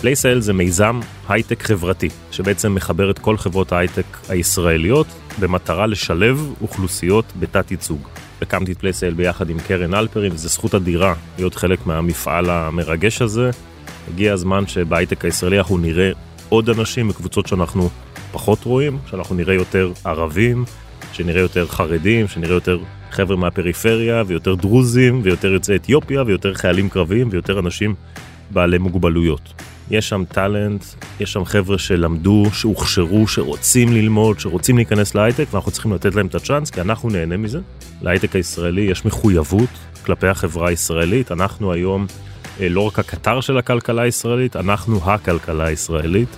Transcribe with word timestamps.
PLACE 0.00 0.29
IL 0.29 0.40
זה 0.40 0.52
מיזם 0.52 1.00
הייטק 1.28 1.62
חברתי, 1.62 2.08
שבעצם 2.30 2.74
מחבר 2.74 3.10
את 3.10 3.18
כל 3.18 3.36
חברות 3.36 3.72
ההייטק 3.72 4.04
הישראליות 4.28 5.06
במטרה 5.40 5.86
לשלב 5.86 6.54
אוכלוסיות 6.60 7.24
בתת 7.38 7.70
ייצוג. 7.70 8.08
הקמתי 8.42 8.72
את 8.72 8.78
PLACE 8.78 9.04
IL 9.04 9.14
ביחד 9.14 9.50
עם 9.50 9.58
קרן 9.58 9.94
אלפרין, 9.94 10.32
וזו 10.32 10.48
זכות 10.48 10.74
אדירה 10.74 11.14
להיות 11.38 11.54
חלק 11.54 11.86
מהמפעל 11.86 12.50
המרגש 12.50 13.22
הזה. 13.22 13.50
הגיע 14.08 14.32
הזמן 14.32 14.66
שבהייטק 14.66 15.24
הישראלי 15.24 15.58
אנחנו 15.58 15.78
נראה 15.78 16.10
עוד 16.48 16.70
אנשים 16.70 17.08
מקבוצות 17.08 17.46
שאנחנו 17.46 17.88
פחות 18.32 18.64
רואים, 18.64 18.98
שאנחנו 19.10 19.34
נראה 19.34 19.54
יותר 19.54 19.92
ערבים, 20.04 20.64
שנראה 21.12 21.40
יותר 21.40 21.66
חרדים, 21.66 22.28
שנראה 22.28 22.54
יותר 22.54 22.78
חבר'ה 23.10 23.36
מהפריפריה, 23.36 24.22
ויותר 24.26 24.54
דרוזים, 24.54 25.20
ויותר 25.22 25.52
יוצאי 25.52 25.76
אתיופיה, 25.76 26.22
ויותר 26.26 26.54
חיילים 26.54 26.88
קרביים, 26.88 27.28
ויותר 27.30 27.58
אנשים 27.58 27.94
בעלי 28.50 28.78
מוגבלויות. 28.78 29.69
יש 29.90 30.08
שם 30.08 30.24
טאלנט, 30.28 30.84
יש 31.20 31.32
שם 31.32 31.44
חבר'ה 31.44 31.78
שלמדו, 31.78 32.44
שהוכשרו, 32.52 33.28
שרוצים 33.28 33.92
ללמוד, 33.92 34.40
שרוצים 34.40 34.76
להיכנס 34.76 35.14
להייטק, 35.14 35.46
ואנחנו 35.50 35.70
צריכים 35.70 35.92
לתת 35.92 36.14
להם 36.14 36.26
את 36.26 36.34
הצ'אנס, 36.34 36.70
כי 36.70 36.80
אנחנו 36.80 37.08
נהנה 37.08 37.36
מזה. 37.36 37.60
להייטק 38.02 38.36
הישראלי 38.36 38.80
יש 38.80 39.04
מחויבות 39.04 39.68
כלפי 40.04 40.28
החברה 40.28 40.68
הישראלית. 40.68 41.32
אנחנו 41.32 41.72
היום 41.72 42.06
אה, 42.60 42.68
לא 42.68 42.80
רק 42.80 42.98
הקטר 42.98 43.40
של 43.40 43.58
הכלכלה 43.58 44.02
הישראלית, 44.02 44.56
אנחנו 44.56 45.10
הכלכלה 45.10 45.66
הישראלית. 45.66 46.28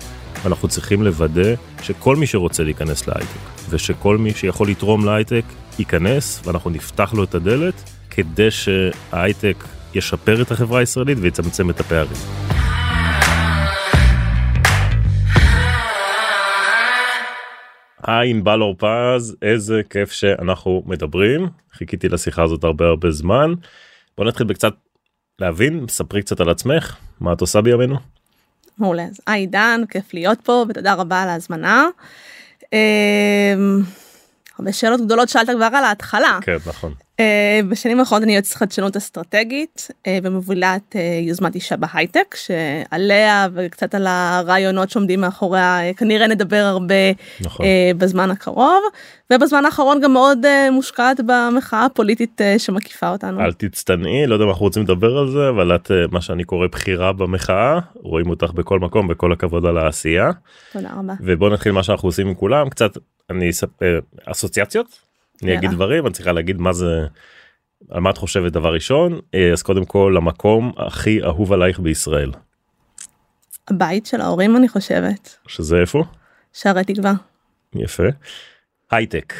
ואנחנו 0.43 0.67
צריכים 0.67 1.03
לוודא 1.03 1.53
שכל 1.81 2.15
מי 2.15 2.27
שרוצה 2.27 2.63
להיכנס 2.63 3.07
להייטק, 3.07 3.39
ושכל 3.69 4.17
מי 4.17 4.33
שיכול 4.33 4.69
לתרום 4.69 5.05
להייטק, 5.05 5.43
ייכנס, 5.79 6.41
ואנחנו 6.45 6.69
נפתח 6.69 7.13
לו 7.13 7.23
את 7.23 7.35
הדלת, 7.35 7.89
כדי 8.09 8.51
שההייטק 8.51 9.63
ישפר 9.93 10.41
את 10.41 10.51
החברה 10.51 10.79
הישראלית 10.79 11.17
ויצמצם 11.21 11.69
את 11.69 11.79
הפערים. 11.79 12.17
היי 18.07 18.29
ענבל 18.29 18.61
אורפז 18.61 19.35
איזה 19.41 19.81
כיף 19.89 20.11
שאנחנו 20.11 20.83
מדברים 20.85 21.49
חיכיתי 21.73 22.09
לשיחה 22.09 22.43
הזאת 22.43 22.63
הרבה 22.63 22.85
הרבה 22.85 23.11
זמן 23.11 23.53
בוא 24.17 24.25
נתחיל 24.25 24.47
בקצת 24.47 24.73
להבין 25.39 25.85
ספרי 25.89 26.21
קצת 26.21 26.39
על 26.39 26.49
עצמך 26.49 26.95
מה 27.19 27.33
את 27.33 27.41
עושה 27.41 27.61
בימינו. 27.61 27.95
מעולה 28.77 29.03
אז 29.03 29.21
היי 29.27 29.39
עידן 29.39 29.81
כיף 29.89 30.13
להיות 30.13 30.41
פה 30.41 30.65
ותודה 30.69 30.93
רבה 30.93 31.21
על 31.21 31.29
ההזמנה. 31.29 31.85
אמ, 32.73 33.81
הרבה 34.59 34.73
שאלות 34.73 35.01
גדולות 35.01 35.29
שאלת 35.29 35.49
כבר 35.55 35.65
על 35.65 35.83
ההתחלה. 35.83 36.39
כן 36.41 36.57
נכון. 36.65 36.93
אה, 37.19 37.59
בשנים 37.69 37.99
האחרונות 37.99 38.23
אני 38.23 38.33
יועצת 38.33 38.55
חדשנות 38.55 38.95
אסטרטגית 38.95 39.87
אה, 40.07 40.17
ומובילת 40.23 40.95
אה, 40.95 41.19
יוזמת 41.21 41.55
אישה 41.55 41.77
בהייטק 41.77 42.35
שעליה 42.35 43.47
וקצת 43.53 43.95
על 43.95 44.07
הרעיונות 44.07 44.89
שעומדים 44.89 45.21
מאחוריה 45.21 45.93
כנראה 45.97 46.27
נדבר 46.27 46.55
הרבה 46.55 46.95
נכון. 47.41 47.65
בזמן 47.97 48.31
הקרוב 48.31 48.83
ובזמן 49.33 49.65
האחרון 49.65 50.01
גם 50.01 50.13
מאוד 50.13 50.39
מושקעת 50.71 51.19
במחאה 51.25 51.85
הפוליטית 51.85 52.41
שמקיפה 52.57 53.09
אותנו. 53.09 53.41
אל 53.41 53.53
תצטנעי 53.53 54.27
לא 54.27 54.35
יודע 54.35 54.45
אם 54.45 54.49
אנחנו 54.49 54.65
רוצים 54.65 54.83
לדבר 54.83 55.17
על 55.17 55.31
זה 55.31 55.49
אבל 55.49 55.75
את 55.75 55.91
מה 56.11 56.21
שאני 56.21 56.43
קורא 56.43 56.67
בחירה 56.67 57.13
במחאה 57.13 57.79
רואים 57.95 58.29
אותך 58.29 58.51
בכל 58.51 58.79
מקום 58.79 59.07
וכל 59.09 59.31
הכבוד 59.31 59.65
על 59.65 59.77
העשייה. 59.77 60.31
תודה 60.73 60.89
רבה. 60.99 61.13
ובוא 61.19 61.49
נתחיל 61.49 61.71
מה 61.71 61.83
שאנחנו 61.83 62.07
עושים 62.07 62.27
עם 62.27 62.33
כולם 62.33 62.69
קצת 62.69 62.97
אני 63.29 63.49
אספר 63.49 63.99
אסוציאציות. 64.25 65.12
אני 65.43 65.57
אגיד 65.57 65.71
דברים 65.71 66.05
אני 66.05 66.13
צריכה 66.13 66.31
להגיד 66.31 66.57
מה 66.57 66.73
זה 66.73 67.07
על 67.89 68.01
מה 68.01 68.09
את 68.09 68.17
חושבת 68.17 68.51
דבר 68.51 68.73
ראשון 68.73 69.19
אה, 69.33 69.51
אז 69.51 69.61
קודם 69.63 69.85
כל 69.85 70.15
המקום 70.17 70.71
הכי 70.77 71.23
אהוב 71.23 71.53
עלייך 71.53 71.79
בישראל. 71.79 72.31
הבית 73.67 74.05
של 74.05 74.21
ההורים 74.21 74.57
אני 74.57 74.69
חושבת. 74.69 75.37
שזה 75.47 75.77
איפה? 75.77 76.03
שערי 76.53 76.83
תקווה. 76.83 77.13
יפה. 77.75 78.03
הייטק. 78.91 79.33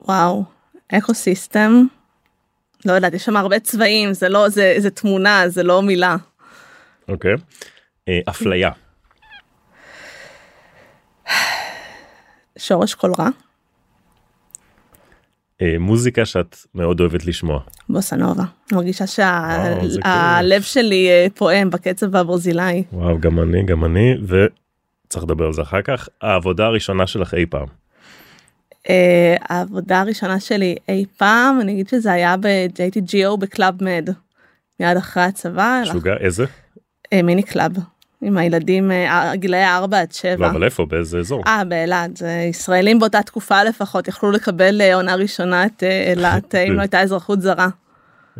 וואו 0.00 0.44
אקו 0.88 1.14
סיסטם. 1.14 1.86
לא 2.84 2.92
יודעת 2.92 3.14
יש 3.14 3.24
שם 3.24 3.36
הרבה 3.36 3.58
צבעים 3.58 4.12
זה 4.12 4.28
לא 4.28 4.48
זה 4.48 4.74
זה 4.78 4.90
תמונה 4.90 5.48
זה 5.48 5.62
לא 5.62 5.82
מילה. 5.82 6.16
אוקיי. 7.08 7.34
אה, 8.08 8.20
אפליה. 8.28 8.70
שורש 12.58 12.94
כל 12.94 13.12
רע. 13.18 13.28
אה, 15.62 15.78
מוזיקה 15.78 16.24
שאת 16.24 16.56
מאוד 16.74 17.00
אוהבת 17.00 17.26
לשמוע. 17.26 17.60
בוסה 17.88 18.16
נובה. 18.16 18.44
מרגישה 18.72 19.06
שהלב 19.06 20.62
שלי 20.62 21.08
אה, 21.08 21.26
פועם 21.34 21.70
בקצב 21.70 22.16
הברזילאי. 22.16 22.84
וואו 22.92 23.20
גם 23.20 23.40
אני 23.40 23.62
גם 23.62 23.84
אני 23.84 24.14
וצריך 24.22 25.24
לדבר 25.24 25.46
על 25.46 25.52
זה 25.52 25.62
אחר 25.62 25.82
כך 25.82 26.08
העבודה 26.22 26.66
הראשונה 26.66 27.06
שלך 27.06 27.34
אי 27.34 27.46
פעם. 27.46 27.66
אה, 28.88 29.36
העבודה 29.40 30.00
הראשונה 30.00 30.40
שלי 30.40 30.76
אי 30.88 31.04
פעם 31.16 31.60
אני 31.60 31.72
אגיד 31.72 31.88
שזה 31.88 32.12
היה 32.12 32.36
ב- 32.36 32.86
GO 32.86 33.36
ב- 33.36 33.52
Club 33.52 33.84
Med. 33.84 34.10
מיד 34.80 34.96
אחרי 34.96 35.22
הצבא. 35.22 35.82
משוגע 35.84 36.14
איזה? 36.20 36.44
mini 37.22 37.42
club. 37.42 37.72
עם 38.22 38.38
הילדים 38.38 38.90
אה, 38.90 39.32
גילאי 39.34 39.64
4 39.64 40.00
עד 40.00 40.12
7. 40.12 40.36
לא, 40.38 40.50
אבל 40.50 40.64
איפה? 40.64 40.86
באיזה 40.86 41.18
אזור? 41.18 41.42
אה, 41.46 41.64
באילת. 41.64 42.22
ישראלים 42.50 42.98
באותה 42.98 43.22
תקופה 43.22 43.64
לפחות 43.64 44.08
יכלו 44.08 44.30
לקבל 44.30 44.80
אה, 44.80 44.94
עונה 44.94 45.14
ראשונה 45.14 45.66
את 45.66 45.82
אה, 45.82 46.10
אילת 46.10 46.54
אם 46.54 46.72
לא 46.72 46.80
הייתה 46.86 47.00
אזרחות 47.00 47.40
זרה. 47.42 47.68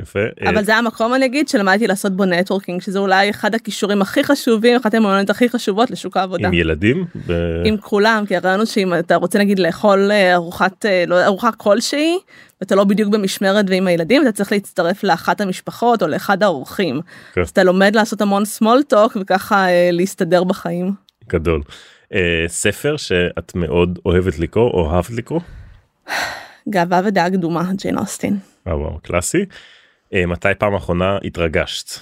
יפה. 0.00 0.20
אבל 0.48 0.64
זה 0.64 0.76
המקום 0.76 1.14
אני 1.14 1.26
אגיד 1.26 1.48
שלמדתי 1.48 1.86
לעשות 1.86 2.12
בו 2.12 2.24
networking 2.24 2.82
שזה 2.82 2.98
אולי 2.98 3.30
אחד 3.30 3.54
הכישורים 3.54 4.02
הכי 4.02 4.24
חשובים 4.24 4.76
אחת 4.76 4.94
המיומנויות 4.94 5.30
הכי 5.30 5.48
חשובות 5.48 5.90
לשוק 5.90 6.16
העבודה. 6.16 6.48
עם 6.48 6.54
ילדים? 6.54 7.04
ב... 7.26 7.32
עם 7.64 7.76
כולם 7.76 8.24
כי 8.28 8.36
הרעיון 8.36 8.60
הוא 8.60 8.66
שאם 8.66 8.94
אתה 8.94 9.16
רוצה 9.16 9.38
נגיד 9.38 9.58
לאכול 9.58 10.10
ארוחת 10.34 10.84
לא 11.06 11.24
ארוחה 11.24 11.52
כלשהי 11.52 12.18
ואתה 12.60 12.74
לא 12.74 12.84
בדיוק 12.84 13.12
במשמרת 13.12 13.64
ועם 13.68 13.86
הילדים 13.86 14.22
אתה 14.22 14.32
צריך 14.32 14.52
להצטרף 14.52 15.04
לאחת 15.04 15.40
המשפחות 15.40 16.02
או 16.02 16.08
לאחד 16.08 16.42
האורחים. 16.42 17.00
כן. 17.32 17.40
אז 17.40 17.48
אתה 17.48 17.64
לומד 17.64 17.96
לעשות 17.96 18.20
המון 18.20 18.42
small 18.42 18.94
talk 18.94 19.18
וככה 19.20 19.68
אה, 19.68 19.88
להסתדר 19.92 20.44
בחיים. 20.44 20.92
גדול. 21.28 21.62
אה, 22.14 22.44
ספר 22.48 22.96
שאת 22.96 23.54
מאוד 23.54 23.98
אוהבת 24.06 24.38
לקרוא 24.38 24.70
או 24.70 24.90
אוהבת 24.90 25.10
לקרוא? 25.10 25.40
גאווה 26.68 27.00
ודעה 27.04 27.30
קדומה 27.30 27.72
ג'יין 27.78 27.98
אוסטין. 27.98 28.38
אה, 28.68 28.78
וואו 28.78 28.98
קלאסי. 29.02 29.44
אה, 30.14 30.26
מתי 30.26 30.48
פעם 30.58 30.74
אחרונה 30.74 31.18
התרגשת? 31.24 32.00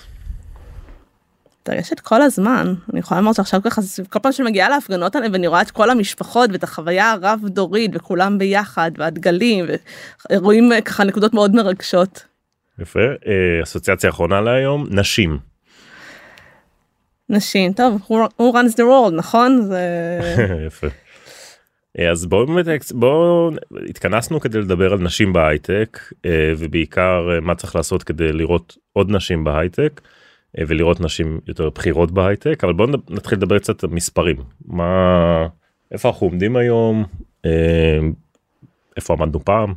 מתרגשת 1.69 2.01
כל 2.01 2.23
הזמן 2.23 2.75
אני 2.93 3.01
יכולה 3.01 3.21
לומר 3.21 3.33
שעכשיו 3.33 3.61
ככה 3.63 3.81
כל 4.09 4.19
פעם 4.19 4.33
שמגיעה 4.33 4.69
להפגנות 4.69 5.17
האלה 5.17 5.27
ואני 5.33 5.47
רואה 5.47 5.63
את 5.63 5.71
כל 5.71 5.91
המשפחות 5.91 6.51
ואת 6.53 6.63
החוויה 6.63 7.13
הרב 7.13 7.41
דורית 7.45 7.91
וכולם 7.95 8.39
ביחד 8.39 8.91
והדגלים 8.99 9.65
ורואים 10.33 10.73
אה, 10.73 10.81
ככה 10.81 11.05
נקודות 11.05 11.35
מאוד 11.35 11.55
מרגשות. 11.55 12.25
יפה 12.79 13.01
אה, 13.01 13.63
אסוציאציה 13.63 14.11
אחרונה 14.11 14.41
להיום 14.41 14.87
נשים. 14.91 15.39
נשים 17.29 17.73
טוב 17.73 18.03
who 18.09 18.55
runs 18.55 18.73
the 18.73 18.85
world 18.85 19.13
נכון 19.13 19.63
זה 19.63 19.81
יפה. 20.67 20.87
אז 22.11 22.27
בואו 22.27 22.47
באמת 22.47 22.67
בואו 22.95 23.51
התכנסנו 23.89 24.41
כדי 24.41 24.59
לדבר 24.59 24.93
על 24.93 24.99
נשים 24.99 25.33
בהייטק 25.33 25.99
ובעיקר 26.59 27.29
מה 27.43 27.55
צריך 27.55 27.77
לעשות 27.77 28.03
כדי 28.03 28.33
לראות 28.33 28.77
עוד 28.93 29.11
נשים 29.11 29.45
בהייטק. 29.45 30.01
אה, 30.59 30.65
ולראות 30.69 31.01
נשים 31.01 31.41
יותר 31.47 31.71
בכירות 31.71 32.11
בהייטק 32.11 32.65
אבל 32.65 32.73
בוא 32.73 32.87
נתחיל 33.11 33.39
לדבר 33.39 33.59
קצת 33.59 33.85
על 33.85 33.91
מספרים. 33.91 34.37
מה 34.67 35.47
איפה 35.93 36.09
אנחנו 36.09 36.27
עומדים 36.27 36.57
היום? 36.57 37.05
אה, 37.45 37.99
איפה 38.97 39.15
עמדנו 39.15 39.45
פעם. 39.45 39.75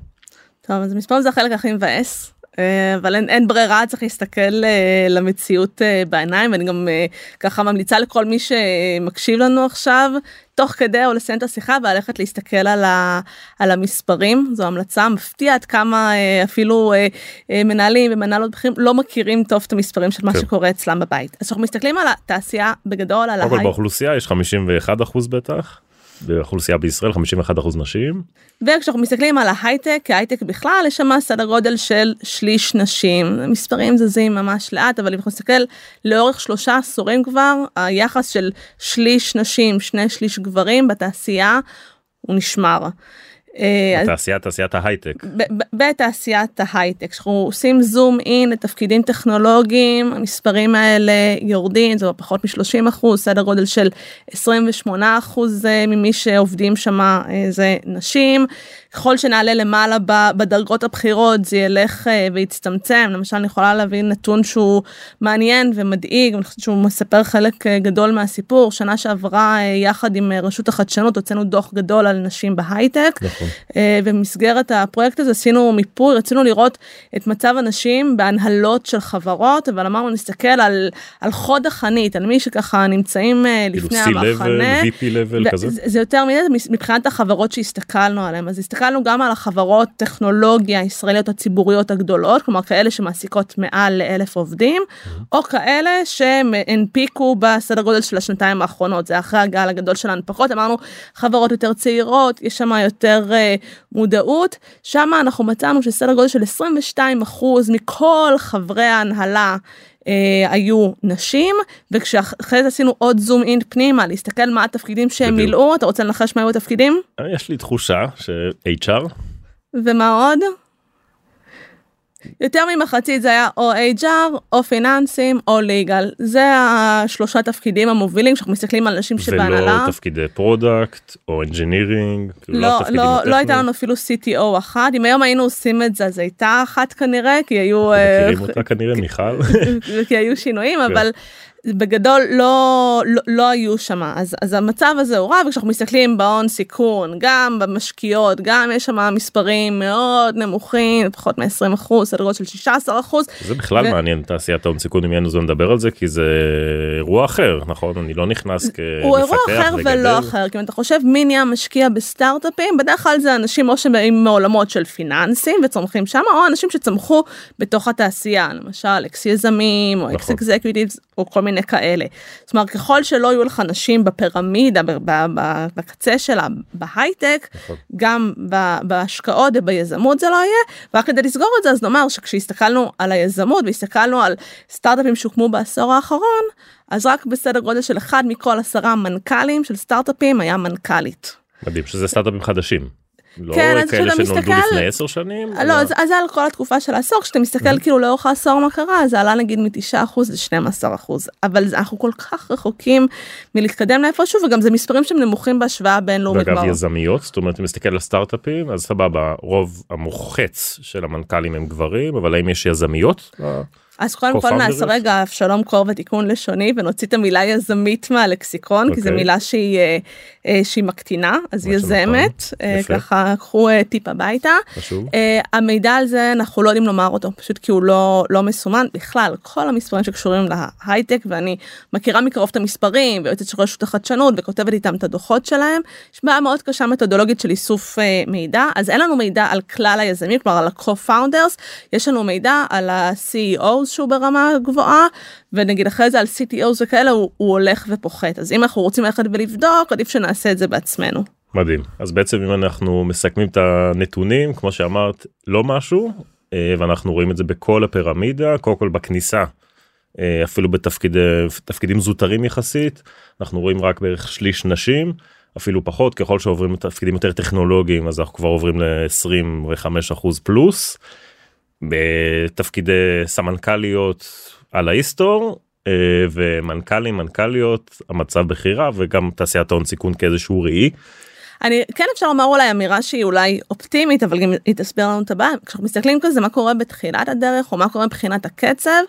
טוב 0.62 0.76
אז 0.76 0.94
מספרים 0.94 1.22
זה 1.22 1.30
החלק 1.30 1.52
הכי 1.52 1.74
מבאס 1.74 2.34
אה, 2.60 2.96
אבל 2.96 3.16
אין, 3.16 3.30
אין 3.30 3.48
ברירה 3.48 3.84
צריך 3.88 4.04
להסתכל 4.04 4.52
למציאות 5.10 5.82
בעיניים. 6.10 6.52
ואני 6.52 6.66
גם 6.66 6.88
ככה 7.40 7.64
ממליצה 7.64 8.00
לכל 8.00 8.26
מי 8.26 8.38
שמקשיב 8.40 9.40
לנו 9.40 9.66
עכשיו 9.66 10.12
תוך 10.58 10.72
כדי 10.72 11.06
או 11.06 11.14
לסיים 11.14 11.38
את 11.38 11.44
השיחה 11.44 11.78
וללכת 11.84 12.20
להסתכל 12.20 12.68
על, 12.68 12.84
ה, 12.84 13.20
על 13.60 13.72
המספרים 13.72 14.52
זו 14.54 14.64
המלצה 14.64 15.10
מפתיע 15.10 15.54
עד 15.54 15.66
כמה 15.66 16.16
אה, 16.16 16.44
אפילו 16.44 16.94
אה, 16.94 17.08
אה, 17.52 17.64
מנהלים 17.64 18.12
ומנהלות 18.14 18.52
בכירים 18.52 18.76
לא 18.78 18.94
מכירים 18.94 19.44
טוב 19.44 19.64
את 19.68 19.74
המספרים 19.74 20.12
של 20.12 20.26
מה 20.26 20.34
כן. 20.34 20.40
שקורה 20.40 20.70
אצלם 20.70 21.00
בבית 21.00 21.38
אז 21.42 21.48
אנחנו 21.52 21.64
מסתכלים 21.64 21.98
על 21.98 22.08
התעשייה 22.08 22.74
בגדול 22.86 23.30
על 23.30 23.42
ההייטק. 23.42 23.64
באוכלוסייה 23.64 24.16
יש 24.16 24.28
51 24.28 25.02
אחוז 25.02 25.28
בטח. 25.28 25.80
באוכלוסייה 26.22 26.78
בישראל 26.78 27.14
51 27.14 27.60
אחוז 27.60 27.78
נשים. 27.78 28.24
וכשאנחנו 28.62 29.02
מסתכלים 29.02 29.38
על 29.38 29.48
ההייטק 29.48 30.08
ההייטק 30.10 30.42
בכלל 30.42 30.84
יש 30.88 30.98
שם 30.98 31.10
סדר 31.20 31.46
גודל 31.46 31.78
של 31.78 32.14
שליש 32.24 32.76
נשים 32.76 33.52
מספרים 33.52 33.98
זזים 33.98 34.36
ממש 34.36 34.74
לאט 34.74 35.00
אבל 35.00 35.08
אם 35.08 35.14
אנחנו 35.14 35.30
נסתכל 35.30 35.62
לאורך 36.06 36.40
שלושה 36.40 36.78
עשורים 36.78 37.24
כבר 37.24 37.64
היחס 37.76 38.30
של 38.30 38.52
שליש 38.80 39.36
נשים 39.36 39.80
שני 39.80 40.10
שליש 40.10 40.40
גברים 40.40 40.88
בתעשייה 40.88 41.60
הוא 42.22 42.36
נשמר. 42.36 42.80
אה, 43.60 44.02
אז- 44.02 44.08
תעשיית 44.42 44.76
ההייטק. 44.76 45.14
בתעשיית 45.74 46.60
ההייטק 46.60 47.12
אנחנו 47.12 47.32
עושים 47.32 47.82
זום 47.82 48.18
אין 48.26 48.50
לתפקידים 48.50 49.02
טכנולוגיים 49.02 50.14
המספרים 50.14 50.76
האלה 50.76 51.12
יורדים 51.42 51.98
זה 51.98 52.06
פחות 52.18 52.46
מ-30 52.46 52.90
אחוז 52.90 53.24
סדר 53.24 53.42
גודל 53.42 53.66
של 53.66 53.90
28 54.32 55.18
אחוז 55.18 55.66
אה, 55.66 55.86
ממי 55.88 56.14
שעובדים 56.14 56.76
שם 56.76 57.00
זה 57.50 57.78
נשים 57.86 58.46
ככל 58.94 59.18
שנעלה 59.18 59.54
למעלה 59.54 59.98
בדרגות 60.38 60.84
הבכירות 60.84 61.46
זה 61.46 61.58
ילך 61.58 62.08
אה, 62.08 62.28
ויצטמצם 62.34 63.10
למשל 63.10 63.36
אני 63.36 63.48
יכולה 63.48 63.76
להביא 63.76 64.04
נתון 64.04 64.44
שהוא 64.44 64.82
מעניין 65.22 65.72
ומדאיג 65.76 66.34
אני 66.34 66.44
חושבת 66.44 66.60
שהוא 66.60 66.84
מספר 66.84 67.24
חלק 67.24 67.68
אה, 67.68 67.80
גדול 67.80 68.12
מהסיפור 68.12 68.72
שנה 68.72 68.98
שעברה 68.98 69.58
אה, 69.60 69.64
יחד 69.64 70.16
עם 70.16 70.32
רשות 70.32 70.68
החדשנות 70.68 71.16
הוצאנו 71.16 71.44
דוח 71.44 71.74
גדול 71.74 72.08
על 72.08 72.18
נשים 72.18 72.56
בהייטק. 72.56 73.20
נכון. 73.22 73.48
במסגרת 74.04 74.72
הפרויקט 74.72 75.20
הזה 75.20 75.32
עשינו 75.32 75.72
מיפוי 75.72 76.16
רצינו 76.16 76.44
לראות 76.44 76.78
את 77.18 77.28
מצב 77.28 77.56
הנשים 77.58 78.18
בהנהלות 78.18 78.86
של 78.86 79.00
חברות 79.00 79.70
אבל 79.70 79.86
אמרנו 79.86 80.10
נסתכל 80.10 80.48
על 80.48 80.90
על 81.22 81.32
חוד 81.32 81.66
החנית 81.66 82.16
על 82.16 82.26
מי 82.26 82.40
שככה 82.40 82.88
נמצאים 82.88 83.46
כאילו 83.72 83.86
לפני 83.88 84.04
C-level, 84.04 84.28
המחנה. 84.28 84.82
VP 84.82 85.02
level 85.02 85.52
כזה. 85.52 85.70
זה, 85.70 85.82
זה 85.86 86.00
יותר 86.00 86.26
מזה 86.26 86.40
זה 86.44 86.70
מבחינת 86.72 87.06
החברות 87.06 87.52
שהסתכלנו 87.52 88.26
עליהן 88.26 88.48
אז 88.48 88.60
הסתכלנו 88.78 89.04
גם 89.04 89.22
על 89.22 89.32
החברות 89.32 89.90
טכנולוגיה 89.98 90.80
הישראליות 90.80 91.30
הציבוריות 91.30 91.92
הגדולות 91.92 92.42
כלומר 92.42 92.62
כאלה 92.62 92.92
שמעסיקות 92.92 93.54
מעל 93.58 93.98
לאלף 93.98 94.36
עובדים 94.36 94.82
או 95.32 95.44
כאלה 95.44 95.90
שהנפיקו 96.06 97.36
בסדר 97.36 97.82
גודל 97.82 98.02
של 98.02 98.18
השנתיים 98.18 98.62
האחרונות 98.62 99.08
זה 99.08 99.20
אחרי 99.20 99.40
הגל 99.40 99.70
הגדול 99.70 99.96
של 99.96 100.10
ההנפקות 100.10 100.52
אמרנו 100.52 100.78
חברות 101.16 101.52
יותר 101.52 101.74
צעירות 101.74 102.42
יש 102.42 102.58
שם 102.58 102.72
יותר 102.84 103.26
uh, 103.30 103.66
מודעות 103.92 104.58
שם 104.84 105.10
אנחנו 105.22 105.44
מצאנו 105.44 105.84
שסדר 105.84 106.14
גודל 106.14 106.28
של 106.28 106.44
22 106.44 107.22
אחוז 107.22 107.70
מכל 107.70 108.34
חברי 108.38 108.86
ההנהלה. 108.86 109.58
Uh, 110.08 110.10
היו 110.50 110.92
נשים 111.04 111.56
וכשאחרי 111.92 112.62
זה 112.62 112.68
עשינו 112.68 112.96
עוד 112.98 113.20
זום 113.20 113.44
אין 113.44 113.60
פנימה 113.70 114.08
להסתכל 114.08 114.50
מה 114.50 114.64
התפקידים 114.64 115.10
שהם 115.10 115.34
בדיוק. 115.34 115.46
מילאו 115.46 115.76
אתה 115.76 115.86
רוצה 115.86 116.04
לנחש 116.04 116.36
מה 116.36 116.42
היו 116.42 116.50
התפקידים 116.50 117.02
יש 117.36 117.50
לי 117.50 117.58
תחושה 117.58 118.06
ש-HR 118.16 119.08
ומה 119.74 120.28
עוד? 120.28 120.40
יותר 122.42 122.64
ממחצית 122.76 123.22
זה 123.22 123.30
היה 123.30 123.48
או 123.58 123.72
HR 123.74 124.38
או 124.54 124.64
פיננסים 124.64 125.40
או 125.48 125.62
ליגל 125.62 126.12
זה 126.18 126.44
השלושה 126.56 127.42
תפקידים 127.42 127.90
המובילים 127.90 128.36
כשאנחנו 128.36 128.54
מסתכלים 128.54 128.88
על 128.88 129.00
נשים 129.00 129.18
שבהנהלה. 129.18 129.82
ולא 129.82 129.92
תפקידי 129.92 130.28
product 130.34 131.18
או 131.28 131.44
engineering. 131.44 132.32
לא, 132.48 132.80
לא, 132.90 133.20
לא 133.26 133.36
הייתה 133.36 133.58
לנו 133.58 133.72
אפילו 133.72 133.94
CTO 133.94 134.58
אחת, 134.58 134.94
אם 134.94 135.06
היום 135.06 135.22
היינו 135.22 135.44
עושים 135.44 135.84
את 135.84 135.96
זה 135.96 136.06
אז 136.06 136.18
הייתה 136.18 136.62
אחת 136.64 136.94
כנראה, 136.94 137.40
כי 137.48 137.56
היו, 137.56 137.94
אה, 137.94 138.20
מכירים 138.22 138.50
אותה 138.50 138.64
כנראה 138.64 138.96
מיכל. 138.96 139.38
כי 140.08 140.18
היו 140.18 140.38
שינויים, 140.38 140.80
כן. 140.80 140.92
אבל 140.92 141.12
בגדול 141.74 142.22
לא, 142.30 143.02
לא, 143.06 143.22
לא 143.28 143.50
היו 143.50 143.78
שם, 143.78 144.04
אז, 144.04 144.36
אז 144.42 144.54
המצב 144.54 144.96
הזה 145.00 145.18
הוא 145.18 145.30
רע, 145.30 145.38
וכשאנחנו 145.48 145.70
מסתכלים 145.70 146.18
בהון 146.18 146.48
סיכון, 146.48 147.14
גם 147.18 147.60
במשקיעות, 147.60 148.42
גם 148.42 148.70
יש 148.74 148.86
שם 148.86 149.14
מספרים 149.14 149.80
מאוד 149.80 150.36
נמוכים, 150.38 151.12
פחות 151.12 151.38
מ-20 151.38 151.74
אחוז, 151.74 152.10
סדר 152.10 152.24
גודל 152.24 152.34
של 152.34 152.46
16 152.46 153.00
אחוז. 153.00 153.26
זה 153.48 153.56
בכלל 153.56 153.88
ו- 153.88 153.92
מעניין 153.92 154.22
תעשיית 154.22 154.66
ההון 154.66 154.80
סיכון 154.80 155.04
אם 155.04 155.12
יהיה 155.12 155.20
לנו 155.20 155.30
זמן 155.30 155.44
לדבר 155.44 155.72
על 155.72 155.80
זה 155.80 155.92
כי 155.92 156.08
זה 156.08 156.24
אירוע 156.98 157.26
אחר 157.26 157.60
נכון 157.68 157.94
אני 157.98 158.14
לא 158.14 158.26
נכנס 158.28 158.64
כמפתח 158.64 158.82
הוא 159.04 159.18
אירוע 159.18 159.38
אחר 159.48 159.76
לגדל. 159.76 160.00
ולא 160.00 160.20
אחר, 160.20 160.50
כי 160.50 160.58
אם 160.58 160.64
אתה 160.64 160.72
חושב 160.72 161.00
מי 161.04 161.26
נהיה 161.26 161.46
משקיע 161.46 161.90
בסטארט-אפים, 161.90 162.78
בדרך 162.78 163.04
כלל 163.04 163.20
זה 163.20 163.36
אנשים 163.36 163.70
או 163.70 163.78
שבאים 163.78 164.24
מעולמות 164.24 164.70
של 164.70 164.84
פיננסים 164.84 165.56
וצומחים 165.64 166.06
שם, 166.06 166.22
או 166.34 166.48
אנשים 166.48 166.70
שצמחו 166.70 167.24
בתוך 167.60 167.88
התעשייה, 167.88 168.50
למשל 168.54 169.06
אקס 169.06 169.26
יזמים, 169.26 170.02
או 170.02 170.12
אקס 170.12 170.24
נכון. 170.24 170.36
executives, 170.36 171.00
או 171.18 171.26
כל 171.30 171.42
מיני 171.42 171.57
כאלה. 171.62 172.06
זאת 172.46 172.54
אומרת, 172.54 172.70
ככל 172.70 173.04
שלא 173.04 173.28
יהיו 173.28 173.44
לך 173.44 173.62
נשים 173.68 174.04
בפירמידה, 174.04 174.82
בקצה 175.76 176.20
שלה, 176.20 176.48
בהייטק, 176.74 177.48
נכון. 177.56 177.76
גם 177.96 178.34
בהשקעות 178.84 179.54
וביזמות 179.56 180.20
זה 180.20 180.30
לא 180.30 180.36
יהיה, 180.36 180.90
ורק 180.94 181.06
כדי 181.06 181.22
לסגור 181.22 181.52
את 181.58 181.64
זה, 181.64 181.72
אז 181.72 181.84
נאמר 181.84 182.08
שכשהסתכלנו 182.08 182.92
על 182.98 183.12
היזמות 183.12 183.66
והסתכלנו 183.66 184.22
על 184.22 184.36
סטארט-אפים 184.70 185.16
שהוקמו 185.16 185.50
בעשור 185.50 185.94
האחרון, 185.94 186.44
אז 186.92 187.06
רק 187.06 187.26
בסדר 187.26 187.60
גודל 187.60 187.82
של 187.82 187.98
אחד 187.98 188.24
מכל 188.28 188.60
עשרה 188.60 188.96
מנכ"לים 188.96 189.64
של 189.64 189.76
סטארט-אפים 189.76 190.42
היה 190.42 190.58
מנכ"לית. 190.58 191.36
מדהים 191.68 191.86
שזה 191.86 192.08
סטארט-אפים 192.08 192.42
חדשים. 192.42 193.07
לא 193.40 193.54
כן, 193.56 193.78
אז 193.84 193.90
כאלה 193.92 194.12
שנולדו 194.12 194.34
מסתכל- 194.34 194.52
לפני 194.72 194.86
עשר 194.88 195.08
שנים. 195.08 195.54
לא, 195.66 195.74
אז 195.74 195.92
אז 195.96 196.08
זה 196.08 196.16
על 196.18 196.28
כל 196.30 196.46
התקופה 196.48 196.80
של 196.80 196.94
העשור, 196.94 197.22
כשאתה 197.22 197.40
מסתכל 197.40 197.80
כאילו 197.80 198.00
לאורך 198.00 198.26
העשור 198.26 198.60
מה 198.60 198.70
קרה, 198.72 199.08
זה 199.08 199.20
עלה 199.22 199.36
נגיד 199.36 199.60
מ-9% 199.60 199.98
ל-12%, 200.30 201.14
אבל 201.44 201.68
זה- 201.68 201.78
אנחנו 201.78 202.00
כל 202.00 202.12
כך 202.18 202.52
רחוקים 202.52 203.08
מלהתקדם 203.56 204.02
לאיפשהו, 204.02 204.40
וגם 204.46 204.62
זה 204.62 204.72
מספרים 204.72 205.04
שהם 205.04 205.20
נמוכים 205.20 205.60
בהשוואה 205.60 206.00
בינלאומית. 206.02 206.48
ואגב. 206.48 206.64
יזמיות 206.66 207.22
זאת 207.22 207.38
אומרת 207.38 207.60
אם 207.60 207.64
מסתכל 207.64 207.90
על 207.90 208.00
סטארט-אפים 208.00 208.70
אז 208.70 208.82
סבבה 208.84 209.34
רוב 209.42 209.84
המוחץ 209.90 210.80
של 210.82 211.04
המנכ"לים 211.04 211.56
הם 211.56 211.66
גברים 211.66 212.16
אבל 212.16 212.34
האם 212.36 212.50
יש 212.50 212.66
יזמיות? 212.66 213.36
אז 213.98 214.16
קודם 214.16 214.42
כל? 214.42 214.52
נעשה 214.52 214.86
רגע 214.86 215.22
אבשלום 215.22 215.64
קור 215.64 215.86
ותיקון 215.88 216.28
לשוני 216.28 216.74
ונוציא 216.78 217.08
את 217.08 217.14
המילה 217.14 217.46
יזמית 217.46 218.12
מהלקסיקון 218.12 218.96
כי 218.96 219.02
זו 219.02 219.10
אוקיי. 219.10 219.16
מילה 219.18 219.40
שהיא 219.40 219.78
אה, 219.78 219.98
אה, 220.48 220.62
שהיא 220.64 220.84
מקטינה 220.84 221.38
אז 221.52 221.68
יזמת. 221.68 222.44
אה. 222.62 222.80
ככה 222.90 223.34
קחו 223.40 223.70
אה, 223.70 223.82
טיפ 223.90 224.08
הביתה. 224.08 224.50
חשוב. 224.74 225.06
אה, 225.14 225.40
המידע 225.54 225.92
על 225.92 226.06
זה 226.06 226.32
אנחנו 226.32 226.64
לא 226.64 226.70
יודעים 226.70 226.86
לומר 226.86 227.08
אותו 227.08 227.32
פשוט 227.36 227.58
כי 227.58 227.72
הוא 227.72 227.84
לא 227.84 228.26
לא 228.30 228.44
מסומן 228.44 228.86
בכלל 228.94 229.36
כל 229.42 229.70
המספרים 229.70 230.04
שקשורים 230.04 230.46
להייטק 230.88 231.22
ואני 231.26 231.58
מכירה 231.94 232.22
מקרוב 232.22 232.50
את 232.52 232.56
המספרים 232.56 233.24
ויועצת 233.24 233.46
של 233.48 233.62
רשות 233.62 233.84
החדשנות 233.84 234.34
וכותבת 234.38 234.74
איתם 234.74 234.96
את 234.96 235.04
הדוחות 235.04 235.46
שלהם 235.46 235.82
יש 236.14 236.20
בעיה 236.24 236.40
מאוד 236.40 236.62
קשה 236.62 236.88
מתודולוגית 236.88 237.40
של 237.40 237.50
איסוף 237.50 238.00
אה, 238.00 238.24
מידע 238.28 238.66
אז 238.76 238.90
אין 238.90 239.00
לנו 239.00 239.16
מידע 239.16 239.46
על 239.46 239.62
כלל 239.62 239.98
היזמים 240.00 240.40
כלומר 240.40 240.58
על 240.58 240.68
ה-co-founders 240.68 241.62
יש 241.94 242.08
לנו 242.08 242.24
מידע 242.24 242.66
על 242.70 242.90
ה-CEOs 242.90 243.87
שהוא 243.88 244.10
ברמה 244.10 244.52
גבוהה 244.64 245.08
ונגיד 245.54 245.88
אחרי 245.88 246.12
זה 246.12 246.20
על 246.20 246.26
CTOs 246.26 246.84
וכאלה 246.84 247.12
הוא, 247.12 247.32
הוא 247.38 247.50
הולך 247.50 247.86
ופוחת 247.90 248.40
אז 248.40 248.52
אם 248.52 248.64
אנחנו 248.64 248.82
רוצים 248.82 249.04
ללכת 249.04 249.24
ולבדוק 249.34 249.92
עדיף 249.92 250.10
שנעשה 250.10 250.52
את 250.52 250.58
זה 250.58 250.68
בעצמנו. 250.68 251.24
מדהים 251.54 251.84
אז 252.00 252.12
בעצם 252.12 252.42
אם 252.44 252.54
אנחנו 252.54 253.06
מסכמים 253.06 253.48
את 253.48 253.58
הנתונים 253.58 254.54
כמו 254.54 254.72
שאמרת 254.72 255.26
לא 255.48 255.64
משהו 255.64 256.12
אה, 256.54 256.76
ואנחנו 256.78 257.14
רואים 257.14 257.32
את 257.32 257.38
זה 257.38 257.44
בכל 257.44 257.84
הפירמידה 257.84 258.58
קודם 258.58 258.78
כל 258.78 258.90
בכניסה 258.90 259.44
אה, 260.20 260.44
אפילו 260.44 260.72
בתפקידי 260.72 261.46
תפקידים 261.66 262.00
זוטרים 262.00 262.46
יחסית 262.46 263.04
אנחנו 263.42 263.60
רואים 263.60 263.82
רק 263.82 264.02
בערך 264.02 264.28
שליש 264.28 264.66
נשים 264.66 265.14
אפילו 265.58 265.84
פחות 265.84 266.16
ככל 266.16 266.40
שעוברים 266.40 266.74
לתפקידים 266.74 267.14
יותר 267.14 267.32
טכנולוגיים 267.32 268.08
אז 268.08 268.20
אנחנו 268.20 268.34
כבר 268.34 268.48
עוברים 268.48 268.82
ל-25% 268.82 270.28
פלוס. 270.44 270.98
בתפקידי 271.82 273.24
סמנכ"ליות 273.26 274.28
על 274.72 274.88
ההיסטור 274.88 275.60
אה, 275.88 275.92
ומנכ"לים 276.32 277.18
מנכ"ליות 277.18 278.02
המצב 278.10 278.48
בכירה 278.48 278.90
וגם 278.94 279.30
תעשיית 279.36 279.72
ההון 279.72 279.86
סיכון 279.86 280.14
כאיזשהו 280.14 280.62
ראי. 280.62 280.90
אני 281.64 281.84
כן 281.96 282.06
אפשר 282.14 282.28
לומר 282.28 282.44
אולי 282.44 282.72
אמירה 282.72 283.02
שהיא 283.02 283.24
אולי 283.24 283.60
אופטימית 283.72 284.24
אבל 284.24 284.40
גם 284.40 284.54
היא 284.66 284.76
תסביר 284.76 285.08
לנו 285.08 285.22
את 285.22 285.32
הבעיה 285.32 285.52
כשאנחנו 285.66 285.84
מסתכלים 285.84 286.20
כזה 286.22 286.42
מה 286.42 286.50
קורה 286.50 286.74
בתחילת 286.74 287.30
הדרך 287.30 287.72
או 287.72 287.78
מה 287.78 287.90
קורה 287.90 288.06
מבחינת 288.06 288.46
הקצב. 288.46 289.02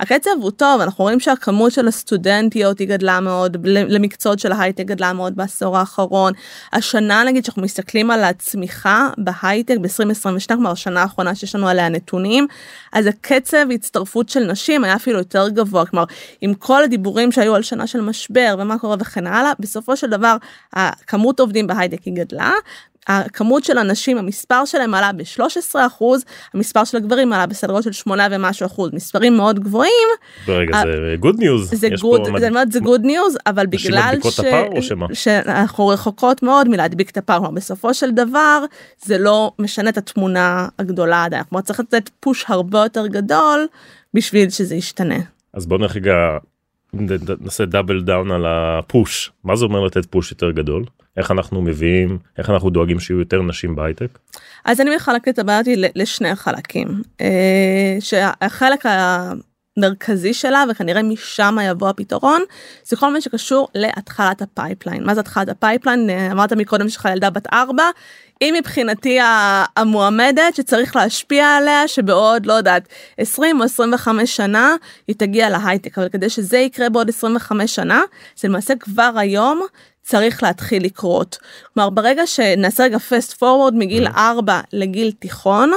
הקצב 0.00 0.30
הוא 0.40 0.50
טוב 0.50 0.80
אנחנו 0.80 1.04
רואים 1.04 1.20
שהכמות 1.20 1.72
של 1.72 1.88
הסטודנטיות 1.88 2.78
היא 2.78 2.88
גדלה 2.88 3.20
מאוד 3.20 3.56
למקצועות 3.64 4.38
של 4.38 4.52
ההייטק 4.52 4.84
גדלה 4.84 5.12
מאוד 5.12 5.36
בעשור 5.36 5.78
האחרון 5.78 6.32
השנה 6.72 7.24
נגיד 7.24 7.44
שאנחנו 7.44 7.62
מסתכלים 7.62 8.10
על 8.10 8.24
הצמיחה 8.24 9.08
בהייטק 9.18 9.76
ב-2022 9.80 10.48
כלומר 10.48 10.70
השנה 10.70 11.02
האחרונה 11.02 11.34
שיש 11.34 11.54
לנו 11.54 11.68
עליה 11.68 11.88
נתונים 11.88 12.46
אז 12.92 13.06
הקצב 13.06 13.66
הצטרפות 13.74 14.28
של 14.28 14.40
נשים 14.40 14.84
היה 14.84 14.96
אפילו 14.96 15.18
יותר 15.18 15.48
גבוה 15.48 15.86
כלומר 15.86 16.04
עם 16.40 16.54
כל 16.54 16.82
הדיבורים 16.82 17.32
שהיו 17.32 17.54
על 17.54 17.62
שנה 17.62 17.86
של 17.86 18.00
משבר 18.00 18.54
ומה 18.58 18.78
קורה 18.78 18.96
וכן 19.00 19.26
הלאה 19.26 19.52
בסופו 19.58 19.96
של 19.96 20.06
דבר 20.06 20.36
הכמות 20.72 21.40
עובדים 21.40 21.66
בהייטק 21.66 22.02
היא 22.02 22.14
גדלה. 22.14 22.52
הכמות 23.06 23.64
של 23.64 23.78
הנשים 23.78 24.18
המספר 24.18 24.64
שלהם 24.64 24.94
עלה 24.94 25.12
ב-13 25.12 25.74
אחוז 25.86 26.24
המספר 26.54 26.84
של 26.84 26.96
הגברים 26.96 27.32
עלה 27.32 27.46
בסדר 27.46 27.72
גודל 27.72 27.82
של 27.82 27.92
8 27.92 28.26
ומשהו 28.30 28.66
אחוז 28.66 28.90
מספרים 28.92 29.36
מאוד 29.36 29.60
גבוהים 29.60 30.08
ברגע 30.46 30.74
אה, 30.74 30.82
זה 30.82 31.14
good 31.20 31.38
news. 31.38 31.70
זה 31.74 31.88
good 32.00 32.20
זה 32.38 32.48
אומרת, 32.48 32.72
זה 32.72 32.80
good 32.80 33.00
news 33.04 33.38
אבל 33.46 33.66
בגלל 33.66 34.14
שמה? 34.80 35.06
שאנחנו 35.12 35.86
רחוקות 35.88 36.42
מאוד 36.42 36.68
מלהדביק 36.68 37.10
את 37.10 37.16
הפער 37.16 37.50
בסופו 37.50 37.94
של 37.94 38.10
דבר 38.10 38.64
זה 39.04 39.18
לא 39.18 39.52
משנה 39.58 39.90
את 39.90 39.98
התמונה 39.98 40.68
הגדולה 40.78 41.24
עדיין 41.24 41.44
כלומר 41.44 41.62
צריך 41.62 41.80
לתת 41.80 42.10
push 42.20 42.44
הרבה 42.48 42.78
יותר 42.82 43.06
גדול 43.06 43.66
בשביל 44.14 44.50
שזה 44.50 44.74
ישתנה. 44.74 45.18
אז 45.54 45.66
בוא 45.66 45.78
נלך 45.78 45.96
רגע 45.96 46.14
נ- 46.94 47.12
נ- 47.12 47.36
נעשה 47.40 47.64
double 47.64 48.02
down 48.02 48.30
על 48.30 48.44
ה- 48.48 48.76
push 48.76 49.32
מה 49.44 49.56
זה 49.56 49.64
אומר 49.64 49.80
לתת 49.80 50.06
push 50.06 50.30
יותר 50.30 50.50
גדול. 50.50 50.84
איך 51.16 51.30
אנחנו 51.30 51.62
מביאים, 51.62 52.18
איך 52.38 52.50
אנחנו 52.50 52.70
דואגים 52.70 53.00
שיהיו 53.00 53.18
יותר 53.18 53.42
נשים 53.42 53.76
בהייטק? 53.76 54.18
אז 54.64 54.80
אני 54.80 54.96
מחלקת 54.96 55.28
את 55.28 55.38
הבעיה 55.38 55.60
לשני 55.94 56.34
חלקים. 56.34 56.88
אה, 57.20 57.96
שהחלק 58.00 58.84
המרכזי 58.86 60.34
שלה 60.34 60.64
וכנראה 60.70 61.02
משם 61.02 61.56
יבוא 61.64 61.88
הפתרון 61.88 62.42
זה 62.84 62.96
כל 62.96 63.12
מה 63.12 63.20
שקשור 63.20 63.68
להתחלת 63.74 64.42
ה- 64.42 64.53
pipeline. 64.53 65.04
מה 65.04 65.14
זה 65.14 65.20
התחלת 65.20 65.48
ה- 65.48 65.59
pipeline? 65.59 66.10
אמרת 66.10 66.52
מקודם 66.52 66.88
שיש 66.88 67.00
לך 67.00 67.08
ילדה 67.12 67.30
בת 67.30 67.52
ארבע, 67.52 67.84
היא 68.40 68.52
מבחינתי 68.52 69.18
המועמדת 69.76 70.54
שצריך 70.54 70.96
להשפיע 70.96 71.46
עליה 71.46 71.88
שבעוד 71.88 72.46
לא 72.46 72.52
יודעת 72.52 72.88
20 73.18 73.60
או 73.60 73.64
25 73.64 74.36
שנה 74.36 74.76
היא 75.08 75.16
תגיע 75.18 75.50
להייטק 75.50 75.98
אבל 75.98 76.08
כדי 76.08 76.28
שזה 76.28 76.58
יקרה 76.58 76.88
בעוד 76.88 77.08
25 77.08 77.74
שנה 77.74 78.02
זה 78.36 78.48
למעשה 78.48 78.74
כבר 78.80 79.12
היום 79.16 79.62
צריך 80.10 80.42
להתחיל 80.42 80.84
לקרות. 80.84 81.38
כלומר 81.74 81.90
ברגע 81.90 82.26
שנעשה 82.26 82.84
רגע 82.84 82.98
פסט 82.98 83.32
פורוורד 83.32 83.74
מגיל 83.74 84.06
4 84.06 84.60
לגיל 84.72 85.12
תיכון 85.12 85.70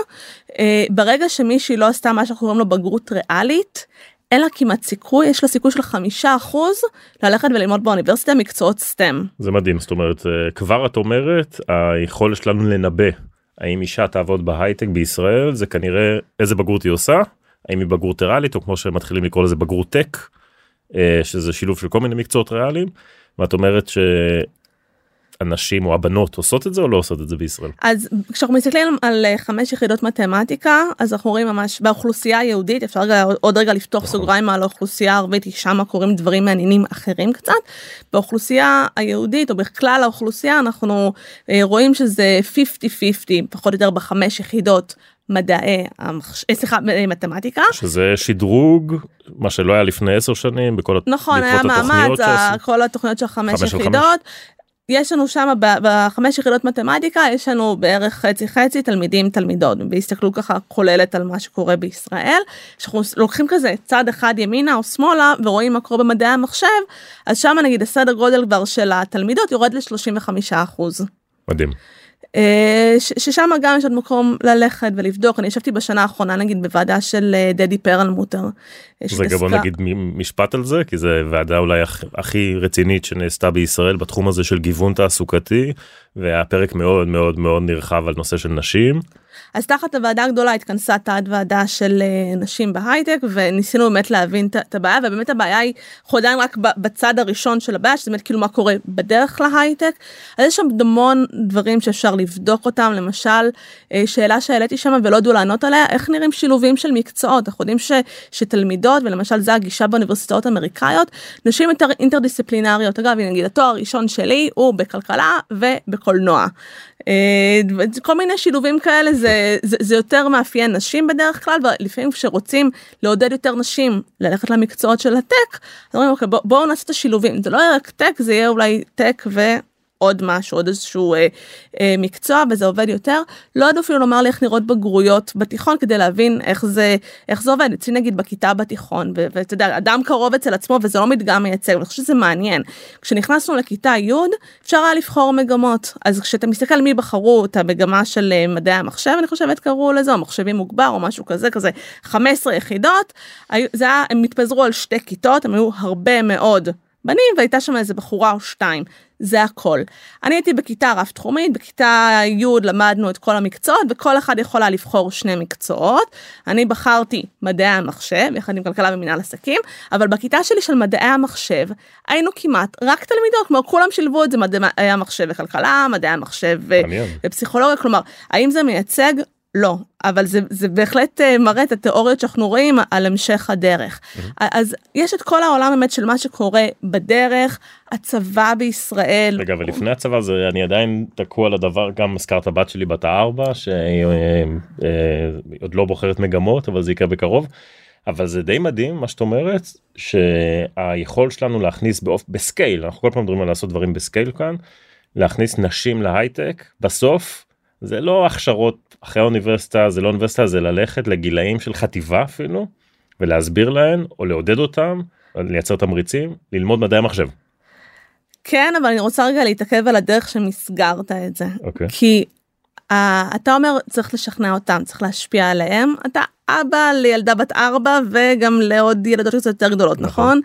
אה, 0.60 0.86
ברגע 0.90 1.30
שמישהי 1.30 1.78
לא 1.78 1.88
עשתה 1.88 2.14
מה 2.14 2.26
שאנחנו 2.26 2.40
קוראים 2.40 2.60
לו 2.60 2.66
בגרות 2.66 3.12
ריאלית 3.12 3.86
אין 4.32 4.42
לה 4.42 4.48
כמעט 4.56 4.84
סיכוי, 4.84 5.28
יש 5.28 5.44
לה 5.44 5.50
סיכוי 5.50 5.72
של 5.72 5.82
חמישה 5.82 6.36
אחוז 6.36 6.76
ללכת 7.24 7.48
וללמוד 7.56 7.84
באוניברסיטה 7.84 8.36
מקצועות 8.36 8.80
סטם. 8.80 9.24
זה 9.40 9.52
מדהים, 9.52 9.80
זאת 9.80 9.92
אומרת, 9.92 10.26
אה, 10.26 10.52
כבר 10.56 10.86
את 10.86 10.98
אומרת, 10.98 11.60
היכולת 11.68 12.38
שלנו 12.38 12.70
לנבא 12.70 13.10
האם 13.58 13.82
אישה 13.82 14.08
תעבוד 14.08 14.46
בהייטק 14.46 14.88
בישראל, 14.88 15.56
זה 15.56 15.66
כנראה 15.66 16.18
איזה 16.40 16.56
בגרות 16.56 16.84
היא 16.84 16.92
עושה, 16.92 17.22
האם 17.70 17.80
היא 17.80 17.88
בגרות 17.88 18.22
ריאלית, 18.22 18.56
או 18.56 18.62
כמו 18.62 18.78
שמתחילים 18.78 19.24
לקרוא 19.24 19.44
לזה 19.44 19.56
בגרות 19.56 19.90
טק, 19.90 20.18
אה, 20.96 21.20
שזה 21.24 21.54
שילוב 21.54 21.80
של 21.80 21.88
כל 21.88 22.00
מיני 22.00 22.16
מקצועות 22.16 22.52
ריאליים, 22.52 22.88
ואת 23.40 23.54
אומרת 23.54 23.88
ש... 23.88 23.98
הנשים 25.42 25.86
או 25.86 25.94
הבנות 25.94 26.36
עושות 26.36 26.68
את 26.68 26.74
זה 26.74 26.82
או 26.82 26.88
לא 26.88 26.98
עושות 26.98 27.22
את 27.22 27.30
זה 27.30 27.36
בישראל? 27.36 27.72
אז 27.82 28.10
כשאנחנו 28.34 28.56
מסתכלים 28.56 28.98
על 29.02 29.26
אה, 29.26 29.38
חמש 29.38 29.74
יחידות 29.74 30.04
מתמטיקה 30.04 30.84
אז 31.00 31.14
אנחנו 31.14 31.30
רואים 31.30 31.48
ממש 31.48 31.82
באוכלוסייה 31.82 32.40
היהודית 32.40 32.84
אפשר 32.84 33.00
רגע, 33.00 33.26
עוד 33.42 33.58
רגע 33.58 33.74
לפתוח 33.74 34.04
נכון. 34.04 34.20
סוגריים 34.20 34.50
על 34.50 34.62
האוכלוסייה 34.62 35.14
הערבית 35.14 35.46
שם 35.50 35.84
קורים 35.88 36.16
דברים 36.16 36.46
מעניינים 36.46 36.84
אחרים 36.92 37.34
קצת. 37.34 37.54
באוכלוסייה 38.14 38.88
היהודית 38.96 39.52
או 39.52 39.56
בכלל 39.56 40.00
האוכלוסייה 40.04 40.60
אנחנו 40.60 41.14
אה, 41.50 41.60
רואים 41.64 41.94
שזה 41.94 42.40
50-50 42.54 42.58
פחות 43.50 43.74
או 43.74 43.76
יותר 43.76 43.90
בחמש 43.90 44.40
יחידות 44.40 44.96
מדעי 45.30 45.86
המחש... 46.00 46.46
אה, 46.50 46.56
סליחה 46.56 46.78
מתמטיקה 47.08 47.62
שזה 47.72 48.14
שדרוג 48.16 48.96
מה 49.36 49.50
שלא 49.50 49.74
היה 49.74 49.84
לפני 49.84 50.16
עשר 50.16 50.34
שנים 50.34 50.76
בכל 50.76 51.00
נכון 51.08 51.44
היה 51.44 51.64
מאמץ 51.64 52.20
כל 52.62 52.82
התוכניות 52.82 53.18
של 53.18 53.28
חמש 53.28 53.62
יחידות 53.62 54.20
יש 54.90 55.12
לנו 55.12 55.28
שם 55.28 55.54
בחמש 55.60 56.38
יחידות 56.38 56.66
מתמטיקה 56.66 57.22
יש 57.32 57.48
לנו 57.48 57.78
בערך 57.78 58.14
חצי 58.14 58.48
חצי 58.48 58.82
תלמידים 58.82 59.30
תלמידות 59.30 59.78
בהסתכלות 59.78 60.36
ככה 60.36 60.58
כוללת 60.68 61.16
על 61.16 61.24
מה 61.24 61.40
שקורה 61.40 61.76
בישראל. 61.76 62.40
שאנחנו 62.78 63.02
לוקחים 63.18 63.46
כזה 63.50 63.74
צד 63.86 64.10
אחד 64.10 64.34
ימינה 64.38 64.76
או 64.76 64.84
שמאלה 64.84 65.34
ורואים 65.44 65.74
מה 65.74 65.82
קורה 65.82 66.04
במדעי 66.04 66.30
המחשב 66.30 66.68
אז 67.26 67.38
שם 67.38 67.58
נגיד 67.64 67.82
הסדר 67.82 68.14
גודל 68.14 68.46
כבר 68.46 68.66
של 68.66 68.92
התלמידות 68.94 69.52
יורד 69.52 69.74
ל-35 69.74 70.30
אחוז. 70.52 71.06
מדהים. 71.50 71.72
אה, 72.36 72.96
ששם 73.00 73.50
גם 73.62 73.76
יש 73.78 73.84
עוד 73.84 73.94
מקום 73.94 74.38
ללכת 74.44 74.92
ולבדוק 74.96 75.40
אני 75.40 75.48
ישבתי 75.48 75.72
בשנה 75.72 76.02
האחרונה 76.02 76.36
נגיד 76.36 76.62
בוועדה 76.62 77.02
של 77.02 77.36
אה, 77.36 77.52
דדי 77.54 77.78
פרלמוטר. 77.78 78.44
רגע 79.20 79.38
בוא 79.38 79.50
נגיד 79.50 79.78
משפט 80.16 80.56
על 80.56 80.64
זה 80.64 80.84
כי 80.88 80.98
זה 80.98 81.22
ועדה 81.32 81.58
אולי 81.58 81.82
הכי 82.16 82.56
רצינית 82.56 83.06
שנעשתה 83.06 83.52
בישראל 83.52 83.96
בתחום 83.96 84.28
הזה 84.28 84.44
של 84.44 84.60
גיוון 84.60 84.94
תעסוקתי 84.94 85.74
והיה 86.16 86.46
פרק 86.46 86.76
מאוד 86.76 87.08
מאוד 87.08 87.40
מאוד 87.40 87.64
נרחב 87.64 88.08
על 88.08 88.14
נושא 88.18 88.38
של 88.38 88.50
נשים. 88.50 89.00
אז 89.54 89.66
תחת 89.66 89.96
הוועדה 89.96 90.24
הגדולה 90.24 90.54
התכנסה 90.54 90.98
תת 90.98 91.24
ועדה 91.28 91.68
של 91.68 92.02
אה, 92.02 92.36
נשים 92.36 92.74
בהייטק 92.74 93.20
וניסינו 93.30 93.84
באמת 93.84 94.12
להבין 94.12 94.48
את 94.56 94.76
הבעיה 94.76 94.98
ובאמת 95.04 95.30
הבעיה 95.30 95.58
היא 95.58 95.74
אנחנו 96.06 96.18
עדיין 96.18 96.40
רק 96.40 96.58
בצד 96.58 97.20
הראשון 97.20 97.60
של 97.60 97.76
הבעיה 97.76 97.98
שזה 97.98 98.12
באמת 98.12 98.22
כאילו 98.22 98.40
מה 98.40 98.48
קורה 98.48 98.76
בדרך 98.86 99.42
להייטק. 99.42 99.96
אז 100.38 100.46
יש 100.46 100.56
שם 100.56 100.68
המון 100.94 101.26
דברים 101.48 101.82
שאפשר 101.82 102.16
לבדוק 102.16 102.66
אותם 102.66 102.94
למשל 102.96 103.50
אה, 103.94 104.04
שאלה 104.06 104.42
שהעליתי 104.42 104.78
שם 104.78 104.94
ולא 105.04 105.18
ידעו 105.18 105.34
לענות 105.34 105.64
עליה 105.64 105.86
איך 105.90 106.10
נראים 106.10 106.32
שילובים 106.32 106.78
של 106.78 106.92
מקצועות? 106.92 107.48
אנחנו 107.48 107.64
יודעים 107.64 107.80
ש, 107.80 107.92
שתלמידות 108.32 109.04
ולמשל 109.04 109.40
זה 109.40 109.54
הגישה 109.54 109.88
באוניברסיטאות 109.88 110.48
אמריקאיות 110.48 111.12
נשים 111.46 111.70
יותר 111.70 111.88
אינטרדיסציפלינריות. 112.00 113.00
אגב 113.00 113.18
נגיד 113.18 113.46
התואר 113.46 113.66
הראשון 113.66 114.08
שלי 114.08 114.50
הוא 114.56 114.74
בכלכלה 114.74 115.40
ובקולנוע. 115.52 116.48
אה, 117.08 117.62
כל 118.04 118.18
מיני 118.18 118.38
שילובים 118.38 118.80
כאלה 118.80 119.14
זה, 119.14 119.43
זה, 119.64 119.78
זה 119.82 119.96
יותר 119.96 120.28
מאפיין 120.28 120.76
נשים 120.76 121.08
בדרך 121.08 121.46
כלל 121.46 121.60
ולפעמים 121.64 122.12
כשרוצים 122.12 122.72
לעודד 123.04 123.32
יותר 123.32 123.56
נשים 123.56 124.02
ללכת 124.20 124.50
למקצועות 124.50 125.00
של 125.00 125.16
הטק, 125.16 125.54
אז 125.54 125.96
אומרים 125.96 126.12
אוקיי 126.12 126.28
בואו 126.28 126.42
בוא 126.46 126.66
נעשה 126.66 126.84
את 126.84 126.90
השילובים. 126.90 127.44
זה 127.44 127.50
לא 127.50 127.58
יהיה 127.58 127.76
רק 127.76 127.90
טק 127.90 128.14
זה 128.20 128.34
יהיה 128.34 128.48
אולי 128.48 128.84
טק 128.96 129.24
ו... 129.28 129.42
עוד 130.04 130.22
משהו 130.24 130.58
עוד 130.58 130.68
איזשהו 130.68 131.14
אה, 131.14 131.28
אה, 131.80 131.96
מקצוע 131.98 132.44
וזה 132.50 132.66
עובד 132.66 132.90
יותר. 132.90 133.22
לא 133.56 133.66
יודע 133.66 133.80
אפילו 133.80 134.00
לומר 134.00 134.22
לי 134.22 134.28
איך 134.28 134.44
נראות 134.44 134.68
בגרויות 134.68 135.32
בתיכון 135.36 135.78
כדי 135.80 135.98
להבין 135.98 136.42
איך 136.44 136.66
זה 136.66 136.96
איך 137.30 137.42
זה 137.42 137.52
עובד. 137.52 137.70
אצלי 137.74 137.94
נגיד 137.94 138.18
בכיתה 138.18 138.54
בתיכון 138.54 139.14
ואתה 139.16 139.54
יודע 139.54 139.78
אדם 139.78 140.02
קרוב 140.06 140.34
אצל 140.34 140.54
עצמו 140.54 140.80
וזה 140.82 141.00
לא 141.00 141.08
מדגם 141.08 141.44
מייצג 141.44 141.76
אני 141.76 141.86
חושבת 141.86 142.06
שזה 142.06 142.14
מעניין. 142.14 142.62
כשנכנסנו 143.02 143.56
לכיתה 143.56 143.94
י' 143.98 144.14
אפשר 144.64 144.78
היה 144.78 144.96
לבחור 144.96 145.34
מגמות. 145.34 145.94
אז 146.06 146.20
כשאתה 146.20 146.48
מסתכל 146.48 146.82
מי 146.82 146.94
בחרו 146.94 147.46
את 147.46 147.58
המגמה 147.58 148.06
של 148.06 148.34
אה, 148.34 148.48
מדעי 148.48 148.74
המחשב 148.74 149.16
אני 149.20 149.28
חושבת 149.28 149.60
קראו 149.60 149.92
לזה 149.92 150.14
או 150.14 150.18
מחשבים 150.18 150.56
מוגבר 150.56 150.88
או 150.88 151.00
משהו 151.00 151.26
כזה 151.26 151.50
כזה 151.50 151.70
15 152.04 152.54
יחידות. 152.56 153.14
זה 153.74 153.86
היה 153.86 154.04
הם 154.10 154.24
התפזרו 154.24 154.64
על 154.64 154.72
שתי 154.72 155.00
כיתות 155.00 155.46
הם 155.46 155.54
היו 155.54 155.70
הרבה 155.78 156.22
מאוד 156.22 156.70
בנים 157.06 157.34
והייתה 157.38 157.62
שם 157.62 157.78
איזה 157.78 157.94
בחורה 157.94 158.32
או 158.32 158.40
שתיים 158.40 158.84
זה 159.24 159.44
הכל. 159.44 159.80
אני 160.24 160.36
הייתי 160.36 160.54
בכיתה 160.54 160.94
רב 160.98 161.12
תחומית 161.14 161.54
בכיתה 161.54 162.22
י' 162.26 162.46
למדנו 162.64 163.10
את 163.10 163.18
כל 163.18 163.36
המקצועות 163.36 163.82
וכל 163.90 164.18
אחד 164.18 164.40
יכולה 164.40 164.70
לבחור 164.70 165.12
שני 165.12 165.36
מקצועות. 165.36 166.16
אני 166.48 166.66
בחרתי 166.66 167.24
מדעי 167.42 167.68
המחשב 167.68 168.30
יחד 168.36 168.58
עם 168.58 168.64
כלכלה 168.64 168.94
ומנהל 168.94 169.20
עסקים 169.20 169.60
אבל 169.92 170.08
בכיתה 170.08 170.44
שלי 170.44 170.62
של 170.62 170.76
מדעי 170.76 171.06
המחשב 171.06 171.68
היינו 172.08 172.32
כמעט 172.36 172.78
רק 172.84 173.04
תלמידות 173.04 173.48
כלומר 173.48 173.64
כולם 173.64 173.88
שילבו 173.92 174.24
את 174.24 174.32
זה 174.32 174.38
מדעי 174.38 174.90
המחשב 174.90 175.26
וכלכלה 175.30 175.88
מדעי 175.92 176.12
המחשב 176.12 176.62
ופסיכולוגיה 177.24 177.78
כלומר 177.78 178.00
האם 178.32 178.52
זה 178.52 178.64
מייצג 178.64 179.14
לא, 179.56 179.76
אבל 180.04 180.26
זה, 180.26 180.40
זה 180.50 180.68
בהחלט 180.68 181.22
אה, 181.22 181.38
מראה 181.38 181.64
את 181.64 181.72
התיאוריות 181.72 182.20
שאנחנו 182.20 182.48
רואים 182.48 182.78
על 182.92 183.06
המשך 183.06 183.50
הדרך. 183.50 184.00
Mm-hmm. 184.00 184.48
אז 184.52 184.76
יש 184.96 185.14
את 185.14 185.22
כל 185.22 185.44
העולם 185.44 185.70
באמת 185.70 185.92
של 185.92 186.06
מה 186.06 186.18
שקורה 186.18 186.66
בדרך, 186.84 187.60
הצבא 187.92 188.54
בישראל. 188.58 189.38
רגע, 189.40 189.56
ולפני 189.60 189.92
הצבא 189.92 190.22
זה 190.22 190.34
אני 190.52 190.64
עדיין 190.64 191.06
תקוע 191.16 191.48
על 191.48 191.54
הדבר, 191.54 191.90
גם 191.96 192.16
הזכרת 192.16 192.48
בת 192.48 192.70
שלי 192.70 192.86
בת 192.86 193.06
הארבע, 193.06 193.54
שהיא 193.54 194.06
אה, 194.06 194.44
אה, 194.84 195.30
עוד 195.62 195.76
לא 195.76 195.86
בוחרת 195.86 196.20
מגמות, 196.20 196.70
אבל 196.70 196.82
זה 196.82 196.92
יקרה 196.92 197.08
בקרוב. 197.08 197.48
אבל 198.08 198.28
זה 198.28 198.42
די 198.42 198.60
מדהים 198.60 198.96
מה 198.96 199.08
שאת 199.08 199.22
אומרת, 199.22 199.68
שהיכול 199.96 201.30
שלנו 201.30 201.60
להכניס 201.60 202.02
באופ... 202.02 202.24
בסקייל, 202.30 202.86
אנחנו 202.86 203.02
כל 203.02 203.10
פעם 203.14 203.24
מדברים 203.24 203.42
על 203.42 203.48
לעשות 203.48 203.70
דברים 203.70 203.94
בסקייל 203.94 204.32
כאן, 204.32 204.56
להכניס 205.16 205.58
נשים 205.60 206.02
להייטק, 206.02 206.66
בסוף 206.82 207.46
זה 207.82 208.02
לא 208.02 208.26
הכשרות 208.26 208.93
אחרי 209.04 209.22
האוניברסיטה 209.22 209.90
זה 209.90 210.02
לא 210.02 210.08
אוניברסיטה 210.08 210.48
זה 210.48 210.62
ללכת 210.62 211.08
לגילאים 211.08 211.60
של 211.60 211.74
חטיבה 211.74 212.24
אפילו 212.24 212.68
ולהסביר 213.20 213.70
להן 213.70 214.06
או 214.20 214.26
לעודד 214.26 214.60
אותם 214.60 215.02
לייצר 215.36 215.76
תמריצים 215.76 216.36
ללמוד 216.54 216.80
מדעי 216.80 217.00
המחשב. 217.00 217.28
כן 218.44 218.74
אבל 218.82 218.90
אני 218.90 219.00
רוצה 219.00 219.28
רגע 219.28 219.44
להתעכב 219.44 219.88
על 219.88 219.96
הדרך 219.96 220.30
שמסגרת 220.30 221.12
את 221.12 221.36
זה 221.36 221.46
okay. 221.46 221.66
אוקיי. 221.66 221.88
כי 221.90 222.26
uh, 222.92 222.96
אתה 223.36 223.56
אומר 223.56 223.78
צריך 223.90 224.14
לשכנע 224.14 224.54
אותם 224.54 224.82
צריך 224.86 225.02
להשפיע 225.02 225.50
עליהם 225.50 225.94
אתה 226.06 226.22
אבא 226.50 226.92
לילדה 227.02 227.36
בת 227.36 227.52
ארבע 227.52 228.00
וגם 228.12 228.60
לעוד 228.62 229.08
ילדות 229.08 229.36
קצת 229.36 229.46
יותר 229.46 229.70
גדולות 229.70 230.02
נכון. 230.02 230.08
נכון? 230.08 230.42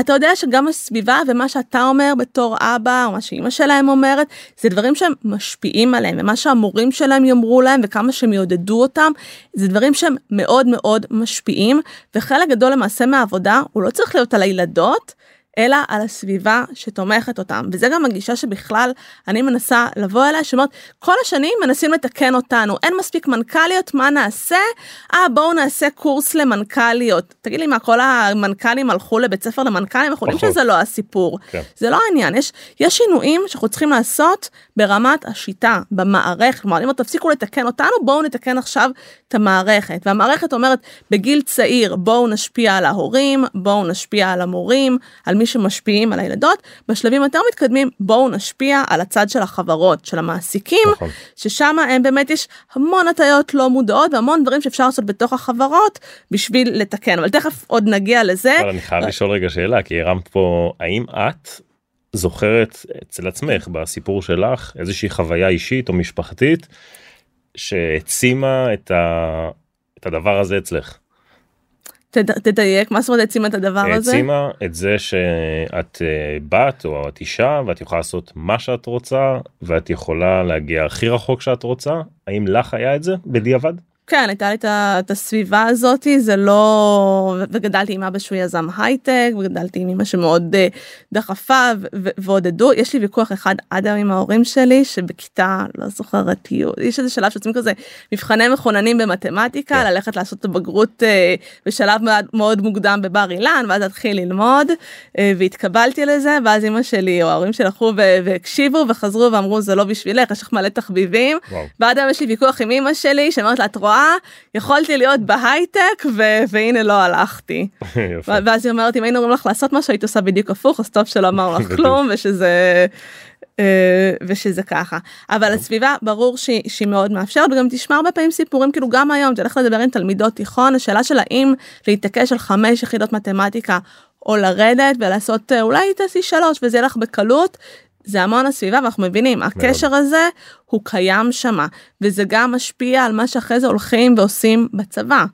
אתה 0.00 0.12
יודע 0.12 0.36
שגם 0.36 0.68
הסביבה 0.68 1.18
ומה 1.28 1.48
שאתה 1.48 1.88
אומר 1.88 2.12
בתור 2.18 2.56
אבא 2.60 3.04
או 3.06 3.12
מה 3.12 3.20
שאימא 3.20 3.50
שלהם 3.50 3.88
אומרת 3.88 4.26
זה 4.60 4.68
דברים 4.68 4.94
שהם 4.94 5.12
משפיעים 5.24 5.94
עליהם 5.94 6.16
ומה 6.20 6.36
שהמורים 6.36 6.92
שלהם 6.92 7.24
יאמרו 7.24 7.62
להם 7.62 7.80
וכמה 7.84 8.12
שהם 8.12 8.32
יעודדו 8.32 8.82
אותם 8.82 9.12
זה 9.54 9.68
דברים 9.68 9.94
שהם 9.94 10.14
מאוד 10.30 10.66
מאוד 10.66 11.06
משפיעים 11.10 11.80
וחלק 12.14 12.48
גדול 12.48 12.72
למעשה 12.72 13.06
מהעבודה 13.06 13.62
הוא 13.72 13.82
לא 13.82 13.90
צריך 13.90 14.14
להיות 14.14 14.34
על 14.34 14.42
הילדות 14.42 15.14
אלא 15.58 15.76
על 15.88 16.02
הסביבה 16.02 16.64
שתומכת 16.74 17.38
אותם. 17.38 17.64
וזה 17.72 17.88
גם 17.88 18.04
הגישה 18.04 18.36
שבכלל 18.36 18.92
אני 19.28 19.42
מנסה 19.42 19.86
לבוא 19.96 20.26
אליה 20.28 20.44
שאומרת 20.44 20.68
כל 20.98 21.12
השנים 21.22 21.52
מנסים 21.64 21.92
לתקן 21.92 22.34
אותנו 22.34 22.76
אין 22.82 22.94
מספיק 22.98 23.26
מנכ"ליות 23.26 23.94
מה 23.94 24.10
נעשה? 24.10 24.56
אה 25.14 25.26
בואו 25.34 25.52
נעשה 25.52 25.90
קורס 25.90 26.34
למנכ"ליות. 26.34 27.34
תגיד 27.40 27.60
לי 27.60 27.66
מה 27.66 27.78
כל 27.78 28.00
המנכ"לים 28.00 28.90
הלכו 28.90 29.18
לבית 29.18 29.44
ספר 29.44 29.62
למנכ"לים? 29.62 30.10
אנחנו 30.12 30.26
יודעים 30.26 30.50
שזה 30.50 30.64
לא 30.64 30.72
הסיפור. 30.72 31.38
כן. 31.50 31.62
זה 31.76 31.90
לא 31.90 31.98
העניין. 32.08 32.34
יש 32.34 32.52
יש 32.80 32.96
שינויים 32.96 33.42
שאנחנו 33.46 33.68
צריכים 33.68 33.90
לעשות 33.90 34.48
ברמת 34.76 35.24
השיטה 35.24 35.80
במערכת. 35.90 36.60
כלומר 36.60 36.84
אם 36.84 36.92
תפסיקו 36.92 37.30
לתקן 37.30 37.66
אותנו 37.66 37.88
בואו 38.04 38.22
נתקן 38.22 38.58
עכשיו 38.58 38.90
את 39.28 39.34
המערכת. 39.34 40.02
והמערכת 40.06 40.52
אומרת 40.52 40.78
בגיל 41.10 41.42
צעיר 41.42 41.96
בואו 41.96 42.28
נשפיע 42.28 42.76
על 42.76 42.84
ההורים 42.84 43.44
בואו 43.54 43.86
נשפיע 43.86 44.30
על 44.30 44.40
המורים 44.40 44.98
על 45.26 45.39
מי 45.40 45.46
שמשפיעים 45.46 46.12
על 46.12 46.20
הילדות 46.20 46.62
בשלבים 46.88 47.22
יותר 47.22 47.38
מתקדמים 47.48 47.90
בואו 48.00 48.28
נשפיע 48.28 48.82
על 48.88 49.00
הצד 49.00 49.28
של 49.28 49.38
החברות 49.38 50.04
של 50.04 50.18
המעסיקים 50.18 50.88
נכון. 50.92 51.08
ששם 51.36 51.76
הם 51.90 52.02
באמת 52.02 52.30
יש 52.30 52.48
המון 52.74 53.08
הטיות 53.08 53.54
לא 53.54 53.70
מודעות 53.70 54.14
והמון 54.14 54.42
דברים 54.42 54.60
שאפשר 54.60 54.86
לעשות 54.86 55.06
בתוך 55.06 55.32
החברות 55.32 55.98
בשביל 56.30 56.80
לתקן 56.80 57.18
אבל 57.18 57.28
תכף 57.28 57.64
עוד 57.66 57.88
נגיע 57.88 58.24
לזה. 58.24 58.60
אבל 58.60 58.68
אני 58.68 58.80
חייב 58.80 59.04
לשאול 59.04 59.30
רגע 59.30 59.50
שאלה 59.50 59.82
כי 59.82 60.00
הרמת 60.00 60.28
פה 60.28 60.72
האם 60.80 61.04
את 61.10 61.48
זוכרת 62.12 62.86
אצל 63.02 63.28
עצמך 63.28 63.68
בסיפור 63.68 64.22
שלך 64.22 64.72
איזושהי 64.78 65.10
חוויה 65.10 65.48
אישית 65.48 65.88
או 65.88 65.94
משפחתית 65.94 66.68
שהעצימה 67.54 68.74
את, 68.74 68.90
ה... 68.90 69.50
את 69.98 70.06
הדבר 70.06 70.40
הזה 70.40 70.58
אצלך. 70.58 70.98
תדייק 72.42 72.90
מה 72.90 73.00
זאת 73.00 73.08
אומרת 73.08 73.20
העצימה 73.20 73.48
את 73.48 73.54
הדבר 73.54 73.92
הזה? 73.92 74.10
העצימה 74.10 74.50
את 74.64 74.74
זה 74.74 74.98
שאת 74.98 76.02
אה, 76.02 76.38
בת 76.48 76.84
או 76.84 77.08
את 77.08 77.20
אישה 77.20 77.60
ואת 77.66 77.80
יכולה 77.80 77.98
לעשות 77.98 78.32
מה 78.34 78.58
שאת 78.58 78.86
רוצה 78.86 79.38
ואת 79.62 79.90
יכולה 79.90 80.42
להגיע 80.42 80.84
הכי 80.84 81.08
רחוק 81.08 81.40
שאת 81.40 81.62
רוצה 81.62 82.00
האם 82.26 82.46
לך 82.46 82.74
היה 82.74 82.96
את 82.96 83.02
זה 83.02 83.14
בדיעבד? 83.26 83.74
כן 84.10 84.24
הייתה 84.28 84.50
לי 84.50 84.56
את 84.64 85.10
הסביבה 85.10 85.62
הזאתי 85.62 86.20
זה 86.20 86.36
לא 86.36 87.36
וגדלתי 87.50 87.92
עם 87.92 88.02
אבא 88.02 88.18
שהוא 88.18 88.38
יזם 88.38 88.66
הייטק 88.76 89.32
וגדלתי 89.38 89.80
עם 89.80 89.88
אמא 89.88 90.04
שמאוד 90.04 90.54
אה, 90.54 90.68
דחפה 91.12 91.70
ועודדו 91.92 92.72
יש 92.72 92.92
לי 92.92 92.98
ויכוח 93.00 93.32
אחד 93.32 93.54
עד 93.70 93.86
היום 93.86 93.98
עם 93.98 94.10
ההורים 94.10 94.44
שלי 94.44 94.84
שבכיתה 94.84 95.64
לא 95.78 95.88
זוכרת 95.88 96.48
יש 96.80 96.98
איזה 96.98 97.10
שלב 97.10 97.30
שעושים 97.30 97.52
כזה 97.52 97.72
מבחני 98.12 98.48
מכוננים 98.48 98.98
במתמטיקה 98.98 99.74
yeah. 99.74 99.84
כן. 99.84 99.90
ללכת 99.92 100.16
לעשות 100.16 100.38
את 100.38 100.44
הבגרות 100.44 101.02
אה, 101.02 101.34
בשלב 101.66 102.02
מאוד, 102.02 102.24
מאוד 102.34 102.62
מוקדם 102.62 103.00
בבר 103.02 103.30
אילן 103.30 103.64
ואז 103.68 103.82
להתחיל 103.82 104.16
ללמוד 104.16 104.68
אה, 105.18 105.32
והתקבלתי 105.38 106.06
לזה 106.06 106.38
ואז 106.44 106.64
אמא 106.64 106.82
שלי 106.82 107.22
או 107.22 107.28
ההורים 107.28 107.52
שלי 107.52 107.66
הלכו 107.66 107.92
והקשיבו 107.96 108.84
וחזרו 108.88 109.32
ואמרו 109.32 109.60
זה 109.60 109.74
לא 109.74 109.84
בשבילך 109.84 110.30
יש 110.30 110.42
לך 110.42 110.52
מלא 110.52 110.68
תחביבים 110.68 111.38
ועד 111.80 111.98
היום 111.98 112.10
יש 112.10 112.20
לי 112.20 112.26
ויכוח 112.26 112.60
עם 112.60 112.70
אמא 112.70 112.94
שלי 112.94 113.32
שאומרת 113.32 113.58
לה 113.58 113.64
את 113.64 113.76
רואה 113.76 113.99
יכולתי 114.54 114.96
להיות 114.96 115.20
בהייטק 115.20 116.04
ו- 116.16 116.42
והנה 116.48 116.82
לא 116.82 116.92
הלכתי. 116.92 117.68
ואז 118.44 118.66
היא 118.66 118.72
אומרת 118.72 118.96
אם 118.96 119.02
היינו 119.02 119.18
אומרים 119.18 119.34
לך 119.34 119.46
לעשות 119.46 119.72
משהו 119.72 119.92
היית 119.92 120.02
עושה 120.02 120.20
בדיוק 120.20 120.50
הפוך 120.50 120.80
אז 120.80 120.90
טוב 120.90 121.04
שלא 121.04 121.28
אמר 121.28 121.58
לך 121.58 121.66
כלום 121.76 122.08
ושזה. 122.12 122.86
אה, 123.60 124.12
ושזה 124.26 124.62
ככה 124.62 124.98
אבל 125.30 125.52
הסביבה 125.52 125.94
ברור 126.02 126.36
שהיא, 126.36 126.62
שהיא 126.68 126.88
מאוד 126.88 127.12
מאפשרת 127.12 127.52
וגם 127.52 127.68
תשמע 127.70 127.96
הרבה 127.96 128.12
פעמים 128.12 128.30
סיפורים 128.30 128.72
כאילו 128.72 128.88
גם 128.88 129.10
היום 129.10 129.34
תלך 129.34 129.56
לדבר 129.56 129.78
עם 129.78 129.90
תלמידות 129.90 130.34
תיכון 130.34 130.74
השאלה 130.74 131.04
של 131.04 131.18
האם 131.18 131.54
להתעקש 131.88 132.32
על 132.32 132.38
חמש 132.38 132.82
יחידות 132.82 133.12
מתמטיקה 133.12 133.78
או 134.26 134.36
לרדת 134.36 134.96
ולעשות 135.00 135.52
אה, 135.52 135.62
אולי 135.62 135.94
תעשי 135.94 136.22
שלוש 136.22 136.58
וזה 136.62 136.76
יהיה 136.76 136.86
לך 136.86 136.96
בקלות 136.96 137.56
זה 138.04 138.22
המון 138.22 138.46
הסביבה 138.46 138.78
ואנחנו 138.82 139.02
מבינים 139.02 139.42
הקשר 139.42 139.94
הזה 139.94 140.28
הוא 140.66 140.80
קיים 140.84 141.32
שמה 141.32 141.66
וזה 142.00 142.24
גם 142.26 142.52
משפיע 142.52 143.04
על 143.04 143.12
מה 143.12 143.26
שאחרי 143.26 143.60
זה 143.60 143.66
הולכים 143.66 144.14
ועושים 144.18 144.68
בצבא. 144.72 145.24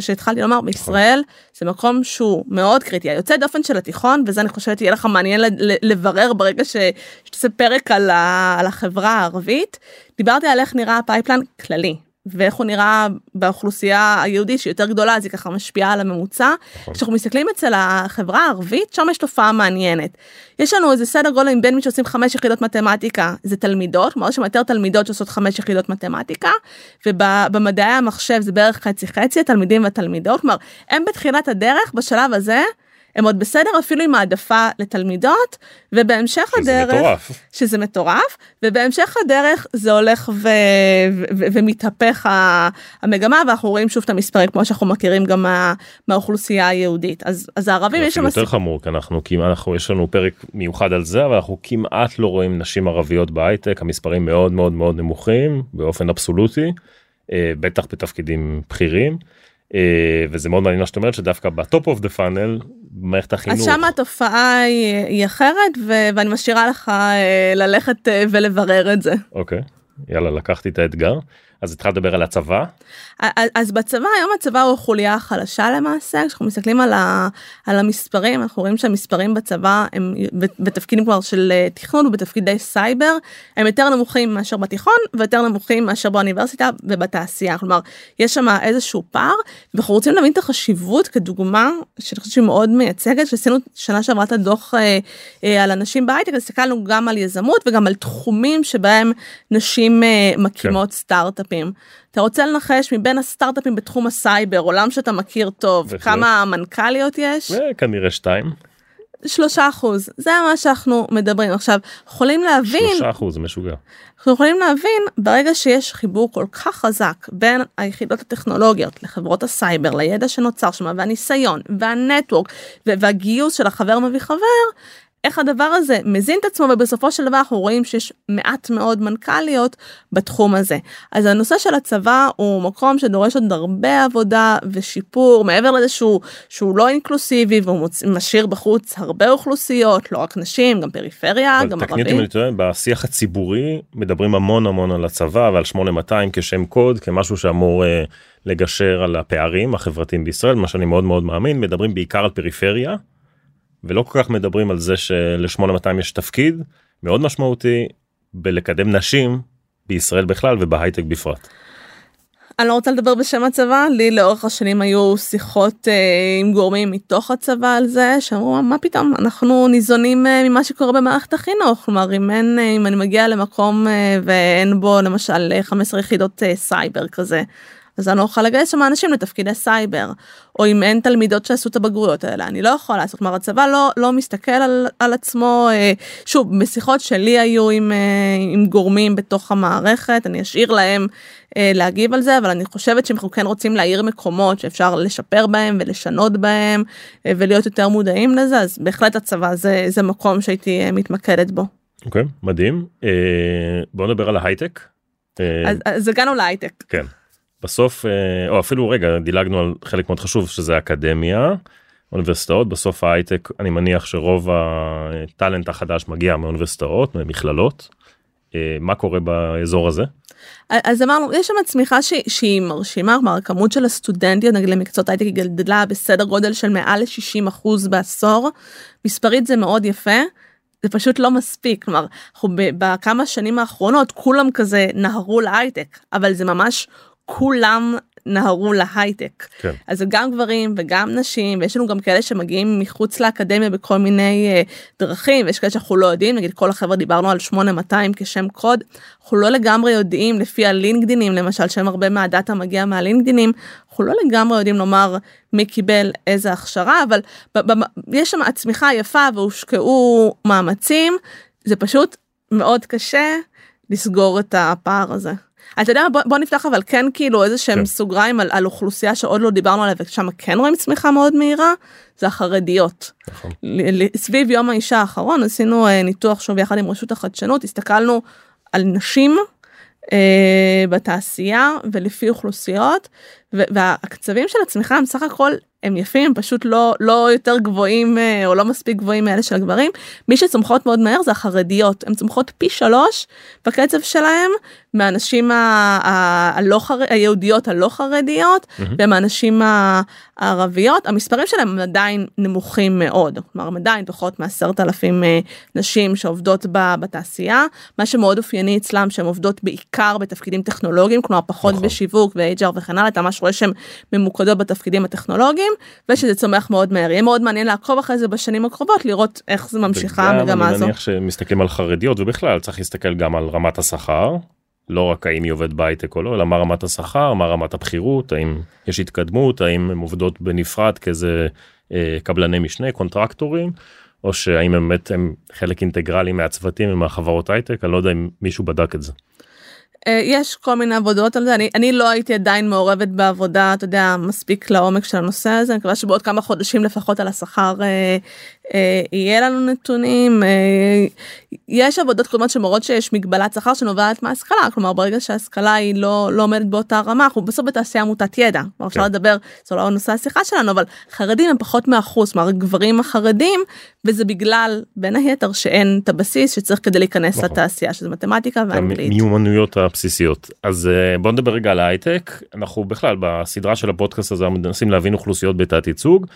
שהתחלתי 0.00 0.40
לומר 0.40 0.56
נכון. 0.56 0.66
בישראל 0.66 1.22
זה 1.58 1.66
מקום 1.66 2.04
שהוא 2.04 2.44
מאוד 2.48 2.82
קריטי 2.82 3.10
היוצא 3.10 3.36
דופן 3.36 3.62
של 3.62 3.76
התיכון 3.76 4.24
וזה 4.26 4.40
אני 4.40 4.48
חושבת 4.48 4.80
יהיה 4.80 4.92
לך 4.92 5.06
מעניין 5.06 5.40
לברר 5.82 6.32
ברגע 6.32 6.64
שתעשה 6.64 7.48
פרק 7.48 7.90
על, 7.90 8.10
על 8.58 8.66
החברה 8.66 9.10
הערבית 9.10 9.78
דיברתי 10.16 10.46
על 10.46 10.60
איך 10.60 10.74
נראה 10.74 10.98
הפייפלן 10.98 11.40
כללי 11.66 11.96
ואיך 12.26 12.54
הוא 12.54 12.66
נראה 12.66 13.06
באוכלוסייה 13.34 14.22
היהודית 14.22 14.60
שהיא 14.60 14.70
יותר 14.70 14.86
גדולה 14.86 15.16
אז 15.16 15.24
היא 15.24 15.32
ככה 15.32 15.50
משפיעה 15.50 15.92
על 15.92 16.00
הממוצע. 16.00 16.54
נכון. 16.80 16.94
כשאנחנו 16.94 17.14
מסתכלים 17.14 17.46
אצל 17.54 17.72
החברה 17.74 18.46
הערבית 18.46 18.94
שם 18.94 19.06
יש 19.10 19.18
תופעה 19.18 19.52
מעניינת. 19.52 20.10
יש 20.58 20.74
לנו 20.74 20.92
איזה 20.92 21.06
סדר 21.06 21.30
גודל 21.30 21.60
בין 21.62 21.74
מי 21.74 21.82
שעושים 21.82 22.04
חמש 22.04 22.34
יחידות 22.34 22.62
מתמטיקה 22.62 23.34
זה 23.42 23.56
תלמידות 23.56 24.12
כלומר 24.12 24.28
יש 24.28 24.36
שם 24.36 24.44
יותר 24.44 24.62
תלמידות 24.62 25.06
שעושות 25.06 25.28
חמש 25.28 25.58
יחידות 25.58 25.88
מתמטיקה 25.88 26.50
ובמדעי 27.06 27.92
המחשב 27.92 28.40
זה 28.40 28.52
בערך 28.52 28.76
חצי 28.76 29.06
חצי 29.06 29.40
התלמידים 29.40 29.84
והתלמידות 29.84 30.40
כלומר 30.40 30.56
הם 30.90 31.04
בתחילת 31.08 31.48
הדרך 31.48 31.92
בשלב 31.94 32.32
הזה. 32.32 32.62
הם 33.16 33.24
עוד 33.24 33.38
בסדר 33.38 33.70
אפילו 33.78 34.04
עם 34.04 34.14
העדפה 34.14 34.68
לתלמידות 34.78 35.58
ובהמשך 35.92 36.50
שזה 36.56 36.82
הדרך 36.82 36.94
מטורף. 36.94 37.30
שזה 37.52 37.78
מטורף 37.78 38.36
ובהמשך 38.64 39.14
הדרך 39.24 39.66
זה 39.72 39.92
הולך 39.92 40.30
ו, 40.34 40.48
ו, 41.12 41.24
ו, 41.38 41.44
ומתהפך 41.52 42.28
המגמה 43.02 43.42
ואנחנו 43.48 43.70
רואים 43.70 43.88
שוב 43.88 44.02
את 44.04 44.10
המספרים 44.10 44.48
כמו 44.48 44.64
שאנחנו 44.64 44.86
מכירים 44.86 45.24
גם 45.24 45.42
מה, 45.42 45.74
מהאוכלוסייה 46.08 46.68
היהודית 46.68 47.22
אז 47.22 47.50
אז 47.56 47.68
הערבים 47.68 48.02
יש 48.02 48.14
שם 48.14 48.24
יותר 48.24 48.46
חמור 48.46 48.82
כי 48.82 48.88
אנחנו 48.88 49.24
כמעט 49.24 49.48
אנחנו 49.48 49.74
יש 49.74 49.90
לנו 49.90 50.10
פרק 50.10 50.44
מיוחד 50.54 50.92
על 50.92 51.04
זה 51.04 51.24
אבל 51.24 51.34
אנחנו 51.34 51.58
כמעט 51.62 52.18
לא 52.18 52.26
רואים 52.26 52.58
נשים 52.58 52.88
ערביות 52.88 53.30
בהייטק 53.30 53.82
המספרים 53.82 54.26
מאוד 54.26 54.52
מאוד 54.52 54.72
מאוד 54.72 54.96
נמוכים 54.96 55.62
באופן 55.74 56.08
אבסולוטי 56.08 56.72
אה, 57.32 57.52
בטח 57.60 57.86
בתפקידים 57.92 58.62
בכירים. 58.70 59.18
אה, 59.74 60.24
וזה 60.30 60.48
מאוד 60.48 60.62
מעניין 60.62 60.80
מה 60.80 60.86
שאת 60.86 60.96
אומרת 60.96 61.14
שדווקא 61.14 61.48
ב- 61.48 61.63
top 61.63 61.86
of 61.86 62.00
the 62.00 62.08
funnel 62.08 62.58
מערכת 63.00 63.32
החינוך. 63.32 63.58
אז 63.58 63.64
שם 63.64 63.84
התופעה 63.84 64.60
היא, 64.62 65.04
היא 65.06 65.26
אחרת 65.26 65.78
ו- 65.86 66.08
ואני 66.16 66.30
משאירה 66.30 66.68
לך 66.68 66.88
אה, 66.88 67.52
ללכת 67.56 68.08
אה, 68.08 68.24
ולברר 68.30 68.92
את 68.92 69.02
זה. 69.02 69.14
אוקיי 69.32 69.62
יאללה 70.08 70.30
לקחתי 70.30 70.68
את 70.68 70.78
האתגר. 70.78 71.18
אז 71.62 71.72
התחלת 71.72 71.96
לדבר 71.96 72.14
על 72.14 72.22
הצבא? 72.22 72.64
אז 73.54 73.72
בצבא 73.72 74.06
היום 74.18 74.30
הצבא 74.34 74.62
הוא 74.62 74.74
החוליה 74.74 75.14
החלשה 75.14 75.70
למעשה 75.70 76.22
כשאנחנו 76.26 76.46
מסתכלים 76.46 76.80
על, 76.80 76.92
ה, 76.92 77.28
על 77.66 77.78
המספרים 77.78 78.42
אנחנו 78.42 78.62
רואים 78.62 78.76
שהמספרים 78.76 79.34
בצבא 79.34 79.86
הם 79.92 80.14
בתפקידים 80.58 81.04
כבר 81.04 81.20
של 81.20 81.52
אה, 81.52 81.68
תכנון 81.74 82.06
ובתפקידי 82.06 82.58
סייבר 82.58 83.16
הם 83.56 83.66
יותר 83.66 83.88
נמוכים 83.88 84.34
מאשר 84.34 84.56
בתיכון 84.56 84.94
ויותר 85.14 85.42
נמוכים 85.42 85.86
מאשר 85.86 86.10
באוניברסיטה 86.10 86.70
ובתעשייה 86.82 87.58
כלומר 87.58 87.80
יש 88.18 88.34
שם 88.34 88.46
איזשהו 88.62 89.02
פער 89.10 89.34
ואנחנו 89.74 89.94
רוצים 89.94 90.14
להבין 90.14 90.32
את 90.32 90.38
החשיבות 90.38 91.08
כדוגמה 91.08 91.70
שאני 91.98 92.20
חושבת 92.20 92.32
שהיא 92.32 92.44
מאוד 92.44 92.70
מייצגת 92.70 93.26
שעשינו 93.26 93.56
שנה 93.74 94.02
שעברה 94.02 94.24
את 94.24 94.32
הדוח 94.32 94.74
אה, 94.74 94.98
אה, 95.44 95.64
על 95.64 95.70
אנשים 95.70 96.06
בהייטק 96.06 96.34
הסתכלנו 96.34 96.84
גם 96.84 97.08
על 97.08 97.18
יזמות 97.18 97.64
וגם 97.66 97.86
על 97.86 97.94
תחומים 97.94 98.64
שבהם 98.64 99.12
נשים 99.50 100.02
אה, 100.02 100.32
מקימות 100.38 100.90
כן. 100.90 100.96
סטארט 100.96 101.40
סטארט-אפים. 101.46 101.72
אתה 102.10 102.20
רוצה 102.20 102.46
לנחש 102.46 102.92
מבין 102.92 103.18
הסטארט-אפים 103.18 103.74
בתחום 103.74 104.06
הסייבר, 104.06 104.58
עולם 104.58 104.90
שאתה 104.90 105.12
מכיר 105.12 105.50
טוב, 105.50 105.86
בהחלט. 105.90 106.02
כמה 106.02 106.44
מנכ"ליות 106.44 107.14
יש? 107.18 107.52
כנראה 107.78 108.10
שתיים. 108.10 108.44
שלושה 109.26 109.68
אחוז 109.68 110.10
זה 110.16 110.30
מה 110.48 110.56
שאנחנו 110.56 111.06
מדברים 111.10 111.52
עכשיו 111.52 111.78
יכולים 112.06 112.42
להבין 112.42 112.88
שלושה 112.88 113.10
אחוז 113.10 113.38
משוגע 113.38 113.74
אנחנו 114.18 114.32
יכולים 114.32 114.58
להבין 114.58 115.02
ברגע 115.18 115.54
שיש 115.54 115.92
חיבור 115.92 116.32
כל 116.32 116.46
כך 116.52 116.76
חזק 116.76 117.26
בין 117.32 117.60
היחידות 117.78 118.20
הטכנולוגיות 118.20 119.02
לחברות 119.02 119.42
הסייבר 119.42 119.90
לידע 119.90 120.28
שנוצר 120.28 120.70
שם 120.70 120.84
והניסיון 120.98 121.60
וה- 121.78 122.00
network 122.00 122.52
והגיוס 122.86 123.54
של 123.54 123.66
החבר 123.66 123.98
מביא 123.98 124.20
חבר 124.20 124.36
איך 125.26 125.38
הדבר 125.38 125.64
הזה 125.64 125.98
מזין 126.04 126.38
את 126.40 126.44
עצמו 126.44 126.66
ובסופו 126.72 127.12
של 127.12 127.24
דבר 127.24 127.38
אנחנו 127.38 127.60
רואים 127.60 127.84
שיש 127.84 128.12
מעט 128.28 128.70
מאוד 128.70 129.02
מנכ"ליות 129.02 129.76
בתחום 130.12 130.54
הזה. 130.54 130.78
אז 131.12 131.26
הנושא 131.26 131.54
של 131.58 131.74
הצבא 131.74 132.28
הוא 132.36 132.62
מקום 132.62 132.98
שדורש 132.98 133.34
עוד 133.34 133.52
הרבה 133.52 134.04
עבודה 134.04 134.58
ושיפור 134.72 135.44
מעבר 135.44 135.70
לזה 135.70 135.88
שהוא, 135.88 136.20
שהוא 136.48 136.76
לא 136.76 136.88
אינקלוסיבי 136.88 137.60
והוא 137.64 137.88
משאיר 138.06 138.46
בחוץ 138.46 138.98
הרבה 138.98 139.30
אוכלוסיות 139.30 140.12
לא 140.12 140.18
רק 140.18 140.36
נשים 140.36 140.80
גם 140.80 140.90
פריפריה 140.90 141.60
גם 141.64 141.80
ערבים. 141.80 141.86
תקני 141.86 142.02
אותי 142.02 142.12
אם 142.12 142.18
אני 142.18 142.28
טועה 142.28 142.50
בשיח 142.56 143.04
הציבורי 143.04 143.82
מדברים 143.94 144.34
המון 144.34 144.66
המון 144.66 144.90
על 144.90 145.04
הצבא 145.04 145.50
ועל 145.54 145.64
8200 145.64 146.30
כשם 146.32 146.64
קוד 146.64 147.00
כמשהו 147.00 147.36
שאמור 147.36 147.84
uh, 147.84 147.86
לגשר 148.46 149.02
על 149.02 149.16
הפערים 149.16 149.74
החברתיים 149.74 150.24
בישראל 150.24 150.54
מה 150.54 150.68
שאני 150.68 150.84
מאוד 150.84 151.04
מאוד 151.04 151.24
מאמין 151.24 151.60
מדברים 151.60 151.94
בעיקר 151.94 152.24
על 152.24 152.30
פריפריה. 152.30 152.96
ולא 153.84 154.02
כל 154.02 154.22
כך 154.22 154.30
מדברים 154.30 154.70
על 154.70 154.78
זה 154.78 154.96
של-8200 154.96 156.00
יש 156.00 156.12
תפקיד 156.12 156.62
מאוד 157.02 157.20
משמעותי 157.20 157.86
בלקדם 158.34 158.96
נשים 158.96 159.40
בישראל 159.86 160.24
בכלל 160.24 160.56
ובהייטק 160.60 161.02
בפרט. 161.04 161.48
אני 162.58 162.68
לא 162.68 162.74
רוצה 162.74 162.90
לדבר 162.90 163.14
בשם 163.14 163.44
הצבא, 163.44 163.86
לי 163.90 164.10
לאורך 164.10 164.44
השנים 164.44 164.82
היו 164.82 165.16
שיחות 165.16 165.88
אה, 165.88 166.38
עם 166.40 166.52
גורמים 166.52 166.90
מתוך 166.90 167.30
הצבא 167.30 167.68
על 167.68 167.86
זה, 167.86 168.16
שאמרו 168.20 168.62
מה 168.62 168.78
פתאום, 168.78 169.14
אנחנו 169.18 169.68
ניזונים 169.68 170.26
אה, 170.26 170.48
ממה 170.48 170.64
שקורה 170.64 170.92
במערכת 170.92 171.34
החינוך, 171.34 171.78
כלומר 171.84 172.16
אם 172.16 172.30
אין, 172.30 172.58
אה, 172.58 172.70
אם 172.70 172.86
אני 172.86 172.96
מגיע 172.96 173.28
למקום 173.28 173.86
אה, 173.88 174.18
ואין 174.24 174.80
בו 174.80 175.00
למשל 175.02 175.52
15 175.62 176.00
יחידות 176.00 176.42
אה, 176.42 176.56
סייבר 176.56 177.08
כזה, 177.08 177.42
אז 177.98 178.08
אני 178.08 178.18
לא 178.18 178.22
אוכל 178.22 178.42
לגייס 178.42 178.70
שם 178.70 178.82
אנשים 178.82 179.12
לתפקידי 179.12 179.54
סייבר, 179.54 180.12
או 180.58 180.66
אם 180.66 180.82
אין 180.82 181.00
תלמידות 181.00 181.44
שעשו 181.46 181.68
את 181.68 181.76
הבגרויות 181.76 182.24
האלה, 182.24 182.46
אני 182.46 182.62
לא 182.62 182.68
יכולה 182.68 182.98
לעשות, 182.98 183.18
כלומר 183.18 183.34
הצבא 183.34 183.66
לא, 183.66 183.90
לא 183.96 184.12
מסתכל 184.12 184.52
על, 184.52 184.86
על 184.98 185.12
עצמו, 185.12 185.68
אה, 185.72 185.92
שוב, 186.26 186.58
בשיחות 186.58 187.00
שלי 187.00 187.38
היו 187.38 187.70
עם, 187.70 187.92
אה, 187.92 187.96
עם 188.52 188.66
גורמים 188.66 189.16
בתוך 189.16 189.52
המערכת, 189.52 190.22
אני 190.26 190.42
אשאיר 190.42 190.72
להם 190.72 191.06
אה, 191.56 191.72
להגיב 191.74 192.14
על 192.14 192.20
זה, 192.20 192.38
אבל 192.38 192.50
אני 192.50 192.64
חושבת 192.64 193.06
שאם 193.06 193.16
אנחנו 193.16 193.30
כן 193.30 193.46
רוצים 193.46 193.76
להאיר 193.76 194.02
מקומות 194.02 194.58
שאפשר 194.58 194.94
לשפר 194.94 195.46
בהם 195.46 195.78
ולשנות 195.80 196.36
בהם, 196.36 196.82
ולהיות 197.24 197.66
יותר 197.66 197.88
מודעים 197.88 198.34
לזה, 198.34 198.60
אז 198.60 198.78
בהחלט 198.80 199.16
הצבא 199.16 199.54
זה, 199.54 199.86
זה 199.88 200.02
מקום 200.02 200.40
שהייתי 200.40 200.90
מתמקדת 200.90 201.50
בו. 201.50 201.66
אוקיי, 202.06 202.22
okay, 202.22 202.26
מדהים. 202.42 202.86
בוא 203.94 204.06
נדבר 204.06 204.28
על 204.28 204.36
ההייטק. 204.36 204.80
אז, 205.66 205.78
אז 205.84 206.08
הגענו 206.08 206.34
להייטק. 206.34 206.72
כן. 206.88 207.06
בסוף 207.62 208.06
אה, 208.06 208.48
או 208.48 208.60
אפילו 208.60 208.88
רגע 208.88 209.18
דילגנו 209.18 209.58
על 209.58 209.74
חלק 209.84 210.08
מאוד 210.08 210.20
חשוב 210.20 210.48
שזה 210.48 210.78
אקדמיה 210.78 211.54
אוניברסיטאות 212.12 212.68
בסוף 212.68 213.04
ההייטק 213.04 213.48
אני 213.60 213.70
מניח 213.70 214.06
שרוב 214.06 214.48
הטאלנט 214.50 215.68
החדש 215.68 216.04
מגיע 216.08 216.36
מאוניברסיטאות 216.36 217.14
ממכללות 217.14 217.88
אה, 218.54 218.76
מה 218.80 218.94
קורה 218.94 219.20
באזור 219.20 219.88
הזה. 219.88 220.02
אז 220.68 221.02
אמרנו 221.02 221.32
יש 221.32 221.46
שם 221.46 221.54
צמיחה 221.64 222.02
שהיא, 222.02 222.22
שהיא 222.28 222.60
מרשימה 222.60 223.14
כלומר 223.14 223.36
הכמות 223.36 223.72
של 223.72 223.84
הסטודנטיות 223.84 224.54
נגיד 224.54 224.68
למקצועות 224.68 225.08
הייטק 225.08 225.26
גדלה 225.26 225.86
בסדר 225.86 226.24
גודל 226.24 226.52
של 226.52 226.68
מעל 226.68 227.00
ל-60 227.00 227.48
אחוז 227.48 227.88
בעשור 227.88 228.50
מספרית 229.04 229.46
זה 229.46 229.56
מאוד 229.56 229.84
יפה. 229.84 230.20
זה 230.82 230.88
פשוט 230.90 231.18
לא 231.18 231.30
מספיק 231.30 231.84
כלומר 231.84 232.06
אנחנו 232.34 232.48
בכמה 232.56 233.26
שנים 233.26 233.58
האחרונות 233.58 234.12
כולם 234.12 234.50
כזה 234.54 234.86
נהרו 234.94 235.40
להייטק 235.40 235.98
אבל 236.12 236.32
זה 236.32 236.44
ממש 236.44 236.88
כולם 237.26 237.96
נהרו 238.26 238.72
להייטק. 238.72 239.46
כן. 239.58 239.72
אז 239.86 239.98
זה 239.98 240.04
גם 240.08 240.30
גברים 240.30 240.74
וגם 240.76 241.10
נשים 241.10 241.60
ויש 241.60 241.76
לנו 241.76 241.86
גם 241.86 242.00
כאלה 242.00 242.22
שמגיעים 242.22 242.80
מחוץ 242.80 243.20
לאקדמיה 243.20 243.70
בכל 243.70 243.98
מיני 243.98 244.64
uh, 244.64 244.68
דרכים 244.98 245.46
ויש 245.46 245.58
כאלה 245.58 245.70
שאנחנו 245.70 245.96
לא 245.96 246.06
יודעים 246.06 246.36
נגיד 246.36 246.54
כל 246.54 246.70
החברה 246.70 246.96
דיברנו 246.96 247.30
על 247.30 247.38
8200 247.38 248.12
כשם 248.16 248.48
קוד 248.48 248.84
אנחנו 249.22 249.36
לא 249.36 249.48
לגמרי 249.48 249.92
יודעים 249.92 250.40
לפי 250.40 250.66
הלינקדינים 250.66 251.32
למשל 251.32 251.68
שם 251.68 251.88
הרבה 251.88 252.08
מהדאטה 252.08 252.54
מגיע 252.54 252.84
מהלינקדינים 252.84 253.52
אנחנו 253.90 254.04
לא 254.04 254.14
לגמרי 254.26 254.58
יודעים 254.58 254.76
לומר 254.76 255.16
מי 255.52 255.64
קיבל 255.64 256.10
איזה 256.26 256.52
הכשרה 256.52 257.02
אבל 257.02 257.20
יש 258.12 258.30
שם 258.30 258.42
הצמיחה 258.42 258.94
יפה 258.94 259.28
והושקעו 259.34 260.34
מאמצים 260.44 261.16
זה 261.64 261.76
פשוט 261.76 262.16
מאוד 262.52 262.86
קשה 262.86 263.36
לסגור 263.90 264.40
את 264.40 264.54
הפער 264.58 265.12
הזה. 265.12 265.32
אתה 265.80 265.90
יודע 265.90 266.06
בוא, 266.12 266.20
בוא 266.26 266.38
נפתח 266.38 266.66
אבל 266.66 266.82
כן 266.86 267.06
כאילו 267.14 267.44
איזה 267.44 267.58
שהם 267.58 267.78
כן. 267.78 267.86
סוגריים 267.86 268.40
על, 268.40 268.48
על 268.52 268.64
אוכלוסייה 268.66 269.14
שעוד 269.14 269.40
לא 269.40 269.50
דיברנו 269.50 269.82
עליה 269.82 269.94
ושם 270.00 270.26
כן 270.38 270.58
רואים 270.58 270.76
צמיחה 270.76 271.10
מאוד 271.10 271.34
מהירה 271.34 271.72
זה 272.18 272.26
החרדיות. 272.26 273.12
נכון. 273.28 273.50
סביב 274.16 274.50
יום 274.50 274.70
האישה 274.70 274.98
האחרון 274.98 275.42
עשינו 275.42 275.86
אה, 275.86 276.02
ניתוח 276.02 276.40
שוב 276.40 276.58
יחד 276.58 276.78
עם 276.78 276.90
רשות 276.90 277.12
החדשנות 277.12 277.64
הסתכלנו 277.64 278.22
על 278.72 278.82
נשים 278.82 279.36
אה, 280.12 280.84
בתעשייה 280.88 281.70
ולפי 281.92 282.28
אוכלוסיות 282.28 283.08
והקצבים 283.52 284.48
של 284.48 284.58
הצמיחה 284.62 284.96
הם 284.96 285.06
סך 285.06 285.22
הכל 285.22 285.52
הם 285.82 285.96
יפים 285.96 286.34
פשוט 286.34 286.64
לא 286.64 286.94
לא 287.00 287.28
יותר 287.32 287.58
גבוהים 287.58 288.18
אה, 288.18 288.46
או 288.46 288.54
לא 288.54 288.64
מספיק 288.64 288.96
גבוהים 288.96 289.24
מאלה 289.24 289.42
של 289.42 289.54
הגברים. 289.54 289.90
מי 290.28 290.36
שצומחות 290.36 290.86
מאוד 290.86 290.98
מהר 290.98 291.22
זה 291.22 291.30
החרדיות. 291.30 292.04
הן 292.06 292.14
צומחות 292.14 292.52
פי 292.58 292.68
שלוש 292.68 293.26
בקצב 293.66 294.00
שלהם 294.00 294.50
מהנשים 294.94 295.50
הלא 295.50 296.78
חר... 296.78 296.98
היהודיות 297.08 297.68
הלא 297.68 297.88
חרדיות 297.88 298.66
mm-hmm. 298.66 298.82
ומהנשים 298.98 299.62
הערביות. 300.36 301.06
המספרים 301.06 301.46
שלהם 301.46 301.68
הם 301.68 301.78
עדיין 301.78 302.26
נמוכים 302.38 302.98
מאוד. 302.98 303.38
כלומר 303.52 303.68
הם 303.68 303.76
עדיין 303.76 304.04
פחות 304.04 304.40
מעשרת 304.40 304.80
אלפים 304.80 305.24
אה, 305.24 305.40
נשים 305.74 306.16
שעובדות 306.16 306.66
בתעשייה. 306.72 307.64
מה 307.98 308.06
שמאוד 308.06 308.38
אופייני 308.38 308.76
אצלם 308.76 309.10
שהן 309.10 309.26
עובדות 309.26 309.64
בעיקר 309.64 310.18
בתפקידים 310.18 310.62
טכנולוגיים 310.62 311.22
כלומר 311.22 311.42
פחות 311.46 311.74
נכון. 311.74 311.86
בשיווק 311.86 312.32
ו-HR 312.36 312.70
וכן 312.74 312.98
הלאה 312.98 313.10
ממש 313.36 313.40
רואה 313.42 313.52
שהן 313.52 313.72
ממוקדות 314.12 314.58
בתפקידים 314.58 315.04
הטכנולוגיים 315.04 315.72
ושזה 316.08 316.34
צומח 316.34 316.70
מאוד 316.70 316.92
מהר 316.92 317.10
יהיה 317.10 317.22
מאוד 317.22 317.42
מעניין 317.42 317.66
לעקוב 317.66 317.98
אחרי 317.98 318.18
זה 318.18 318.28
בשנים 318.28 318.64
הקרובות 318.64 319.04
לראות 319.04 319.42
איך 319.48 319.70
זה 319.70 319.78
ממשיכה 319.78 320.30
המגמה 320.30 320.68
הזו. 320.68 320.76
אני 320.76 320.84
מניח 320.84 321.00
שמסתכלים 321.00 321.60
על 321.60 321.68
חרדיות 321.68 322.20
ובכלל 322.20 322.60
צריך 322.60 322.78
להסתכל 322.78 323.14
גם 323.14 323.36
על 323.36 323.48
רמת 323.48 323.78
השכר 323.78 324.36
לא 324.88 325.02
רק 325.02 325.26
האם 325.26 325.42
היא 325.42 325.52
עובד 325.52 325.74
בהייטק 325.74 326.16
או 326.16 326.22
לא 326.22 326.34
אלא 326.34 326.46
מה 326.46 326.56
רמת 326.56 326.82
השכר 326.82 327.34
מה 327.34 327.46
רמת 327.46 327.74
הבכירות 327.74 328.32
האם 328.32 328.58
יש 328.86 329.00
התקדמות 329.00 329.60
האם 329.60 329.90
הן 329.90 329.98
עובדות 329.98 330.40
בנפרד 330.40 330.98
כאיזה 330.98 331.46
אה, 331.92 332.18
קבלני 332.22 332.58
משנה 332.58 332.92
קונטרקטורים 332.92 333.72
או 334.24 334.32
שהאם 334.32 334.72
באמת 334.72 335.10
הם 335.10 335.34
חלק 335.52 335.82
אינטגרלי 335.82 336.32
מהצוותים 336.32 336.92
ומהחברות 336.92 337.50
הייטק 337.50 337.84
אני 337.84 337.92
לא 337.92 337.96
יודע 337.96 338.12
אם 338.12 338.28
מישהו 338.42 338.64
בדק 338.64 338.94
את 338.94 339.02
זה. 339.02 339.12
אה, 340.08 340.20
יש 340.24 340.56
כל 340.56 340.74
מיני 340.74 340.94
עבודות 340.94 341.36
על 341.36 341.44
זה. 341.44 341.54
אני 341.54 341.70
אני 341.74 341.92
לא 341.92 342.08
הייתי 342.08 342.34
עדיין 342.34 342.68
מעורבת 342.68 343.08
בעבודה 343.08 343.74
אתה 343.74 343.84
יודע 343.84 344.16
מספיק 344.18 344.70
לעומק 344.70 345.04
של 345.04 345.16
הנושא 345.16 345.50
הזה. 345.50 345.72
אני 345.72 345.78
מקווה 345.78 345.94
שבעוד 345.94 346.22
כמה 346.22 346.40
חודשים 346.42 346.84
לפחות 346.84 347.20
על 347.20 347.28
השכר 347.28 347.74
אה, 347.82 348.16
יהיה 349.12 349.40
לנו 349.40 349.66
נתונים 349.66 350.42
אה, 350.42 351.06
יש 351.68 351.98
עבודות 351.98 352.26
קודמות 352.26 352.50
שמורות 352.50 352.82
שיש 352.82 353.12
מגבלת 353.12 353.52
שכר 353.52 353.74
שנובעת 353.74 354.22
מהשכלה 354.22 354.70
כלומר 354.74 354.92
ברגע 354.92 355.20
שההשכלה 355.20 355.74
היא 355.74 355.94
לא 355.94 356.28
לא 356.32 356.42
עומדת 356.42 356.66
באותה 356.66 357.00
רמה 357.06 357.24
אנחנו 357.24 357.42
בסוף 357.42 357.66
בתעשייה 357.66 358.04
עמותת 358.04 358.38
ידע 358.38 358.62
כן. 358.78 358.84
אפשר 358.84 359.04
לדבר 359.04 359.36
זה 359.64 359.74
לא 359.74 359.90
נושא 359.90 360.12
השיחה 360.12 360.40
שלנו 360.44 360.70
אבל 360.70 360.84
חרדים 361.10 361.50
הם 361.50 361.58
פחות 361.58 361.88
מאחוז 361.88 362.32
כלומר 362.32 362.50
גברים 362.50 363.00
החרדים 363.00 363.60
וזה 364.04 364.24
בגלל 364.24 364.82
בין 364.96 365.16
היתר 365.16 365.52
שאין 365.52 366.00
את 366.04 366.08
הבסיס 366.08 366.54
שצריך 366.54 366.80
כדי 366.82 366.98
להיכנס 366.98 367.38
נכון. 367.38 367.50
לתעשייה 367.50 367.92
שזה 367.92 368.08
מתמטיקה 368.08 368.62
ואנגלית. 368.68 369.08
מיומנויות 369.08 369.76
הבסיסיות 369.76 370.50
אז 370.62 370.88
אה, 370.92 371.18
בוא 371.18 371.32
נדבר 371.32 371.52
רגע 371.52 371.70
על 371.70 371.78
ההייטק 371.78 372.30
אנחנו 372.54 372.84
בכלל 372.84 373.16
בסדרה 373.20 373.76
של 373.76 373.90
הפודקאסט 373.90 374.32
הזה 374.32 374.48
מנסים 374.48 374.90
להבין 374.90 375.14
אוכלוסיות 375.14 375.56
בתת 375.56 375.86
ייצוג. 375.86 376.26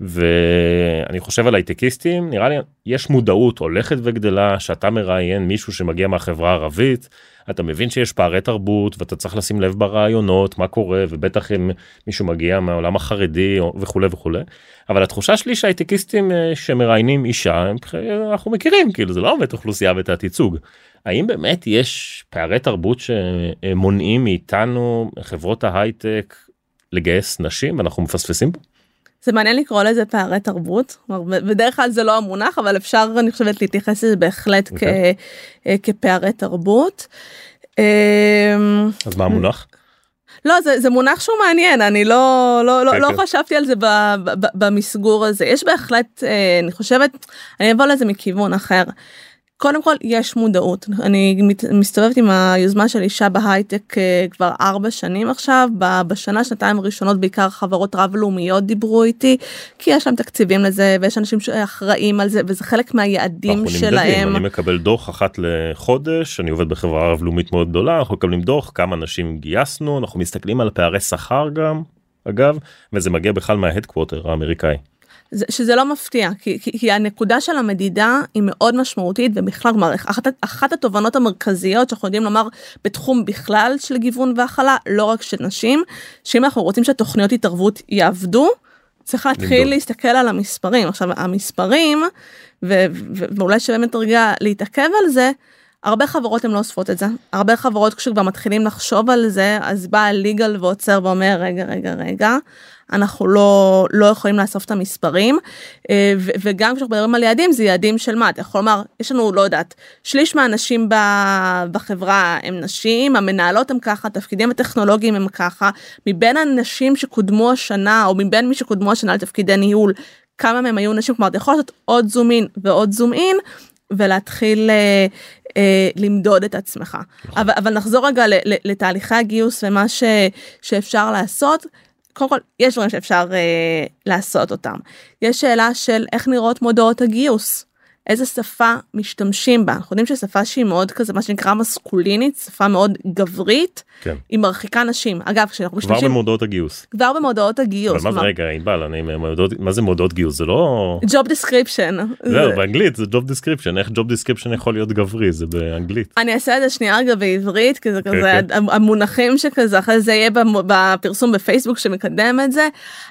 ואני 0.00 1.20
חושב 1.20 1.46
על 1.46 1.54
הייטקיסטים 1.54 2.30
נראה 2.30 2.48
לי 2.48 2.56
יש 2.86 3.10
מודעות 3.10 3.58
הולכת 3.58 3.96
וגדלה 4.02 4.60
שאתה 4.60 4.90
מראיין 4.90 5.48
מישהו 5.48 5.72
שמגיע 5.72 6.08
מהחברה 6.08 6.50
הערבית 6.50 7.08
אתה 7.50 7.62
מבין 7.62 7.90
שיש 7.90 8.12
פערי 8.12 8.40
תרבות 8.40 8.96
ואתה 8.98 9.16
צריך 9.16 9.36
לשים 9.36 9.60
לב 9.60 9.74
ברעיונות 9.74 10.58
מה 10.58 10.68
קורה 10.68 11.04
ובטח 11.08 11.52
אם 11.52 11.70
מישהו 12.06 12.24
מגיע 12.24 12.60
מהעולם 12.60 12.96
החרדי 12.96 13.58
וכולי 13.80 14.06
וכולי 14.10 14.40
אבל 14.88 15.02
התחושה 15.02 15.36
שלי 15.36 15.56
שהייטקיסטים 15.56 16.32
אה, 16.32 16.52
שמראיינים 16.54 17.24
אישה 17.24 17.72
אנחנו 18.30 18.50
מכירים 18.50 18.92
כאילו 18.92 19.12
זה 19.12 19.20
לא 19.20 19.36
באמת 19.36 19.52
אוכלוסייה 19.52 19.94
בתת 19.94 20.22
ייצוג 20.22 20.58
האם 21.06 21.26
באמת 21.26 21.66
יש 21.66 22.24
פערי 22.30 22.58
תרבות 22.58 22.98
שמונעים 23.00 24.24
מאיתנו 24.24 25.10
חברות 25.20 25.64
ההייטק 25.64 26.36
לגייס 26.92 27.40
נשים 27.40 27.78
ואנחנו 27.78 28.02
מפספסים 28.02 28.52
פה. 28.52 28.60
זה 29.26 29.32
מעניין 29.32 29.56
לקרוא 29.56 29.82
לזה 29.82 30.04
פערי 30.04 30.40
תרבות 30.40 30.96
בדרך 31.28 31.76
כלל 31.76 31.90
זה 31.90 32.02
לא 32.02 32.16
המונח 32.16 32.58
אבל 32.58 32.76
אפשר 32.76 33.08
אני 33.18 33.32
חושבת 33.32 33.60
להתייחס 33.60 34.04
לזה 34.04 34.16
בהחלט 34.16 34.68
okay. 34.68 34.72
אוקיי. 34.72 35.14
אה, 35.66 35.74
כפערי 35.82 36.32
תרבות. 36.32 37.06
אמ, 37.78 38.90
אז 39.06 39.16
מה 39.16 39.24
המונח? 39.24 39.66
לא 40.44 40.60
זה, 40.60 40.80
זה 40.80 40.90
מונח 40.90 41.20
שהוא 41.20 41.36
מעניין 41.46 41.82
אני 41.82 42.04
לא 42.04 42.60
לא 42.64 42.84
לא, 42.84 42.92
okay, 42.92 42.98
לא 42.98 43.08
okay. 43.08 43.22
חשבתי 43.22 43.56
על 43.56 43.64
זה 43.64 43.76
ב, 43.76 43.84
ב, 44.24 44.30
ב, 44.40 44.46
במסגור 44.54 45.24
הזה 45.24 45.44
יש 45.44 45.64
בהחלט 45.64 46.24
אה, 46.24 46.60
אני 46.62 46.72
חושבת 46.72 47.26
אני 47.60 47.72
אבוא 47.72 47.86
לזה 47.86 48.04
מכיוון 48.04 48.54
אחר. 48.54 48.82
קודם 49.58 49.82
כל 49.82 49.94
יש 50.02 50.36
מודעות 50.36 50.86
אני 51.02 51.42
מסתובבת 51.72 52.16
עם 52.16 52.30
היוזמה 52.30 52.88
של 52.88 53.02
אישה 53.02 53.28
בהייטק 53.28 53.98
אה, 53.98 54.26
כבר 54.30 54.52
ארבע 54.60 54.90
שנים 54.90 55.30
עכשיו 55.30 55.68
בשנה 56.06 56.44
שנתיים 56.44 56.78
הראשונות 56.78 57.20
בעיקר 57.20 57.48
חברות 57.48 57.94
רב 57.94 58.16
לאומיות 58.16 58.66
דיברו 58.66 59.02
איתי 59.02 59.36
כי 59.78 59.90
יש 59.90 60.06
להם 60.06 60.16
תקציבים 60.16 60.60
לזה 60.60 60.96
ויש 61.00 61.18
אנשים 61.18 61.40
שאחראים 61.40 62.20
על 62.20 62.28
זה 62.28 62.40
וזה 62.46 62.64
חלק 62.64 62.94
מהיעדים 62.94 63.68
שלהם. 63.68 64.36
אני 64.36 64.46
מקבל 64.46 64.78
דוח 64.78 65.10
אחת 65.10 65.38
לחודש 65.38 66.40
אני 66.40 66.50
עובד 66.50 66.68
בחברה 66.68 67.12
רב 67.12 67.22
לאומית 67.22 67.52
מאוד 67.52 67.68
גדולה 67.68 67.98
אנחנו 67.98 68.14
מקבלים 68.14 68.40
דוח 68.40 68.72
כמה 68.74 68.96
אנשים 68.96 69.38
גייסנו 69.38 69.98
אנחנו 69.98 70.20
מסתכלים 70.20 70.60
על 70.60 70.70
פערי 70.70 71.00
שכר 71.00 71.48
גם 71.52 71.82
אגב 72.28 72.58
וזה 72.92 73.10
מגיע 73.10 73.32
בכלל 73.32 73.56
מההדקווטר 73.56 74.30
האמריקאי. 74.30 74.76
שזה 75.50 75.74
לא 75.74 75.84
מפתיע, 75.84 76.30
כי, 76.38 76.58
כי, 76.60 76.78
כי 76.78 76.92
הנקודה 76.92 77.40
של 77.40 77.56
המדידה 77.56 78.20
היא 78.34 78.42
מאוד 78.46 78.76
משמעותית 78.76 79.32
ובכלל, 79.34 79.72
כלומר, 79.72 79.94
אחת, 79.94 80.26
אחת 80.40 80.72
התובנות 80.72 81.16
המרכזיות 81.16 81.88
שאנחנו 81.88 82.08
יודעים 82.08 82.22
לומר 82.22 82.48
בתחום 82.84 83.24
בכלל 83.24 83.74
של 83.78 83.96
גיוון 83.96 84.34
והכלה, 84.36 84.76
לא 84.88 85.04
רק 85.04 85.22
של 85.22 85.36
נשים, 85.40 85.82
שאם 86.24 86.44
אנחנו 86.44 86.62
רוצים 86.62 86.84
שתוכניות 86.84 87.32
התערבות 87.32 87.82
יעבדו, 87.88 88.50
צריך 89.04 89.26
להתחיל 89.26 89.58
לבדוק. 89.58 89.72
להסתכל 89.74 90.08
על 90.08 90.28
המספרים. 90.28 90.88
עכשיו, 90.88 91.08
המספרים, 91.16 92.02
ו, 92.62 92.86
ו, 93.14 93.24
ואולי 93.36 93.60
שבאמת 93.60 93.94
רגע 93.94 94.32
להתעכב 94.40 94.88
על 95.02 95.08
זה, 95.08 95.30
הרבה 95.84 96.06
חברות 96.06 96.44
הן 96.44 96.50
לא 96.50 96.58
אוספות 96.58 96.90
את 96.90 96.98
זה. 96.98 97.06
הרבה 97.32 97.56
חברות 97.56 97.94
כשכבר 97.94 98.22
מתחילים 98.22 98.64
לחשוב 98.64 99.10
על 99.10 99.28
זה, 99.28 99.58
אז 99.62 99.86
בא 99.86 99.98
הליגל 99.98 100.56
ועוצר 100.60 101.00
ואומר, 101.02 101.36
רגע, 101.40 101.64
רגע, 101.64 101.94
רגע, 101.94 102.36
אנחנו 102.92 103.28
לא, 103.28 103.86
לא 103.90 104.06
יכולים 104.06 104.36
לאסוף 104.36 104.64
את 104.64 104.70
המספרים. 104.70 105.38
אה, 105.90 106.14
וגם 106.16 106.76
כשאנחנו 106.76 106.96
מדברים 106.96 107.14
על 107.14 107.22
יעדים, 107.22 107.52
זה 107.52 107.64
יעדים 107.64 107.98
של 107.98 108.14
מה? 108.14 108.28
אתה 108.28 108.40
יכול 108.40 108.58
לומר, 108.58 108.82
יש 109.00 109.12
לנו, 109.12 109.32
לא 109.32 109.40
יודעת, 109.40 109.74
שליש 110.04 110.34
מהנשים 110.34 110.88
בחברה 111.72 112.38
הם 112.42 112.60
נשים, 112.60 113.16
המנהלות 113.16 113.70
הם 113.70 113.78
ככה, 113.78 114.08
התפקידים 114.08 114.50
הטכנולוגיים 114.50 115.14
הם 115.14 115.28
ככה, 115.28 115.70
מבין 116.06 116.36
הנשים 116.36 116.96
שקודמו 116.96 117.52
השנה, 117.52 118.06
או 118.06 118.14
מבין 118.14 118.48
מי 118.48 118.54
שקודמו 118.54 118.92
השנה 118.92 119.14
לתפקידי 119.14 119.56
ניהול, 119.56 119.92
כמה 120.38 120.60
מהם 120.60 120.78
היו 120.78 120.92
נשים, 120.92 121.14
כלומר 121.14 121.28
אתה 121.28 121.36
יכול 121.36 121.54
לעשות 121.54 121.72
עוד 121.84 122.08
זום 122.08 122.30
אין 122.30 122.46
ועוד 122.56 122.92
זום 122.92 123.12
אין 123.12 123.36
ולהתחיל 123.92 124.70
אה, 124.70 125.06
אה, 125.56 125.90
למדוד 125.96 126.44
את 126.44 126.54
עצמך. 126.54 126.98
נכון. 127.24 127.42
אבל, 127.42 127.52
אבל 127.56 127.72
נחזור 127.72 128.06
רגע 128.06 128.24
לתהליכי 128.44 129.14
הגיוס 129.14 129.64
ומה 129.66 129.88
ש, 129.88 130.02
שאפשר 130.62 131.10
לעשות. 131.10 131.66
קודם 132.16 132.30
כל 132.30 132.38
יש 132.60 132.74
דברים 132.74 132.90
שאפשר 132.90 133.28
אה, 133.32 133.86
לעשות 134.06 134.52
אותם. 134.52 134.76
יש 135.22 135.40
שאלה 135.40 135.74
של 135.74 136.04
איך 136.12 136.28
נראות 136.28 136.62
מודעות 136.62 137.00
הגיוס. 137.00 137.66
איזה 138.06 138.26
שפה 138.26 138.74
משתמשים 138.94 139.66
בה. 139.66 139.72
אנחנו 139.72 139.94
יודעים 139.94 140.16
ששפה 140.16 140.44
שהיא 140.44 140.64
מאוד 140.64 140.92
כזה 140.92 141.12
מה 141.12 141.22
שנקרא 141.22 141.54
מסקולינית, 141.54 142.36
שפה 142.44 142.68
מאוד 142.68 142.98
גברית, 143.06 143.84
כן. 144.02 144.14
היא 144.28 144.38
מרחיקה 144.38 144.84
נשים. 144.84 145.20
אגב, 145.24 145.48
כשאנחנו 145.50 145.78
משתמשים... 145.78 145.98
כבר 145.98 146.08
במודעות 146.08 146.42
הגיוס. 146.42 146.86
כבר 146.90 147.12
במודעות 147.16 147.58
הגיוס. 147.58 148.04
אבל 148.04 148.10
מה 148.10 148.20
זה 148.20 148.26
רגע, 148.26 148.44
ענבל, 148.48 148.82
אני 148.82 149.02
מודעות, 149.02 149.52
מה 149.58 149.72
זה 149.72 149.82
מודעות 149.82 150.12
גיוס? 150.12 150.36
זה 150.36 150.44
לא... 150.44 151.00
Job 151.04 151.28
description. 151.28 152.00
זהו, 152.22 152.56
באנגלית 152.56 152.96
זה 152.96 153.04
Job 153.04 153.30
description, 153.30 153.78
איך 153.78 153.88
Job 153.88 153.92
description 153.92 154.54
יכול 154.54 154.74
להיות 154.74 154.92
גברי, 154.92 155.32
זה 155.32 155.46
באנגלית. 155.46 156.14
אני 156.16 156.34
אעשה 156.34 156.56
את 156.56 156.62
זה 156.62 156.70
שנייה 156.70 156.98
רגע 156.98 157.14
בעברית, 157.14 157.78
כי 157.78 157.92
זה 157.92 158.02
כן, 158.02 158.10
כזה, 158.10 158.40
כן. 158.48 158.54
המונחים 158.68 159.38
שכזה, 159.38 159.78
אחרי 159.78 160.00
זה 160.00 160.12
יהיה 160.12 160.30
בפרסום 160.66 161.32
בפייסבוק 161.32 161.78
שמקדם 161.78 162.40
את 162.44 162.52
זה. 162.52 162.68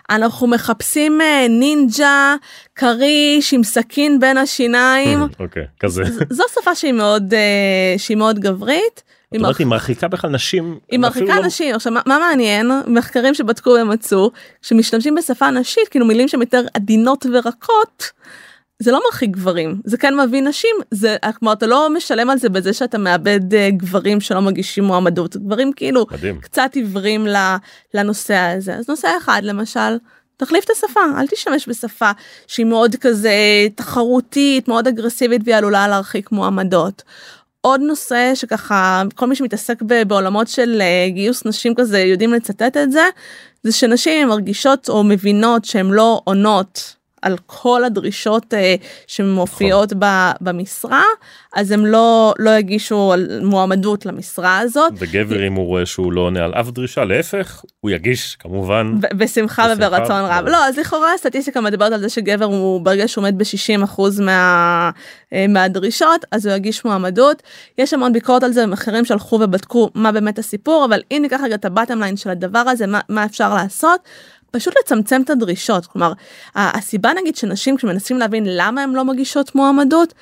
אנחנו 0.10 0.48
מחפשים 0.48 1.22
אה, 1.22 1.48
נינג'ה, 1.50 2.36
כריש 2.76 3.54
עם 3.54 3.64
סכין 3.64 4.20
בין 4.20 4.38
השיניים. 4.38 4.85
אוקיי, 5.40 5.66
כזה. 5.80 6.04
זו 6.30 6.44
שפה 6.54 6.76
שהיא 6.76 6.94
מאוד, 6.94 7.34
אה, 7.34 7.96
שהיא 7.98 8.18
מאוד 8.18 8.40
גברית. 8.40 9.04
זאת 9.32 9.42
אומרת 9.42 9.58
היא 9.58 9.68
מרחיקה 9.68 10.08
בכלל 10.08 10.30
נשים. 10.30 10.80
היא 10.92 11.00
מרחיקה 11.00 11.40
לא- 11.40 11.46
נשים. 11.46 11.76
עכשיו 11.76 11.94
מה 11.94 12.20
מעניין 12.20 12.72
מחקרים 12.88 13.34
שבדקו 13.34 13.70
ומצאו 13.70 14.32
שמשתמשים 14.62 15.16
בשפה 15.16 15.50
נשית 15.52 15.88
כאילו 15.88 16.06
מילים 16.06 16.28
שהן 16.28 16.42
יותר 16.42 16.66
עדינות 16.74 17.26
ורקות. 17.34 18.12
זה 18.80 18.92
לא 18.92 19.02
מרחיק 19.06 19.30
גברים 19.30 19.82
זה 19.86 19.98
כן 19.98 20.20
מביא 20.20 20.42
נשים 20.42 20.76
זה 20.92 21.18
כלומר 21.40 21.54
אתה 21.54 21.68
לא 21.68 21.90
משלם 21.90 22.30
על 22.30 22.38
זה 22.38 22.50
בזה 22.50 22.74
שאתה 22.74 22.98
מאבד 22.98 23.54
uh, 23.54 23.72
גברים 23.78 24.22
שלא 24.22 24.42
מגישים 24.42 24.84
מועמדות 24.84 25.38
גברים 25.38 25.74
כאילו 25.74 26.06
מדהים. 26.12 26.40
קצת 26.42 26.70
עיוורים 26.74 27.28
לנושא 27.94 28.36
הזה 28.36 28.76
אז 28.76 28.90
נושא 28.90 29.08
אחד 29.18 29.42
למשל 29.44 29.98
תחליף 30.38 30.66
את 30.66 30.70
השפה 30.70 31.00
אל 31.18 31.28
תשתמש 31.28 31.70
בשפה 31.70 32.12
שהיא 32.48 32.66
מאוד 32.66 32.96
כזה 32.96 33.36
תחרותית 33.76 34.68
מאוד 34.68 34.88
אגרסיבית 34.88 35.42
והיא 35.46 35.56
עלולה 35.56 35.88
להרחיק 35.88 36.32
מועמדות. 36.32 37.04
עוד 37.62 37.82
נושא 37.82 38.32
שככה 38.36 39.04
כל 39.16 39.28
מי 39.28 39.36
שמתעסק 39.36 39.82
בעולמות 39.82 40.48
של 40.48 40.82
אה, 40.82 41.10
גיוס 41.10 41.46
נשים 41.46 41.76
כזה 41.76 42.00
יודעים 42.00 42.34
לצטט 42.34 42.78
את 42.78 42.92
זה 42.92 43.10
זה 43.64 43.72
שנשים 43.72 44.28
מרגישות 44.28 44.90
או 44.90 45.04
מבינות 45.04 45.66
שהן 45.66 45.88
לא 45.88 46.22
עונות 46.24 46.96
על 47.26 47.38
כל 47.46 47.84
הדרישות 47.84 48.54
uh, 48.54 48.58
שמופיעות 49.08 49.94
נכון. 49.94 50.36
במשרה 50.42 51.04
אז 51.56 51.72
הם 51.72 51.86
לא 51.86 52.34
לא 52.40 52.50
יגישו 52.50 53.14
מועמדות 53.42 54.06
למשרה 54.06 54.60
הזאת. 54.60 54.94
וגבר 54.96 55.48
אם 55.48 55.54
הוא 55.54 55.66
רואה 55.66 55.86
שהוא 55.86 56.14
לא 56.14 56.22
עונה 56.22 56.44
על 56.44 56.54
אף 56.54 56.70
דרישה 56.70 57.04
להפך 57.04 57.64
הוא 57.80 57.92
יגיש 57.92 58.36
כמובן 58.36 58.96
בשמחה 59.18 59.68
וברצון 59.76 60.26
רב 60.26 60.46
לא 60.48 60.66
אז 60.66 60.78
לכאורה 60.78 61.14
הסטטיסטיקה 61.14 61.62
מדברת 61.62 61.92
על 61.92 62.00
זה 62.00 62.10
שגבר 62.10 62.46
הוא 62.46 62.82
ברגע 62.82 63.08
שהוא 63.08 63.22
עומד 63.22 63.38
ב-60% 63.38 64.02
מה, 64.22 64.90
אה, 65.34 65.46
מהדרישות 65.50 66.26
אז 66.32 66.46
הוא 66.46 66.56
יגיש 66.56 66.86
מועמדות 66.86 67.44
יש 67.78 67.94
המון 67.94 68.14
ביקורת 68.14 68.44
על 68.44 68.52
זה 68.52 68.66
מחקרים 68.66 69.06
שהלכו 69.06 69.36
ובדקו 69.36 69.90
מה 69.96 70.12
באמת 70.12 70.40
הסיפור 70.40 70.86
אבל 70.90 71.02
אם 71.12 71.20
ניקח 71.22 71.40
רגע 71.44 71.56
את 71.56 71.66
הבטם 71.66 72.00
ליין 72.00 72.18
של 72.18 72.30
הדבר 72.30 72.60
הזה 72.60 72.88
מה, 72.88 73.00
מה 73.10 73.26
אפשר 73.26 73.54
לעשות. 73.54 74.00
פשוט 74.52 74.74
לצמצם 74.80 75.22
את 75.22 75.30
הדרישות. 75.30 75.86
כלומר 75.86 76.14
הסיבה 76.56 77.14
נגיד 77.14 77.36
שנשים 77.36 77.78
כשמנסים 77.78 78.18
להבין 78.18 78.44
למה 78.48 78.84
הן 78.84 78.94
לא 78.94 79.06
מגישות 79.06 79.56
מועמדות 79.56 80.14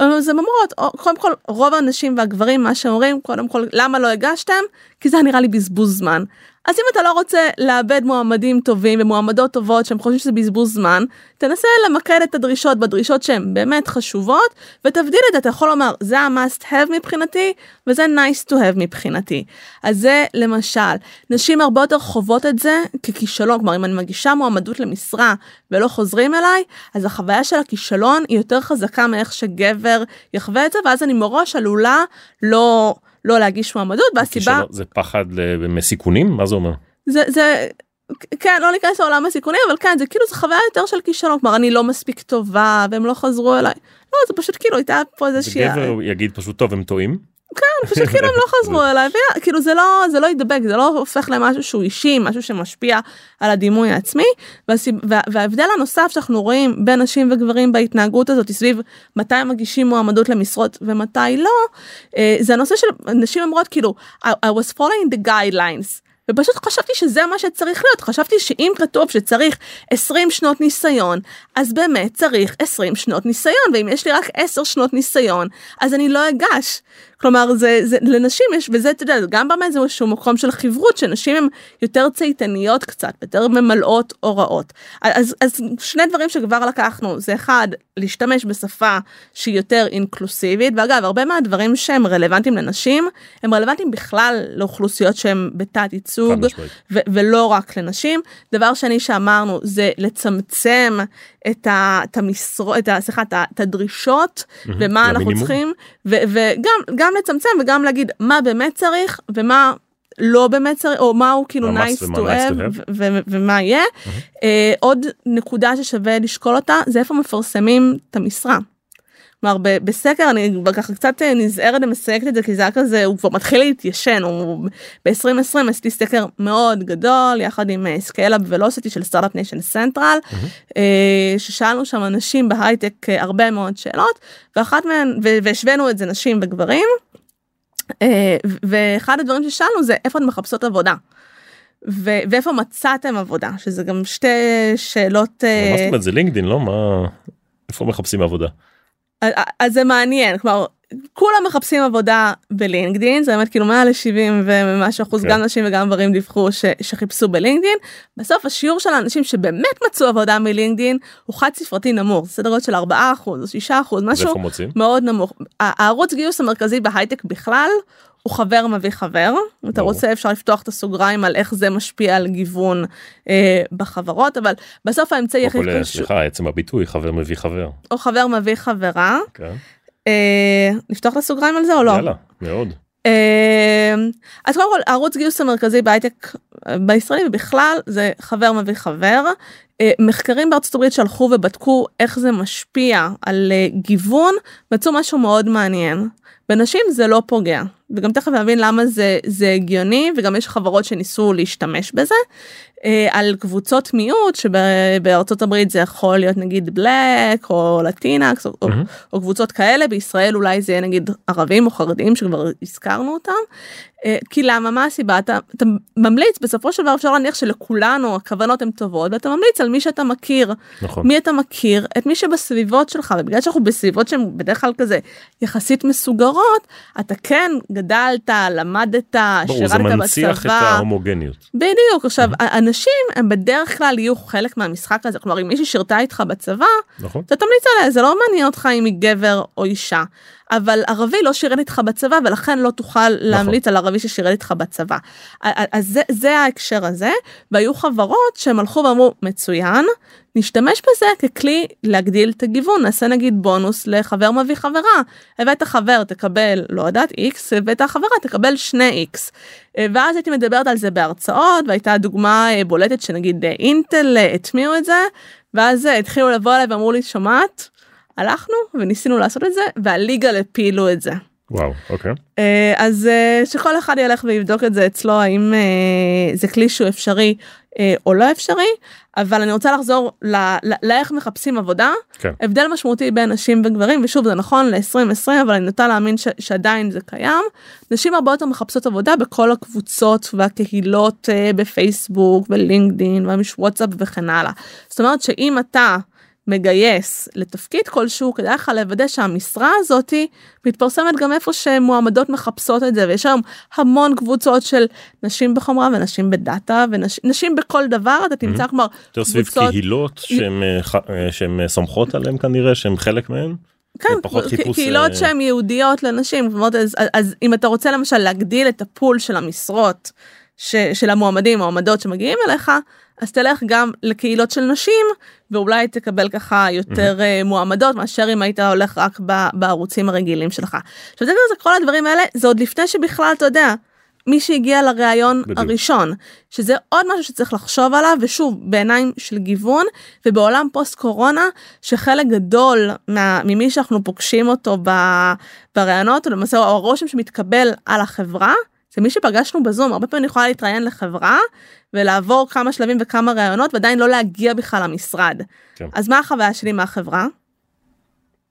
אז 0.00 0.28
הן 0.28 0.36
אומרות 0.38 0.96
קודם 0.96 1.16
כל 1.16 1.32
רוב 1.48 1.74
האנשים 1.74 2.18
והגברים 2.18 2.62
מה 2.62 2.74
שאומרים 2.74 3.20
קודם 3.20 3.48
כל 3.48 3.66
למה 3.72 3.98
לא 3.98 4.08
הגשתם 4.08 4.62
כי 5.00 5.08
זה 5.08 5.22
נראה 5.22 5.40
לי 5.40 5.48
בזבוז 5.48 5.98
זמן. 5.98 6.24
אז 6.68 6.76
אם 6.78 6.82
אתה 6.92 7.02
לא 7.02 7.12
רוצה 7.12 7.48
לאבד 7.58 8.00
מועמדים 8.04 8.60
טובים 8.60 9.00
ומועמדות 9.02 9.52
טובות 9.52 9.86
שהם 9.86 9.98
חושבים 9.98 10.18
שזה 10.18 10.32
בזבוז 10.32 10.74
זמן, 10.74 11.04
תנסה 11.38 11.68
למקד 11.86 12.20
את 12.24 12.34
הדרישות 12.34 12.78
בדרישות 12.78 13.22
שהן 13.22 13.54
באמת 13.54 13.88
חשובות, 13.88 14.54
ותבדיל 14.84 15.20
את 15.28 15.32
זה, 15.32 15.38
אתה 15.38 15.48
יכול 15.48 15.68
לומר, 15.68 15.94
זה 16.00 16.20
ה-must 16.20 16.62
have 16.62 16.92
מבחינתי, 16.96 17.52
וזה 17.86 18.06
nice 18.06 18.50
to 18.50 18.54
have 18.54 18.76
מבחינתי. 18.76 19.44
אז 19.82 19.98
זה 19.98 20.24
למשל, 20.34 20.80
נשים 21.30 21.60
הרבה 21.60 21.80
יותר 21.80 21.98
חוות 21.98 22.46
את 22.46 22.58
זה 22.58 22.82
ככישלון, 23.02 23.58
כלומר 23.58 23.76
אם 23.76 23.84
אני 23.84 23.92
מגישה 23.92 24.34
מועמדות 24.34 24.80
למשרה 24.80 25.34
ולא 25.70 25.88
חוזרים 25.88 26.34
אליי, 26.34 26.62
אז 26.94 27.04
החוויה 27.04 27.44
של 27.44 27.56
הכישלון 27.56 28.24
היא 28.28 28.38
יותר 28.38 28.60
חזקה 28.60 29.06
מאיך 29.06 29.32
שגבר 29.32 30.02
יחווה 30.34 30.66
את 30.66 30.72
זה, 30.72 30.78
ואז 30.84 31.02
אני 31.02 31.12
מראש 31.12 31.56
עלולה 31.56 32.04
לא... 32.42 32.94
לא 33.24 33.38
להגיש 33.38 33.74
מועמדות 33.74 34.06
והסיבה 34.14 34.62
זה 34.70 34.84
פחד 34.84 35.24
מסיכונים? 35.68 36.30
מה 36.30 36.46
זה 36.46 36.54
אומר? 36.54 36.72
זה 37.06 37.22
זה 37.28 37.68
כן 38.40 38.58
לא 38.62 38.70
להיכנס 38.70 39.00
לעולם 39.00 39.26
הסיכונים 39.26 39.60
אבל 39.68 39.76
כן 39.80 39.96
זה 39.98 40.06
כאילו 40.06 40.24
זה 40.28 40.34
חוויה 40.34 40.58
יותר 40.70 40.86
של 40.86 41.00
כישלון. 41.00 41.38
כלומר 41.40 41.56
אני 41.56 41.70
לא 41.70 41.84
מספיק 41.84 42.22
טובה 42.22 42.86
והם 42.90 43.06
לא 43.06 43.14
חזרו 43.14 43.56
אליי. 43.56 43.74
לא 44.12 44.18
זה 44.28 44.34
פשוט 44.36 44.56
כאילו 44.60 44.76
הייתה 44.76 45.02
פה 45.18 45.28
איזה 45.28 45.42
שהיא 45.42 45.68
גבר 45.68 46.02
יגיד 46.02 46.34
פשוט 46.34 46.58
טוב 46.58 46.72
הם 46.72 46.82
טועים 46.82 47.18
כן 47.56 47.88
פשוט 47.88 48.08
כאילו 48.08 48.28
הם 48.28 48.34
לא 48.36 48.44
חזרו 48.48 48.82
אליי 48.82 49.08
כאילו 49.42 49.60
זה 49.60 49.74
לא 49.74 50.04
זה 50.10 50.20
לא 50.20 50.26
ידבק 50.26 50.60
זה 50.62 50.76
לא 50.76 50.88
הופך 50.88 51.28
למשהו 51.32 51.62
שהוא 51.62 51.82
אישי 51.82 52.18
משהו 52.18 52.42
שמשפיע 52.42 52.98
על 53.40 53.50
הדימוי 53.50 53.90
העצמי 53.90 54.26
וההבדל 55.28 55.66
הנוסף 55.76 56.06
שאנחנו 56.08 56.42
רואים 56.42 56.84
בין 56.84 57.02
נשים 57.02 57.32
וגברים 57.32 57.72
בהתנהגות 57.72 58.30
הזאת 58.30 58.52
סביב 58.52 58.80
מתי 59.16 59.44
מגישים 59.44 59.86
מועמדות 59.86 60.28
למשרות 60.28 60.78
ומתי 60.80 61.36
לא 61.36 61.50
אה, 62.16 62.36
זה 62.40 62.54
הנושא 62.54 62.76
של 62.76 62.86
נשים 63.14 63.42
אומרות 63.42 63.68
כאילו 63.68 63.94
I 64.26 64.48
was 64.48 64.72
following 64.72 65.14
the 65.14 65.28
guidelines. 65.28 66.08
ופשוט 66.30 66.56
חשבתי 66.66 66.92
שזה 66.94 67.26
מה 67.26 67.38
שצריך 67.38 67.82
להיות 67.84 68.00
חשבתי 68.00 68.38
שאם 68.38 68.72
כתוב 68.76 69.10
שצריך 69.10 69.58
20 69.90 70.30
שנות 70.30 70.60
ניסיון 70.60 71.20
אז 71.56 71.72
באמת 71.72 72.14
צריך 72.14 72.56
20 72.58 72.96
שנות 72.96 73.26
ניסיון 73.26 73.70
ואם 73.74 73.88
יש 73.88 74.06
לי 74.06 74.12
רק 74.12 74.28
10 74.34 74.64
שנות 74.64 74.92
ניסיון 74.92 75.48
אז 75.80 75.94
אני 75.94 76.08
לא 76.08 76.28
אגש 76.28 76.82
כלומר 77.20 77.54
זה, 77.54 77.80
זה 77.84 77.98
לנשים 78.02 78.46
יש 78.54 78.70
וזה 78.72 78.90
אתה 78.90 79.02
יודע 79.02 79.14
גם 79.28 79.48
באמת 79.48 79.72
זה 79.72 79.80
איזשהו 79.80 80.06
מקום 80.06 80.36
של 80.36 80.50
חברות 80.50 80.96
שנשים 80.96 81.36
הן 81.36 81.48
יותר 81.82 82.08
צייתניות 82.14 82.84
קצת 82.84 83.14
יותר 83.22 83.48
ממלאות 83.48 84.14
הוראות. 84.20 84.72
אז, 85.02 85.34
אז 85.40 85.60
שני 85.80 86.02
דברים 86.06 86.28
שכבר 86.28 86.66
לקחנו 86.66 87.20
זה 87.20 87.34
אחד 87.34 87.68
להשתמש 87.96 88.44
בשפה 88.44 88.98
שהיא 89.34 89.56
יותר 89.56 89.86
אינקלוסיבית 89.90 90.74
ואגב 90.76 91.04
הרבה 91.04 91.24
מהדברים 91.24 91.76
שהם 91.76 92.06
רלוונטיים 92.06 92.56
לנשים 92.56 93.08
הם 93.42 93.54
רלוונטיים 93.54 93.90
בכלל 93.90 94.44
לאוכלוסיות 94.54 95.16
שהם 95.16 95.50
בתת 95.54 95.92
ייצוג 95.92 96.46
ולא 96.90 97.46
רק 97.46 97.76
לנשים. 97.78 98.20
דבר 98.52 98.74
שני 98.74 99.00
שאמרנו 99.00 99.60
זה 99.62 99.90
לצמצם 99.98 100.98
את, 101.50 101.66
ה, 101.66 102.00
את 102.04 102.16
המשרות, 102.16 102.78
את, 102.78 102.88
סליחה, 103.00 103.22
את 103.54 103.60
הדרישות 103.60 104.44
mm-hmm, 104.48 104.70
ומה 104.80 105.10
אנחנו 105.10 105.30
צריכים 105.38 105.72
וגם 106.04 107.07
גם 107.08 107.14
לצמצם 107.18 107.48
וגם 107.60 107.82
להגיד 107.84 108.12
מה 108.20 108.40
באמת 108.40 108.74
צריך 108.74 109.20
ומה 109.34 109.72
לא 110.18 110.48
באמת 110.48 110.76
צריך 110.76 111.00
או 111.00 111.14
מה 111.14 111.32
הוא 111.32 111.46
כאילו 111.48 111.68
nice 111.70 112.02
to 112.02 112.18
have 112.18 112.82
ומה 113.26 113.62
יהיה. 113.62 113.82
Uh, 114.36 114.40
עוד 114.80 115.06
נקודה 115.26 115.76
ששווה 115.76 116.18
לשקול 116.18 116.56
אותה 116.56 116.74
זה 116.86 116.98
איפה 116.98 117.14
מפרסמים 117.14 117.98
את 118.10 118.16
המשרה. 118.16 118.58
כלומר 119.40 119.56
בסקר 119.84 120.30
אני 120.30 120.52
כבר 120.62 120.72
ככה 120.72 120.94
קצת 120.94 121.22
אה, 121.22 121.34
נזהרת 121.34 121.82
ומסייגת 121.84 122.28
את 122.28 122.34
זה 122.34 122.42
כי 122.42 122.54
זה 122.54 122.62
היה 122.62 122.70
כזה 122.70 123.04
הוא 123.04 123.18
כבר 123.18 123.28
מתחיל 123.32 123.58
להתיישן 123.58 124.22
הוא 124.22 124.68
ב-2020 125.04 125.58
עשיתי 125.68 125.90
סקר 125.90 126.26
מאוד 126.38 126.84
גדול 126.84 127.40
יחד 127.40 127.70
עם 127.70 127.86
Scale-Up 127.98 128.36
Velocity 128.46 128.90
של 128.90 129.02
Start-Up 129.02 129.34
Nation 129.34 129.60
Central 129.60 130.18
ששאלנו 131.38 131.84
שם 131.84 132.02
אנשים 132.02 132.48
בהייטק 132.48 132.92
אה, 133.08 133.22
הרבה 133.22 133.50
מאוד 133.50 133.76
שאלות 133.76 134.18
ואחת 134.56 134.84
מהן 134.84 135.18
והשווינו 135.42 135.90
את 135.90 135.98
זה 135.98 136.06
נשים 136.06 136.40
וגברים. 136.42 136.86
אה, 138.02 138.36
ואחד 138.62 139.20
הדברים 139.20 139.50
ששאלנו 139.50 139.82
זה 139.82 139.96
איפה 140.04 140.18
אתן 140.18 140.26
מחפשות 140.26 140.64
עבודה. 140.64 140.94
ו- 141.88 142.20
ואיפה 142.30 142.52
מצאתם 142.52 143.16
עבודה 143.16 143.50
שזה 143.58 143.82
גם 143.82 144.04
שתי 144.04 144.26
שאלות 144.76 145.44
מה 145.44 145.76
זאת 145.76 145.86
אומרת 145.86 146.02
זה 146.02 146.12
LinkedIn 146.12 146.44
לא 146.44 146.60
מה 146.60 147.06
איפה 147.68 147.84
מחפשים 147.84 148.22
עבודה. 148.22 148.46
אז 149.58 149.72
זה 149.72 149.84
מעניין 149.84 150.38
כלומר 150.38 150.66
כולם 151.12 151.42
מחפשים 151.46 151.82
עבודה 151.82 152.32
בלינקדין 152.50 153.22
זה 153.22 153.36
באמת 153.36 153.48
כאילו 153.48 153.64
מעל 153.64 153.88
ל-70 153.88 154.32
ומשהו 154.44 155.02
אחוז 155.02 155.22
כן. 155.22 155.28
גם 155.28 155.42
נשים 155.42 155.64
וגם 155.68 155.86
גברים 155.86 156.12
דיווחו 156.12 156.52
ש- 156.52 156.64
שחיפשו 156.80 157.28
בלינקדין 157.28 157.78
בסוף 158.16 158.46
השיעור 158.46 158.80
של 158.80 158.90
האנשים 158.90 159.24
שבאמת 159.24 159.78
מצאו 159.86 160.06
עבודה 160.06 160.38
מלינקדין 160.38 160.98
הוא 161.26 161.36
חד 161.36 161.50
ספרתי 161.54 161.92
נמוך 161.92 162.28
סדר 162.28 162.50
גודל 162.50 162.62
של 162.62 162.74
4 162.74 163.12
אחוז 163.12 163.42
או 163.42 163.46
6 163.46 163.70
אחוז 163.70 164.02
משהו? 164.06 164.34
מאוד 164.76 165.02
נמוך 165.04 165.32
הערוץ 165.60 166.14
גיוס 166.14 166.40
המרכזי 166.40 166.80
בהייטק 166.80 167.24
בכלל 167.24 167.68
הוא 168.28 168.36
חבר 168.36 168.66
מביא 168.66 168.90
חבר 168.90 169.34
אם 169.64 169.70
אתה. 169.70 169.82
רוצה 169.82 170.12
אפשר 170.12 170.32
לפתוח 170.32 170.62
את 170.62 170.68
הסוגריים 170.68 171.24
על 171.24 171.36
איך 171.36 171.54
זה 171.54 171.70
משפיע 171.70 172.16
על 172.16 172.26
גיוון 172.26 172.84
אה, 173.28 173.62
בחברות 173.72 174.36
אבל 174.36 174.52
בסוף 174.84 175.12
האמצעי 175.12 175.46
הכי 175.46 175.58
חשוב 175.58 175.82
סליחה 175.82 176.22
עצם 176.22 176.46
הביטוי 176.46 176.86
חבר 176.86 177.12
מביא 177.12 177.36
חבר. 177.36 177.70
או 177.90 177.98
חבר 177.98 178.26
מביא 178.26 178.54
חברה 178.54 179.18
כן. 179.34 179.52
אה, 180.06 180.70
לפתוח 180.90 181.12
את 181.12 181.18
הסוגריים 181.18 181.56
על 181.56 181.64
זה 181.64 181.74
או 181.74 181.82
לא. 181.82 181.90
יאללה 181.90 182.12
מאוד. 182.40 182.72
אה, 183.06 183.94
אז 184.44 184.56
קודם 184.56 184.68
כל 184.70 184.80
הערוץ 184.86 185.16
גיוס 185.16 185.40
המרכזי 185.40 185.82
בהייטק 185.82 186.36
אה, 186.68 186.78
בישראלי 186.78 187.26
ובכלל 187.26 187.78
זה 187.86 188.12
חבר 188.20 188.52
מביא 188.52 188.74
חבר. 188.74 189.24
אה, 189.80 189.90
מחקרים 190.00 190.50
בארצות 190.50 190.74
הברית 190.74 190.92
שהלכו 190.92 191.30
ובדקו 191.34 191.86
איך 192.00 192.18
זה 192.18 192.32
משפיע 192.32 193.08
על 193.22 193.52
גיוון 193.68 194.34
מצאו 194.72 194.92
משהו 194.92 195.18
מאוד 195.18 195.48
מעניין. 195.48 196.08
בנשים 196.48 196.80
זה 196.90 197.06
לא 197.06 197.22
פוגע 197.26 197.62
וגם 197.90 198.12
תכף 198.12 198.28
נבין 198.28 198.58
למה 198.58 198.86
זה 198.86 199.18
זה 199.26 199.52
הגיוני 199.52 200.12
וגם 200.16 200.36
יש 200.36 200.48
חברות 200.48 200.84
שניסו 200.84 201.32
להשתמש 201.32 201.92
בזה. 201.92 202.14
אה, 202.84 203.08
על 203.10 203.36
קבוצות 203.38 203.94
מיעוט 203.94 204.34
שבארצות 204.34 205.42
הברית 205.42 205.70
זה 205.70 205.78
יכול 205.78 206.18
להיות 206.18 206.36
נגיד 206.36 206.74
בלק 206.74 207.50
או 207.50 207.80
לטינקס 207.84 208.46
או, 208.46 208.52
או, 208.62 208.68
מהמם. 208.68 208.84
או 209.12 209.20
קבוצות 209.20 209.52
כאלה 209.52 209.88
בישראל 209.88 210.36
אולי 210.36 210.62
זה 210.62 210.72
יהיה 210.72 210.80
נגיד 210.80 211.10
ערבים 211.26 211.66
או 211.66 211.70
חרדים 211.70 212.16
שכבר 212.16 212.50
הזכרנו 212.62 213.12
אותם. 213.14 213.32
אה, 214.04 214.16
כי 214.30 214.42
למה 214.42 214.70
מה 214.70 214.84
הסיבה 214.84 215.18
אתה, 215.18 215.38
אתה 215.56 215.64
ממליץ 215.96 216.38
בסופו 216.42 216.72
של 216.72 216.82
דבר 216.82 216.94
אפשר 216.94 217.12
להניח 217.12 217.34
שלכולנו 217.34 218.16
הכוונות 218.16 218.62
הן 218.62 218.70
טובות 218.70 219.12
ואתה 219.12 219.28
ממליץ 219.28 219.60
על 219.60 219.68
מי 219.68 219.80
שאתה 219.80 220.04
מכיר 220.04 220.54
נכון. 220.82 221.06
מי 221.06 221.18
אתה 221.18 221.32
מכיר 221.32 221.86
את 221.98 222.06
מי 222.06 222.14
שבסביבות 222.14 222.88
שלך 222.88 223.14
ובגלל 223.18 223.40
שאנחנו 223.40 223.64
בסביבות 223.64 224.08
שהן 224.08 224.30
בדרך 224.36 224.60
כלל 224.60 224.72
כזה 224.78 224.98
יחסית 225.42 225.84
מסוגרות 225.84 226.66
אתה 227.00 227.14
כן 227.22 227.50
גדלת 227.72 228.30
למדת 228.50 229.16
ברור 229.46 229.68
זה 229.68 229.78
מנציח 229.78 230.38
את 230.38 230.38
בצבא. 230.38 230.52
ההומוגניות. 230.52 231.36
בדיוק 231.54 232.04
עכשיו 232.04 232.28
אנשים 232.40 232.92
הם 233.16 233.28
בדרך 233.28 233.78
כלל 233.78 233.98
יהיו 233.98 234.16
חלק 234.16 234.56
מהמשחק 234.56 235.00
הזה 235.04 235.18
כלומר 235.18 235.40
אם 235.40 235.48
מישהי 235.48 235.64
שירתה 235.64 235.98
איתך 235.98 236.22
בצבא 236.26 236.66
נכון. 237.00 237.22
אתה 237.26 237.36
תמליץ 237.36 237.64
עליה 237.76 237.90
זה 237.90 238.02
לא 238.02 238.18
מעניין 238.26 238.46
אותך 238.46 238.68
אם 238.74 238.84
היא 238.84 238.94
גבר 238.98 239.44
או 239.56 239.64
אישה 239.64 240.04
אבל 240.50 240.82
ערבי 240.86 241.16
לא 241.22 241.32
שירת 241.32 241.58
איתך 241.58 241.80
בצבא 241.84 242.18
ולכן 242.24 242.58
לא 242.58 242.70
תוכל 242.70 243.08
להמליץ 243.08 243.68
על 243.68 243.76
ערבי 243.76 243.98
ששירת 243.98 244.32
איתך 244.32 244.54
בצבא. 244.56 244.96
אז 245.42 245.86
זה, 245.86 246.02
זה 246.10 246.38
ההקשר 246.38 246.84
הזה 246.84 247.10
והיו 247.52 247.74
חברות 247.74 248.36
שהם 248.36 248.58
הלכו 248.58 248.84
ואמרו 248.84 249.14
מצוין 249.22 249.84
נשתמש 250.36 250.82
בזה 250.82 251.06
ככלי 251.18 251.66
להגדיל 251.84 252.32
את 252.36 252.42
הגיוון 252.42 252.82
נעשה 252.82 253.08
נגיד 253.08 253.42
בונוס 253.42 253.86
לחבר 253.86 254.30
מביא 254.30 254.54
חברה 254.54 255.02
הבאת 255.38 255.62
חבר 255.62 256.04
תקבל 256.04 256.64
לא 256.68 256.82
יודעת 256.82 257.12
איקס 257.18 257.52
הבאת 257.52 257.82
חברה 257.82 258.08
תקבל 258.22 258.56
שני 258.56 258.88
איקס. 258.88 259.32
אה, 259.78 259.86
ואז 259.94 260.16
הייתי 260.16 260.30
מדברת 260.30 260.66
על 260.66 260.76
זה 260.76 260.90
בהרצאות 260.90 261.64
והייתה 261.68 261.98
דוגמה 261.98 262.54
אה, 262.54 262.64
בולטת 262.64 263.00
שנגיד 263.00 263.44
אה, 263.44 263.50
אינטל 263.58 264.16
הטמיעו 264.34 264.76
את 264.76 264.84
זה 264.84 265.02
ואז 265.54 265.84
התחילו 265.84 266.30
לבוא 266.30 266.54
אליי 266.54 266.66
ואמרו 266.70 266.92
לי 266.92 267.02
שומעת 267.02 267.68
הלכנו 268.18 268.54
וניסינו 268.74 269.18
לעשות 269.18 269.44
את 269.44 269.54
זה 269.54 269.60
והליגה 269.76 270.30
הפילו 270.30 270.92
את 270.92 271.00
זה. 271.00 271.12
וואו 271.50 271.72
אוקיי. 271.90 272.12
אה, 272.38 272.74
אז 272.76 273.06
אה, 273.06 273.42
שכל 273.44 273.78
אחד 273.78 273.96
ילך 273.98 274.24
ויבדוק 274.24 274.64
את 274.64 274.74
זה 274.74 274.86
אצלו 274.86 275.12
האם 275.12 275.54
אה, 275.54 276.36
זה 276.36 276.48
כלי 276.48 276.68
שהוא 276.68 276.88
אפשרי 276.88 277.34
או 278.06 278.14
לא 278.14 278.30
אפשרי 278.30 278.66
אבל 279.16 279.42
אני 279.42 279.52
רוצה 279.52 279.72
לחזור 279.72 280.12
לאיך 280.82 281.12
מחפשים 281.12 281.58
עבודה 281.58 281.92
כן. 282.18 282.32
הבדל 282.40 282.66
משמעותי 282.72 283.10
בין 283.10 283.32
נשים 283.32 283.62
וגברים 283.64 284.00
ושוב 284.04 284.24
זה 284.24 284.34
נכון 284.34 284.66
ל-2020 284.70 285.28
אבל 285.42 285.50
אני 285.50 285.64
נוטה 285.64 285.88
להאמין 285.88 286.16
ש- 286.16 286.28
שעדיין 286.38 286.90
זה 286.90 287.00
קיים 287.06 287.44
נשים 287.90 288.14
הרבה 288.14 288.32
יותר 288.32 288.46
מחפשות 288.46 288.86
עבודה 288.86 289.16
בכל 289.16 289.52
הקבוצות 289.52 290.30
והקהילות 290.34 291.28
בפייסבוק 291.56 292.46
ולינקדין 292.50 293.26
וואטסאפ 293.58 293.90
וכן 293.98 294.30
הלאה 294.30 294.52
זאת 294.88 295.00
אומרת 295.00 295.22
שאם 295.22 295.58
אתה 295.58 295.96
מגייס 296.48 297.28
לתפקיד 297.34 297.88
כלשהו 297.88 298.34
כדאי 298.34 298.54
לך 298.54 298.70
לוודא 298.74 299.08
שהמשרה 299.08 299.70
הזאתי 299.78 300.26
מתפרסמת 300.66 301.16
גם 301.18 301.32
איפה 301.32 301.52
שמועמדות 301.52 302.28
מחפשות 302.28 302.82
את 302.82 302.94
זה 302.94 303.08
ויש 303.08 303.26
היום 303.26 303.40
המון 303.76 304.14
קבוצות 304.14 304.62
של 304.62 304.86
נשים 305.22 305.54
בחומרה 305.54 305.88
ונשים 305.92 306.30
בדאטה 306.30 306.84
ונשים 306.90 307.54
בכל 307.54 307.86
דבר 307.86 308.18
אתה 308.26 308.36
תמצא 308.36 308.66
כלומר 308.66 308.86
יותר 309.06 309.24
סביב 309.24 309.46
קבוצות- 309.46 309.70
קהילות 309.70 310.18
שהן 310.18 310.62
אה, 310.62 310.80
אה, 311.10 311.28
אה, 311.62 311.68
סומכות 311.68 312.14
עליהן 312.14 312.38
כנראה 312.38 312.74
שהן 312.74 312.96
חלק 312.96 313.30
מהן. 313.30 313.54
כן, 313.98 314.14
קהילות 314.74 315.14
שהן 315.14 315.40
ייעודיות 315.40 316.02
לנשים, 316.02 316.50
אומרת, 316.54 316.74
אז, 316.74 316.94
אז 317.12 317.34
אם 317.42 317.54
אתה 317.54 317.66
רוצה 317.66 317.92
למשל 317.92 318.18
להגדיל 318.18 318.68
את 318.68 318.82
הפול 318.82 319.18
של 319.18 319.36
המשרות 319.36 320.12
ש, 320.56 320.76
של 320.94 321.10
המועמדים, 321.10 321.58
המועמדות 321.58 322.00
שמגיעים 322.00 322.38
אליך, 322.48 322.70
אז 323.20 323.32
תלך 323.32 323.62
גם 323.66 323.90
לקהילות 324.02 324.50
של 324.50 324.60
נשים, 324.60 325.06
ואולי 325.50 325.88
תקבל 325.88 326.28
ככה 326.28 326.66
יותר 326.70 327.20
אה, 327.20 327.44
מועמדות 327.44 327.96
מאשר 327.96 328.32
אם 328.32 328.42
היית 328.42 328.60
הולך 328.60 328.98
רק 328.98 329.20
בערוצים 329.52 330.08
הרגילים 330.08 330.50
שלך. 330.50 330.76
עכשיו 331.12 331.26
זה 331.26 331.32
זה 331.48 331.62
כל 331.62 331.74
הדברים 331.74 332.06
האלה, 332.06 332.22
זה 332.34 332.48
עוד 332.48 332.60
לפני 332.60 332.86
שבכלל 332.86 333.32
אתה 333.36 333.44
יודע. 333.44 333.74
מי 334.26 334.40
שהגיע 334.40 334.82
לראיון 334.82 335.42
בדיוק. 335.42 335.58
הראשון 335.58 336.12
שזה 336.50 336.74
עוד 336.88 337.06
משהו 337.12 337.24
שצריך 337.24 337.52
לחשוב 337.52 337.94
עליו 337.94 338.16
ושוב 338.20 338.70
בעיניים 338.70 339.12
של 339.18 339.38
גיוון 339.38 339.86
ובעולם 340.26 340.68
פוסט 340.72 340.94
קורונה 340.94 341.44
שחלק 341.82 342.26
גדול 342.26 342.90
מה, 343.08 343.40
ממי 343.44 343.70
שאנחנו 343.70 344.04
פוגשים 344.04 344.48
אותו 344.48 344.78
בראיונות 345.76 346.26
או 346.26 346.32
למעשה 346.32 346.58
הרושם 346.58 347.08
שמתקבל 347.08 347.68
על 347.86 348.00
החברה 348.00 348.54
זה 348.98 349.02
מי 349.02 349.10
שפגשנו 349.10 349.62
בזום 349.62 349.92
הרבה 349.92 350.06
פעמים 350.06 350.24
אני 350.24 350.30
יכולה 350.30 350.48
להתראיין 350.48 350.84
לחברה 350.84 351.38
ולעבור 351.94 352.46
כמה 352.50 352.72
שלבים 352.72 352.96
וכמה 353.00 353.32
ראיונות 353.32 353.74
ועדיין 353.74 353.98
לא 353.98 354.08
להגיע 354.08 354.54
בכלל 354.54 354.82
למשרד 354.82 355.42
כן. 355.74 355.88
אז 355.92 356.08
מה 356.08 356.18
החוויה 356.18 356.54
שלי 356.54 356.72
מהחברה? 356.72 357.26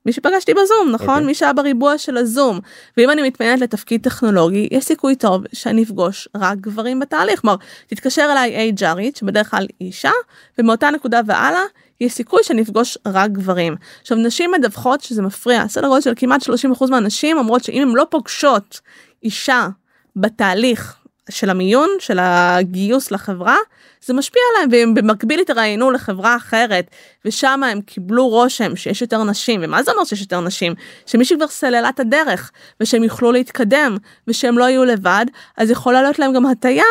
מי 0.06 0.14
שפגשתי 0.14 0.54
בזום 0.54 0.92
נכון 0.92 1.10
אוקיי. 1.10 1.26
מי 1.26 1.34
שהיה 1.34 1.54
בריבוע 1.54 1.98
של 1.98 2.18
הזום 2.18 2.60
ואם 2.98 3.10
אני 3.10 3.22
מתמיינת 3.22 3.62
לתפקיד 3.62 4.04
טכנולוגי 4.04 4.68
יש 4.72 4.86
סיכוי 4.86 5.16
טוב 5.16 5.42
שאני 5.54 5.84
אפגוש 5.84 6.28
רק 6.36 6.58
גברים 6.58 7.00
בתהליך 7.00 7.42
כלומר 7.42 7.56
תתקשר 7.88 8.28
אליי 8.32 8.74
HRית 8.80 9.20
שבדרך 9.20 9.52
כלל 9.52 9.68
היא 9.80 9.88
אישה 9.88 10.12
ומאותה 10.58 10.90
נקודה 10.90 11.22
והלאה 11.26 11.64
יש 12.02 12.14
סיכוי 12.14 12.44
שאני 12.44 12.62
אפגוש 12.62 12.98
רק 13.06 13.32
גברים. 13.32 13.76
עכשיו 14.02 14.18
נשים 14.18 14.52
מדווחות 14.52 15.02
שזה 15.02 15.22
מפריע 15.22 15.68
סדר 15.68 15.88
גודל 15.88 16.02
של 16.02 16.14
כמעט 16.16 16.44
30% 16.44 16.90
מהנשים 16.90 17.38
אומרות 17.38 17.64
שאם 17.64 17.82
הן 17.82 17.96
לא 17.96 18.06
פוגשות 18.10 18.82
אישה 19.24 19.68
בתהליך 20.18 20.96
של 21.30 21.50
המיון 21.50 21.90
של 22.00 22.18
הגיוס 22.22 23.12
לחברה 23.12 23.58
זה 24.06 24.14
משפיע 24.14 24.42
עליהם 24.54 24.70
והם 24.72 24.94
במקביל 24.94 25.40
התראיינו 25.40 25.92
לחברה 25.92 26.36
אחרת 26.36 26.92
ושם 27.26 27.62
הם 27.64 27.82
קיבלו 27.82 28.28
רושם 28.28 28.76
שיש 28.76 29.02
יותר 29.02 29.24
נשים. 29.24 29.60
ומה 29.64 29.84
זה 29.84 29.92
אומר 29.92 30.04
שיש 30.04 30.22
יותר 30.22 30.42
נשים? 30.42 30.74
שמישהי 31.06 31.36
כבר 31.38 31.48
סללה 31.48 31.90
את 31.90 32.00
הדרך 32.00 32.52
ושהם 32.82 33.04
יוכלו 33.04 33.32
להתקדם 33.32 33.98
ושהם 34.28 34.58
לא 34.58 34.64
יהיו 34.64 34.86
לבד 34.86 35.26
אז 35.58 35.72
יכולה 35.72 36.02
להיות 36.02 36.20
להם 36.20 36.34
גם 36.34 36.46
הטיה 36.46 36.84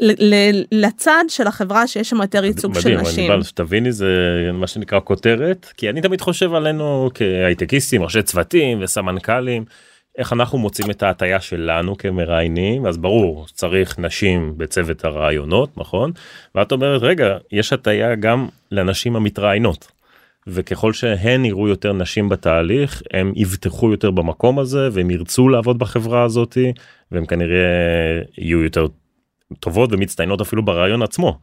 ל- 0.00 0.84
לצד 0.84 1.24
של 1.28 1.46
החברה 1.46 1.86
שיש 1.86 2.10
שם 2.10 2.22
יותר 2.22 2.44
ייצוג 2.44 2.74
של 2.74 2.80
מדהים, 2.80 3.00
נשים. 3.00 3.30
ענבל, 3.30 3.42
שתביני 3.42 3.92
זה 3.92 4.06
מה 4.52 4.66
שנקרא 4.66 5.00
כותרת 5.04 5.72
כי 5.76 5.90
אני 5.90 6.00
תמיד 6.00 6.20
חושב 6.20 6.54
עלינו 6.54 7.10
כהייטקיסטים 7.14 8.02
ראשי 8.02 8.22
צוותים 8.22 8.82
וסמנכ"לים 8.82 9.64
איך 10.18 10.32
אנחנו 10.32 10.58
מוצאים 10.58 10.90
את 10.90 11.02
ההטייה 11.02 11.40
שלנו 11.40 11.96
כמראיינים 11.98 12.86
אז 12.86 12.98
ברור 12.98 13.46
צריך 13.52 13.98
נשים 13.98 14.54
בצוות 14.56 15.04
הרעיונות 15.04 15.78
נכון 15.78 16.12
ואת 16.54 16.72
אומרת 16.72 17.02
רגע 17.02 17.36
יש 17.52 17.72
הטייה 17.72 18.14
גם 18.14 18.48
לנשים 18.70 19.16
המתראיינות. 19.16 19.92
וככל 20.50 20.92
שהן 20.92 21.44
יראו 21.44 21.68
יותר 21.68 21.92
נשים 21.92 22.28
בתהליך 22.28 23.02
הם 23.12 23.32
יבטחו 23.36 23.90
יותר 23.90 24.10
במקום 24.10 24.58
הזה 24.58 24.88
והם 24.92 25.10
ירצו 25.10 25.48
לעבוד 25.48 25.78
בחברה 25.78 26.22
הזאתי 26.22 26.72
והם 27.12 27.26
כנראה 27.26 27.58
יהיו 28.38 28.62
יותר 28.62 28.86
טובות 29.60 29.92
ומצטיינות 29.92 30.40
אפילו 30.40 30.64
ברעיון 30.64 31.02
עצמו. 31.02 31.38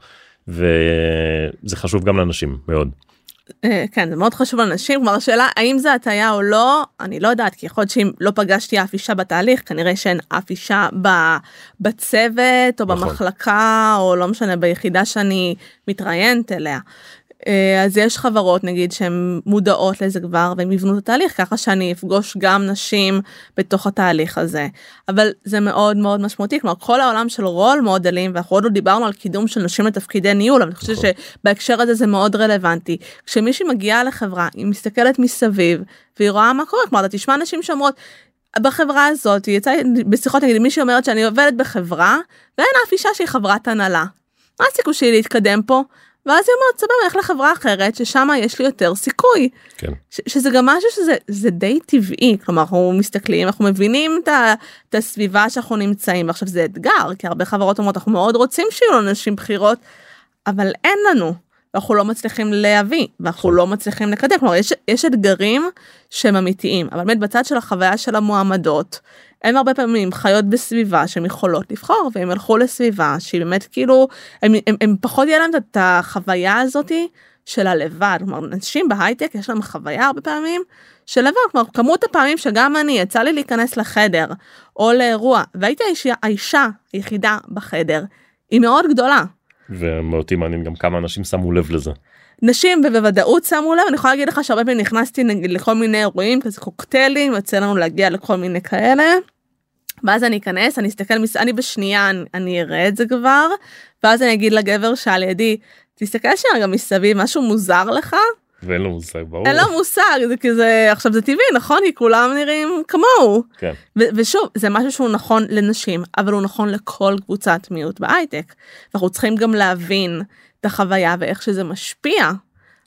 וזה 0.47 1.75
חשוב 1.75 2.03
גם 2.03 2.17
לאנשים 2.17 2.57
מאוד. 2.67 2.89
אה, 3.63 3.85
כן 3.91 4.09
זה 4.09 4.15
מאוד 4.15 4.33
חשוב 4.33 4.59
לאנשים 4.59 4.99
כלומר 4.99 5.13
השאלה 5.13 5.47
האם 5.55 5.77
זה 5.79 5.93
הטעיה 5.93 6.31
או 6.31 6.41
לא 6.41 6.83
אני 6.99 7.19
לא 7.19 7.27
יודעת 7.27 7.55
כי 7.55 7.65
יכול 7.65 7.81
להיות 7.81 7.91
שאם 7.91 8.11
לא 8.19 8.31
פגשתי 8.35 8.81
אף 8.81 8.93
אישה 8.93 9.13
בתהליך 9.13 9.61
כנראה 9.65 9.95
שאין 9.95 10.19
אף 10.29 10.49
אישה 10.49 10.89
בצוות 11.79 12.81
או 12.81 12.85
נכון. 12.85 12.87
במחלקה 12.87 13.95
או 13.99 14.15
לא 14.15 14.27
משנה 14.27 14.55
ביחידה 14.55 15.05
שאני 15.05 15.55
מתראיינת 15.87 16.51
אליה. 16.51 16.79
אה, 17.47 17.83
אז 17.83 17.97
יש 17.97 18.17
חברות 18.17 18.63
נגיד 18.63 18.91
שהן 18.91 19.41
מודעות 19.45 20.01
לזה 20.01 20.19
כבר 20.19 20.53
והם 20.57 20.71
יבנו 20.71 20.93
את 20.93 20.97
התהליך 20.97 21.37
ככה 21.37 21.57
שאני 21.57 21.91
אפגוש 21.91 22.37
גם 22.37 22.65
נשים 22.65 23.21
בתוך 23.57 23.87
התהליך 23.87 24.37
הזה 24.37 24.67
אבל 25.09 25.29
זה 25.43 25.59
מאוד 25.59 25.97
מאוד 25.97 26.21
משמעותי 26.21 26.59
כלומר 26.59 26.75
כל 26.79 27.01
העולם 27.01 27.29
של 27.29 27.45
רול 27.45 27.81
מודלים 27.81 28.31
ואנחנו 28.33 28.55
עוד 28.55 28.63
לא 28.63 28.69
דיברנו 28.69 29.05
על 29.05 29.13
קידום 29.13 29.47
של 29.47 29.63
נשים 29.63 29.85
לתפקידי 29.85 30.33
ניהול 30.33 30.61
אבל 30.61 30.69
אני 30.69 30.75
חושבת 30.75 30.97
נכון. 30.97 31.09
שבהקשר 31.39 31.81
הזה 31.81 31.93
זה 31.93 32.07
מאוד 32.07 32.35
רלוונטי 32.35 32.97
כשמישהי 33.25 33.65
מגיעה 33.67 34.03
לחברה 34.03 34.47
היא 34.53 34.65
מסתכלת 34.65 35.19
מסביב 35.19 35.81
והיא 36.19 36.31
רואה 36.31 36.53
מה 36.53 36.65
קורה 36.65 36.83
כלומר 36.89 37.05
אתה 37.05 37.17
תשמע 37.17 37.37
נשים 37.37 37.63
שאומרות 37.63 37.95
בחברה 38.59 39.07
הזאת 39.07 39.47
יצא 39.47 39.73
בשיחות 40.09 40.43
נגיד 40.43 40.57
מישהי 40.57 40.81
אומרת 40.81 41.05
שאני 41.05 41.23
עובדת 41.23 41.53
בחברה 41.53 42.17
ואין 42.57 42.69
אף 42.87 42.91
אישה 42.91 43.09
שהיא 43.13 43.27
חברת 43.27 43.67
הנהלה. 43.67 44.05
מה 44.59 44.65
הסיכוי 44.71 44.93
שלי 44.93 45.11
להתקדם 45.11 45.61
פה? 45.61 45.83
ואז 46.25 46.45
היא 46.47 46.55
אומרת 46.55 46.79
סבבה 46.79 46.93
איך 47.05 47.15
לחברה 47.15 47.53
אחרת 47.53 47.95
ששם 47.95 48.27
יש 48.37 48.59
לי 48.59 48.65
יותר 48.65 48.95
סיכוי. 48.95 49.49
כן. 49.77 49.91
שזה 50.09 50.49
גם 50.49 50.65
משהו 50.65 50.89
שזה 50.91 51.49
די 51.49 51.79
טבעי 51.85 52.37
כלומר 52.45 52.61
אנחנו 52.61 52.93
מסתכלים 52.97 53.47
אנחנו 53.47 53.65
מבינים 53.65 54.21
את, 54.23 54.29
את 54.89 54.95
הסביבה 54.95 55.49
שאנחנו 55.49 55.75
נמצאים 55.75 56.29
עכשיו 56.29 56.47
זה 56.47 56.65
אתגר 56.65 57.15
כי 57.19 57.27
הרבה 57.27 57.45
חברות 57.45 57.79
אומרות 57.79 57.97
אנחנו 57.97 58.11
מאוד 58.11 58.35
רוצים 58.35 58.67
שיהיו 58.71 58.91
לנו 58.91 59.11
נשים 59.11 59.35
בכירות 59.35 59.79
אבל 60.47 60.71
אין 60.83 60.97
לנו. 61.11 61.33
ואנחנו 61.73 61.95
לא 61.95 62.05
מצליחים 62.05 62.53
להביא 62.53 63.07
ואנחנו 63.19 63.51
לא 63.51 63.67
מצליחים 63.67 64.09
לקדם 64.09 64.39
כלומר 64.39 64.55
יש, 64.55 64.73
יש 64.87 65.05
אתגרים 65.05 65.69
שהם 66.09 66.35
אמיתיים 66.35 66.87
אבל 66.91 67.03
באמת 67.03 67.19
בצד 67.19 67.45
של 67.45 67.57
החוויה 67.57 67.97
של 67.97 68.15
המועמדות 68.15 68.99
הם 69.45 69.57
הרבה 69.57 69.73
פעמים 69.73 70.11
חיות 70.11 70.45
בסביבה 70.45 71.07
שהן 71.07 71.25
יכולות 71.25 71.71
לבחור 71.71 72.11
והם 72.13 72.31
ילכו 72.31 72.57
לסביבה 72.57 73.15
שהיא 73.19 73.41
באמת 73.41 73.67
כאילו 73.71 74.07
הם, 74.41 74.53
הם, 74.67 74.75
הם 74.81 74.95
פחות 75.01 75.27
יהיה 75.27 75.39
להם 75.39 75.51
את 75.55 75.77
החוויה 75.79 76.59
הזאתי 76.59 77.07
של 77.45 77.67
הלבד 77.67 78.17
כלומר 78.19 78.45
אנשים 78.45 78.87
בהייטק 78.89 79.31
יש 79.35 79.49
להם 79.49 79.61
חוויה 79.61 80.05
הרבה 80.05 80.21
פעמים 80.21 80.61
של 81.05 81.21
לבד 81.21 81.35
כלומר 81.51 81.67
כמות 81.73 82.03
הפעמים 82.03 82.37
שגם 82.37 82.75
אני 82.77 82.99
יצא 82.99 83.21
לי 83.21 83.33
להיכנס 83.33 83.77
לחדר 83.77 84.25
או 84.75 84.93
לאירוע 84.93 85.43
והייתי 85.55 85.83
האישה, 85.83 86.13
האישה 86.23 86.67
היחידה 86.93 87.37
בחדר 87.49 88.03
היא 88.51 88.61
מאוד 88.61 88.85
גדולה. 88.89 89.23
ומאותי 89.69 90.35
מעניין 90.35 90.63
גם 90.63 90.75
כמה 90.75 90.97
אנשים 90.97 91.23
שמו 91.23 91.51
לב 91.51 91.71
לזה. 91.71 91.91
נשים 92.41 92.81
ובוודאות 92.87 93.43
שמו 93.43 93.75
לב 93.75 93.81
אני 93.87 93.95
יכולה 93.95 94.13
להגיד 94.13 94.27
לך 94.27 94.43
שהרבה 94.43 94.63
פעמים 94.65 94.79
נכנסתי 94.79 95.23
נגיד 95.23 95.51
לכל 95.51 95.73
מיני 95.73 95.99
אירועים 95.99 96.41
כזה 96.41 96.61
קוקטיילים 96.61 97.33
יוצא 97.33 97.59
לנו 97.59 97.75
להגיע 97.75 98.09
לכל 98.09 98.35
מיני 98.35 98.61
כאלה. 98.61 99.03
ואז 100.05 100.23
אני 100.23 100.37
אכנס 100.37 100.79
אני 100.79 100.87
אסתכל 100.87 101.13
אני 101.35 101.53
בשנייה 101.53 102.09
אני, 102.09 102.23
אני 102.33 102.61
אראה 102.61 102.87
את 102.87 102.97
זה 102.97 103.05
כבר 103.05 103.47
ואז 104.03 104.21
אני 104.21 104.33
אגיד 104.33 104.53
לגבר 104.53 104.95
שעל 104.95 105.23
ידי 105.23 105.57
תסתכל 105.95 106.35
שם 106.35 106.59
גם 106.61 106.71
מסביב 106.71 107.17
משהו 107.17 107.41
מוזר 107.41 107.83
לך. 107.83 108.15
ואין 108.63 108.81
לו 108.81 108.89
מושג 108.89 109.23
ברור. 109.29 109.47
אין 109.47 109.55
לו 109.55 109.71
מושג 109.71 110.27
זה 110.27 110.37
כזה 110.37 110.87
עכשיו 110.91 111.13
זה 111.13 111.21
טבעי 111.21 111.45
נכון 111.55 111.79
כי 111.85 111.95
כולם 111.95 112.31
נראים 112.35 112.83
כמוהו. 112.87 113.43
כן. 113.57 113.73
ושוב 113.95 114.49
זה 114.55 114.69
משהו 114.69 114.91
שהוא 114.91 115.09
נכון 115.09 115.45
לנשים 115.49 116.03
אבל 116.17 116.33
הוא 116.33 116.41
נכון 116.41 116.69
לכל 116.69 117.15
קבוצת 117.25 117.61
מיעוט 117.71 117.99
בהייטק. 117.99 118.53
אנחנו 118.95 119.09
צריכים 119.09 119.35
גם 119.35 119.53
להבין 119.53 120.21
את 120.59 120.65
החוויה 120.65 121.15
ואיך 121.19 121.41
שזה 121.41 121.63
משפיע 121.63 122.31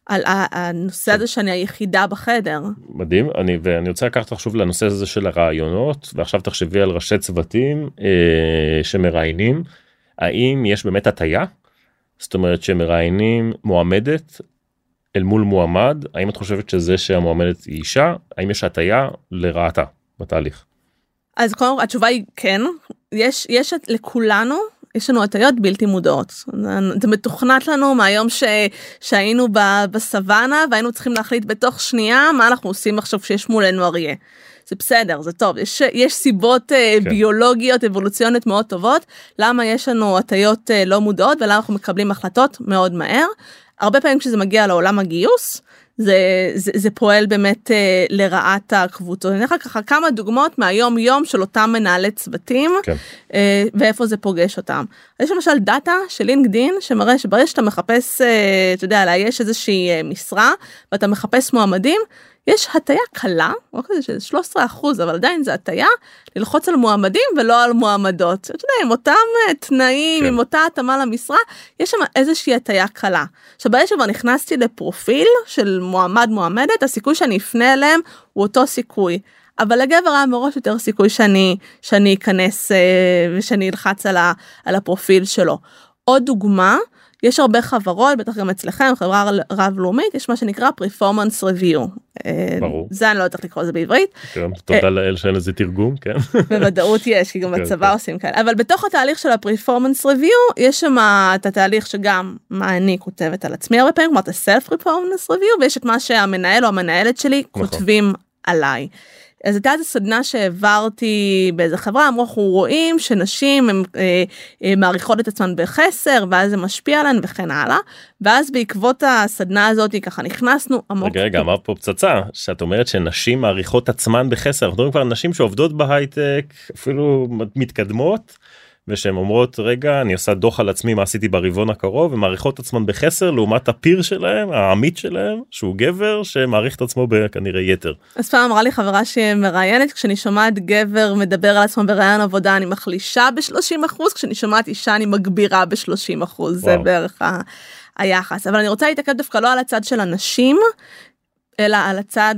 על 0.08 0.22
הנושא 0.26 1.12
הזה 1.12 1.26
שאני 1.26 1.50
היחידה 1.50 2.06
בחדר. 2.06 2.60
מדהים 2.88 3.30
אני 3.38 3.58
ואני 3.62 3.88
רוצה 3.88 4.06
לקחת 4.06 4.32
עכשיו 4.32 4.56
לנושא 4.56 4.86
הזה 4.86 5.06
של 5.06 5.26
הרעיונות 5.26 6.10
ועכשיו 6.14 6.40
תחשבי 6.40 6.80
על 6.80 6.90
ראשי 6.90 7.18
צוותים 7.18 7.90
אה, 8.00 8.80
שמראיינים 8.82 9.62
האם 10.18 10.66
יש 10.66 10.84
באמת 10.84 11.06
הטיה 11.06 11.44
זאת 12.18 12.34
אומרת 12.34 12.62
שמראיינים 12.62 13.52
מועמדת 13.64 14.40
אל 15.16 15.22
מול 15.22 15.42
מועמד 15.42 16.04
האם 16.14 16.28
את 16.28 16.36
חושבת 16.36 16.70
שזה 16.70 16.98
שהמועמדת 16.98 17.64
היא 17.64 17.76
אישה 17.76 18.14
האם 18.36 18.50
יש 18.50 18.64
הטיה 18.64 19.08
לרעתה 19.30 19.84
בתהליך. 20.18 20.64
אז 21.36 21.54
קודם 21.54 21.80
התשובה 21.80 22.06
היא 22.06 22.24
כן 22.36 22.60
יש 23.12 23.46
יש 23.50 23.74
לכולנו 23.88 24.54
יש 24.98 25.10
לנו 25.10 25.22
הטיות 25.22 25.54
בלתי 25.60 25.86
מודעות. 25.86 26.32
זה 27.02 27.08
מתוכנת 27.08 27.66
לנו 27.68 27.94
מהיום 27.94 28.28
ש, 28.28 28.44
שהיינו 29.00 29.48
בסוואנה 29.90 30.64
והיינו 30.70 30.92
צריכים 30.92 31.12
להחליט 31.12 31.44
בתוך 31.44 31.80
שנייה 31.80 32.30
מה 32.38 32.48
אנחנו 32.48 32.70
עושים 32.70 32.98
עכשיו 32.98 33.20
כשיש 33.20 33.48
מולנו 33.48 33.84
אריה. 33.84 34.14
זה 34.68 34.76
בסדר 34.78 35.20
זה 35.20 35.32
טוב 35.32 35.58
יש 35.58 35.82
יש 35.92 36.14
סיבות 36.14 36.72
אה, 36.72 36.96
כן. 37.04 37.10
ביולוגיות 37.10 37.84
אבולוציונית 37.84 38.46
מאוד 38.46 38.64
טובות 38.64 39.06
למה 39.38 39.64
יש 39.64 39.88
לנו 39.88 40.18
הטיות 40.18 40.70
אה, 40.70 40.84
לא 40.84 41.00
מודעות 41.00 41.38
ולמה 41.42 41.56
אנחנו 41.56 41.74
מקבלים 41.74 42.10
החלטות 42.10 42.56
מאוד 42.60 42.92
מהר. 42.92 43.26
הרבה 43.80 44.00
פעמים 44.00 44.18
כשזה 44.18 44.36
מגיע 44.36 44.66
לעולם 44.66 44.98
הגיוס 44.98 45.62
זה, 45.98 46.52
זה, 46.54 46.70
זה 46.74 46.90
פועל 46.90 47.26
באמת 47.26 47.70
אה, 47.70 48.04
לרעת 48.10 48.72
הקבוצות. 48.72 49.32
אני 49.32 49.44
אתן 49.44 49.58
ככה 49.58 49.82
כמה 49.82 50.10
דוגמאות 50.10 50.58
מהיום 50.58 50.98
יום 50.98 51.24
של 51.24 51.40
אותם 51.40 51.70
מנהלי 51.72 52.10
צוותים 52.10 52.70
כן. 52.82 52.94
אה, 53.34 53.64
ואיפה 53.74 54.06
זה 54.06 54.16
פוגש 54.16 54.56
אותם. 54.56 54.84
יש 55.22 55.30
למשל 55.30 55.58
דאטה 55.58 55.92
של 56.08 56.24
לינקדין 56.24 56.74
שמראה 56.80 57.18
שברגע 57.18 57.46
שאתה 57.46 57.62
מחפש, 57.62 58.20
אה, 58.20 58.72
אתה 58.76 58.84
יודע, 58.84 59.04
יש 59.16 59.40
איזושהי 59.40 59.90
אה, 59.90 60.02
משרה 60.02 60.52
ואתה 60.92 61.06
מחפש 61.06 61.52
מועמדים, 61.52 62.00
יש 62.48 62.68
הטיה 62.74 63.00
קלה, 63.12 63.52
לא 63.74 63.82
כזה 63.88 64.02
של 64.02 64.18
13 64.18 64.64
אחוז, 64.64 65.00
אבל 65.00 65.14
עדיין 65.14 65.42
זה 65.42 65.54
הטיה, 65.54 65.86
ללחוץ 66.36 66.68
על 66.68 66.76
מועמדים 66.76 67.22
ולא 67.36 67.64
על 67.64 67.72
מועמדות. 67.72 68.40
אתה 68.40 68.50
יודע, 68.50 68.84
עם 68.84 68.90
אותם 68.90 69.12
אה, 69.48 69.54
תנאים, 69.54 70.20
כן. 70.20 70.26
עם 70.26 70.38
אותה 70.38 70.58
התאמה 70.66 70.98
למשרה, 70.98 71.36
יש 71.80 71.90
שם 71.90 71.96
איזושהי 72.16 72.54
הטיה 72.54 72.88
קלה. 72.88 73.24
עכשיו, 73.56 73.72
ברגע 73.72 73.86
שכבר 73.86 74.06
נכנסתי 74.06 74.56
לפרופיל 74.56 75.26
של 75.46 75.78
מועמד 75.82 76.28
מועמדת, 76.30 76.82
הסיכוי 76.82 77.14
שאני 77.14 77.36
אפנה 77.36 77.72
אליהם 77.72 78.00
הוא 78.32 78.42
אותו 78.42 78.66
סיכוי. 78.66 79.18
אבל 79.58 79.78
לגבר 79.78 80.10
היה 80.10 80.26
מראש 80.26 80.56
יותר 80.56 80.78
סיכוי 80.78 81.08
שאני 81.08 81.56
שאני 81.82 82.14
אכנס 82.14 82.72
אה, 82.72 82.76
ושאני 83.36 83.70
אלחץ 83.70 84.06
על, 84.06 84.16
ה, 84.16 84.32
על 84.64 84.74
הפרופיל 84.74 85.24
שלו. 85.24 85.58
עוד 86.04 86.24
דוגמה 86.24 86.78
יש 87.22 87.40
הרבה 87.40 87.62
חברות 87.62 88.18
בטח 88.18 88.36
גם 88.36 88.50
אצלכם 88.50 88.92
חברה 88.96 89.30
רב 89.52 89.78
לאומית 89.78 90.14
יש 90.14 90.28
מה 90.28 90.36
שנקרא 90.36 90.70
פרפורמנס 90.70 91.44
ריוויו. 91.44 91.86
אה, 92.28 92.58
ברור. 92.60 92.88
זה 92.90 93.10
אני 93.10 93.18
לא 93.18 93.24
יודעת 93.24 93.44
לקרוא 93.44 93.64
לזה 93.64 93.72
בעברית. 93.72 94.10
כן, 94.32 94.50
תודה 94.64 94.84
אה, 94.84 94.90
לאל 94.90 95.16
שאין 95.16 95.34
לזה 95.34 95.52
תרגום 95.52 95.96
כן. 95.96 96.16
בוודאות 96.48 97.00
יש 97.06 97.32
כי 97.32 97.38
גם 97.38 97.54
כן, 97.54 97.62
בצבא 97.62 97.86
כן. 97.86 97.92
עושים 97.92 98.18
כאלה 98.18 98.40
אבל 98.40 98.54
בתוך 98.54 98.84
התהליך 98.84 99.18
של 99.18 99.30
הפרפורמנס 99.30 100.06
ריוויו 100.06 100.30
יש 100.56 100.80
שם 100.80 100.96
את 101.34 101.46
התהליך 101.46 101.86
שגם 101.86 102.36
מה 102.50 102.76
אני 102.76 102.96
כותבת 103.00 103.44
על 103.44 103.52
עצמי 103.54 103.80
הרבה 103.80 103.92
פעמים 103.92 104.10
כלומר 104.10 104.20
את 104.20 104.28
הסלף 104.28 104.68
פרפורמנס 104.68 105.30
ריוויו 105.30 105.48
ויש 105.60 105.76
את 105.76 105.84
מה 105.84 106.00
שהמנהל 106.00 106.64
או 106.64 106.68
המנהלת 106.68 107.16
שלי 107.16 107.42
נכון. 107.50 107.66
כותבים 107.66 108.12
עליי. 108.46 108.88
אז 109.44 109.54
הייתה 109.54 109.72
איזה 109.72 109.84
סדנה 109.84 110.24
שהעברתי 110.24 111.52
באיזה 111.56 111.76
חברה 111.76 112.08
אמרו 112.08 112.22
אנחנו 112.22 112.42
רואים 112.42 112.98
שנשים 112.98 113.70
הם 113.70 113.82
אה, 113.96 114.24
אה, 114.64 114.74
מעריכות 114.76 115.20
את 115.20 115.28
עצמן 115.28 115.56
בחסר 115.56 116.24
ואז 116.30 116.50
זה 116.50 116.56
משפיע 116.56 117.00
עליהן 117.00 117.20
וכן 117.22 117.50
הלאה 117.50 117.78
ואז 118.20 118.50
בעקבות 118.50 119.02
הסדנה 119.06 119.66
הזאת 119.66 119.94
ככה 120.02 120.22
נכנסנו 120.22 120.82
עמוק. 120.90 121.08
רגע 121.08 121.22
רגע 121.22 121.40
אמרת 121.40 121.60
פה 121.64 121.74
פצצה 121.74 122.20
שאת 122.32 122.60
אומרת 122.60 122.86
שנשים 122.86 123.40
מעריכות 123.40 123.88
עצמן 123.88 124.30
בחסר 124.30 124.66
אנחנו 124.66 124.74
מדברים 124.76 124.90
כבר 124.90 125.04
נשים 125.04 125.34
שעובדות 125.34 125.76
בהייטק 125.76 126.54
אפילו 126.74 127.28
מתקדמות. 127.56 128.38
ושהן 128.88 129.16
אומרות 129.16 129.58
רגע 129.58 130.00
אני 130.00 130.12
עושה 130.12 130.34
דוח 130.34 130.60
על 130.60 130.68
עצמי 130.68 130.94
מה 130.94 131.02
עשיתי 131.02 131.28
ברבעון 131.28 131.70
הקרוב 131.70 132.12
ומעריכות 132.12 132.58
עצמן 132.58 132.86
בחסר 132.86 133.30
לעומת 133.30 133.68
הפיר 133.68 134.02
שלהם 134.02 134.52
העמית 134.52 134.98
שלהם 134.98 135.40
שהוא 135.50 135.74
גבר 135.76 136.22
שמעריך 136.22 136.76
את 136.76 136.82
עצמו 136.82 137.06
בכנראה 137.06 137.60
יתר. 137.60 137.92
אז 138.16 138.30
פעם 138.30 138.50
אמרה 138.50 138.62
לי 138.62 138.72
חברה 138.72 139.04
שמראיינת 139.04 139.92
כשאני 139.92 140.16
שומעת 140.16 140.58
גבר 140.58 141.14
מדבר 141.14 141.56
על 141.56 141.62
עצמו 141.62 141.86
בראיון 141.86 142.20
עבודה 142.20 142.56
אני 142.56 142.66
מחלישה 142.66 143.28
ב-30 143.36 143.86
אחוז 143.86 144.12
כשאני 144.12 144.34
שומעת 144.34 144.68
אישה 144.68 144.96
אני 144.96 145.06
מגבירה 145.06 145.64
ב-30 145.64 146.24
אחוז 146.24 146.60
זה 146.60 146.76
בערך 146.76 147.22
ה... 147.22 147.40
היחס 147.98 148.46
אבל 148.46 148.58
אני 148.58 148.68
רוצה 148.68 148.88
להתעכב 148.88 149.12
דווקא 149.12 149.38
לא 149.38 149.52
על 149.52 149.58
הצד 149.58 149.84
של 149.84 150.00
הנשים 150.00 150.58
אלא 151.60 151.76
על 151.76 151.98
הצד 151.98 152.34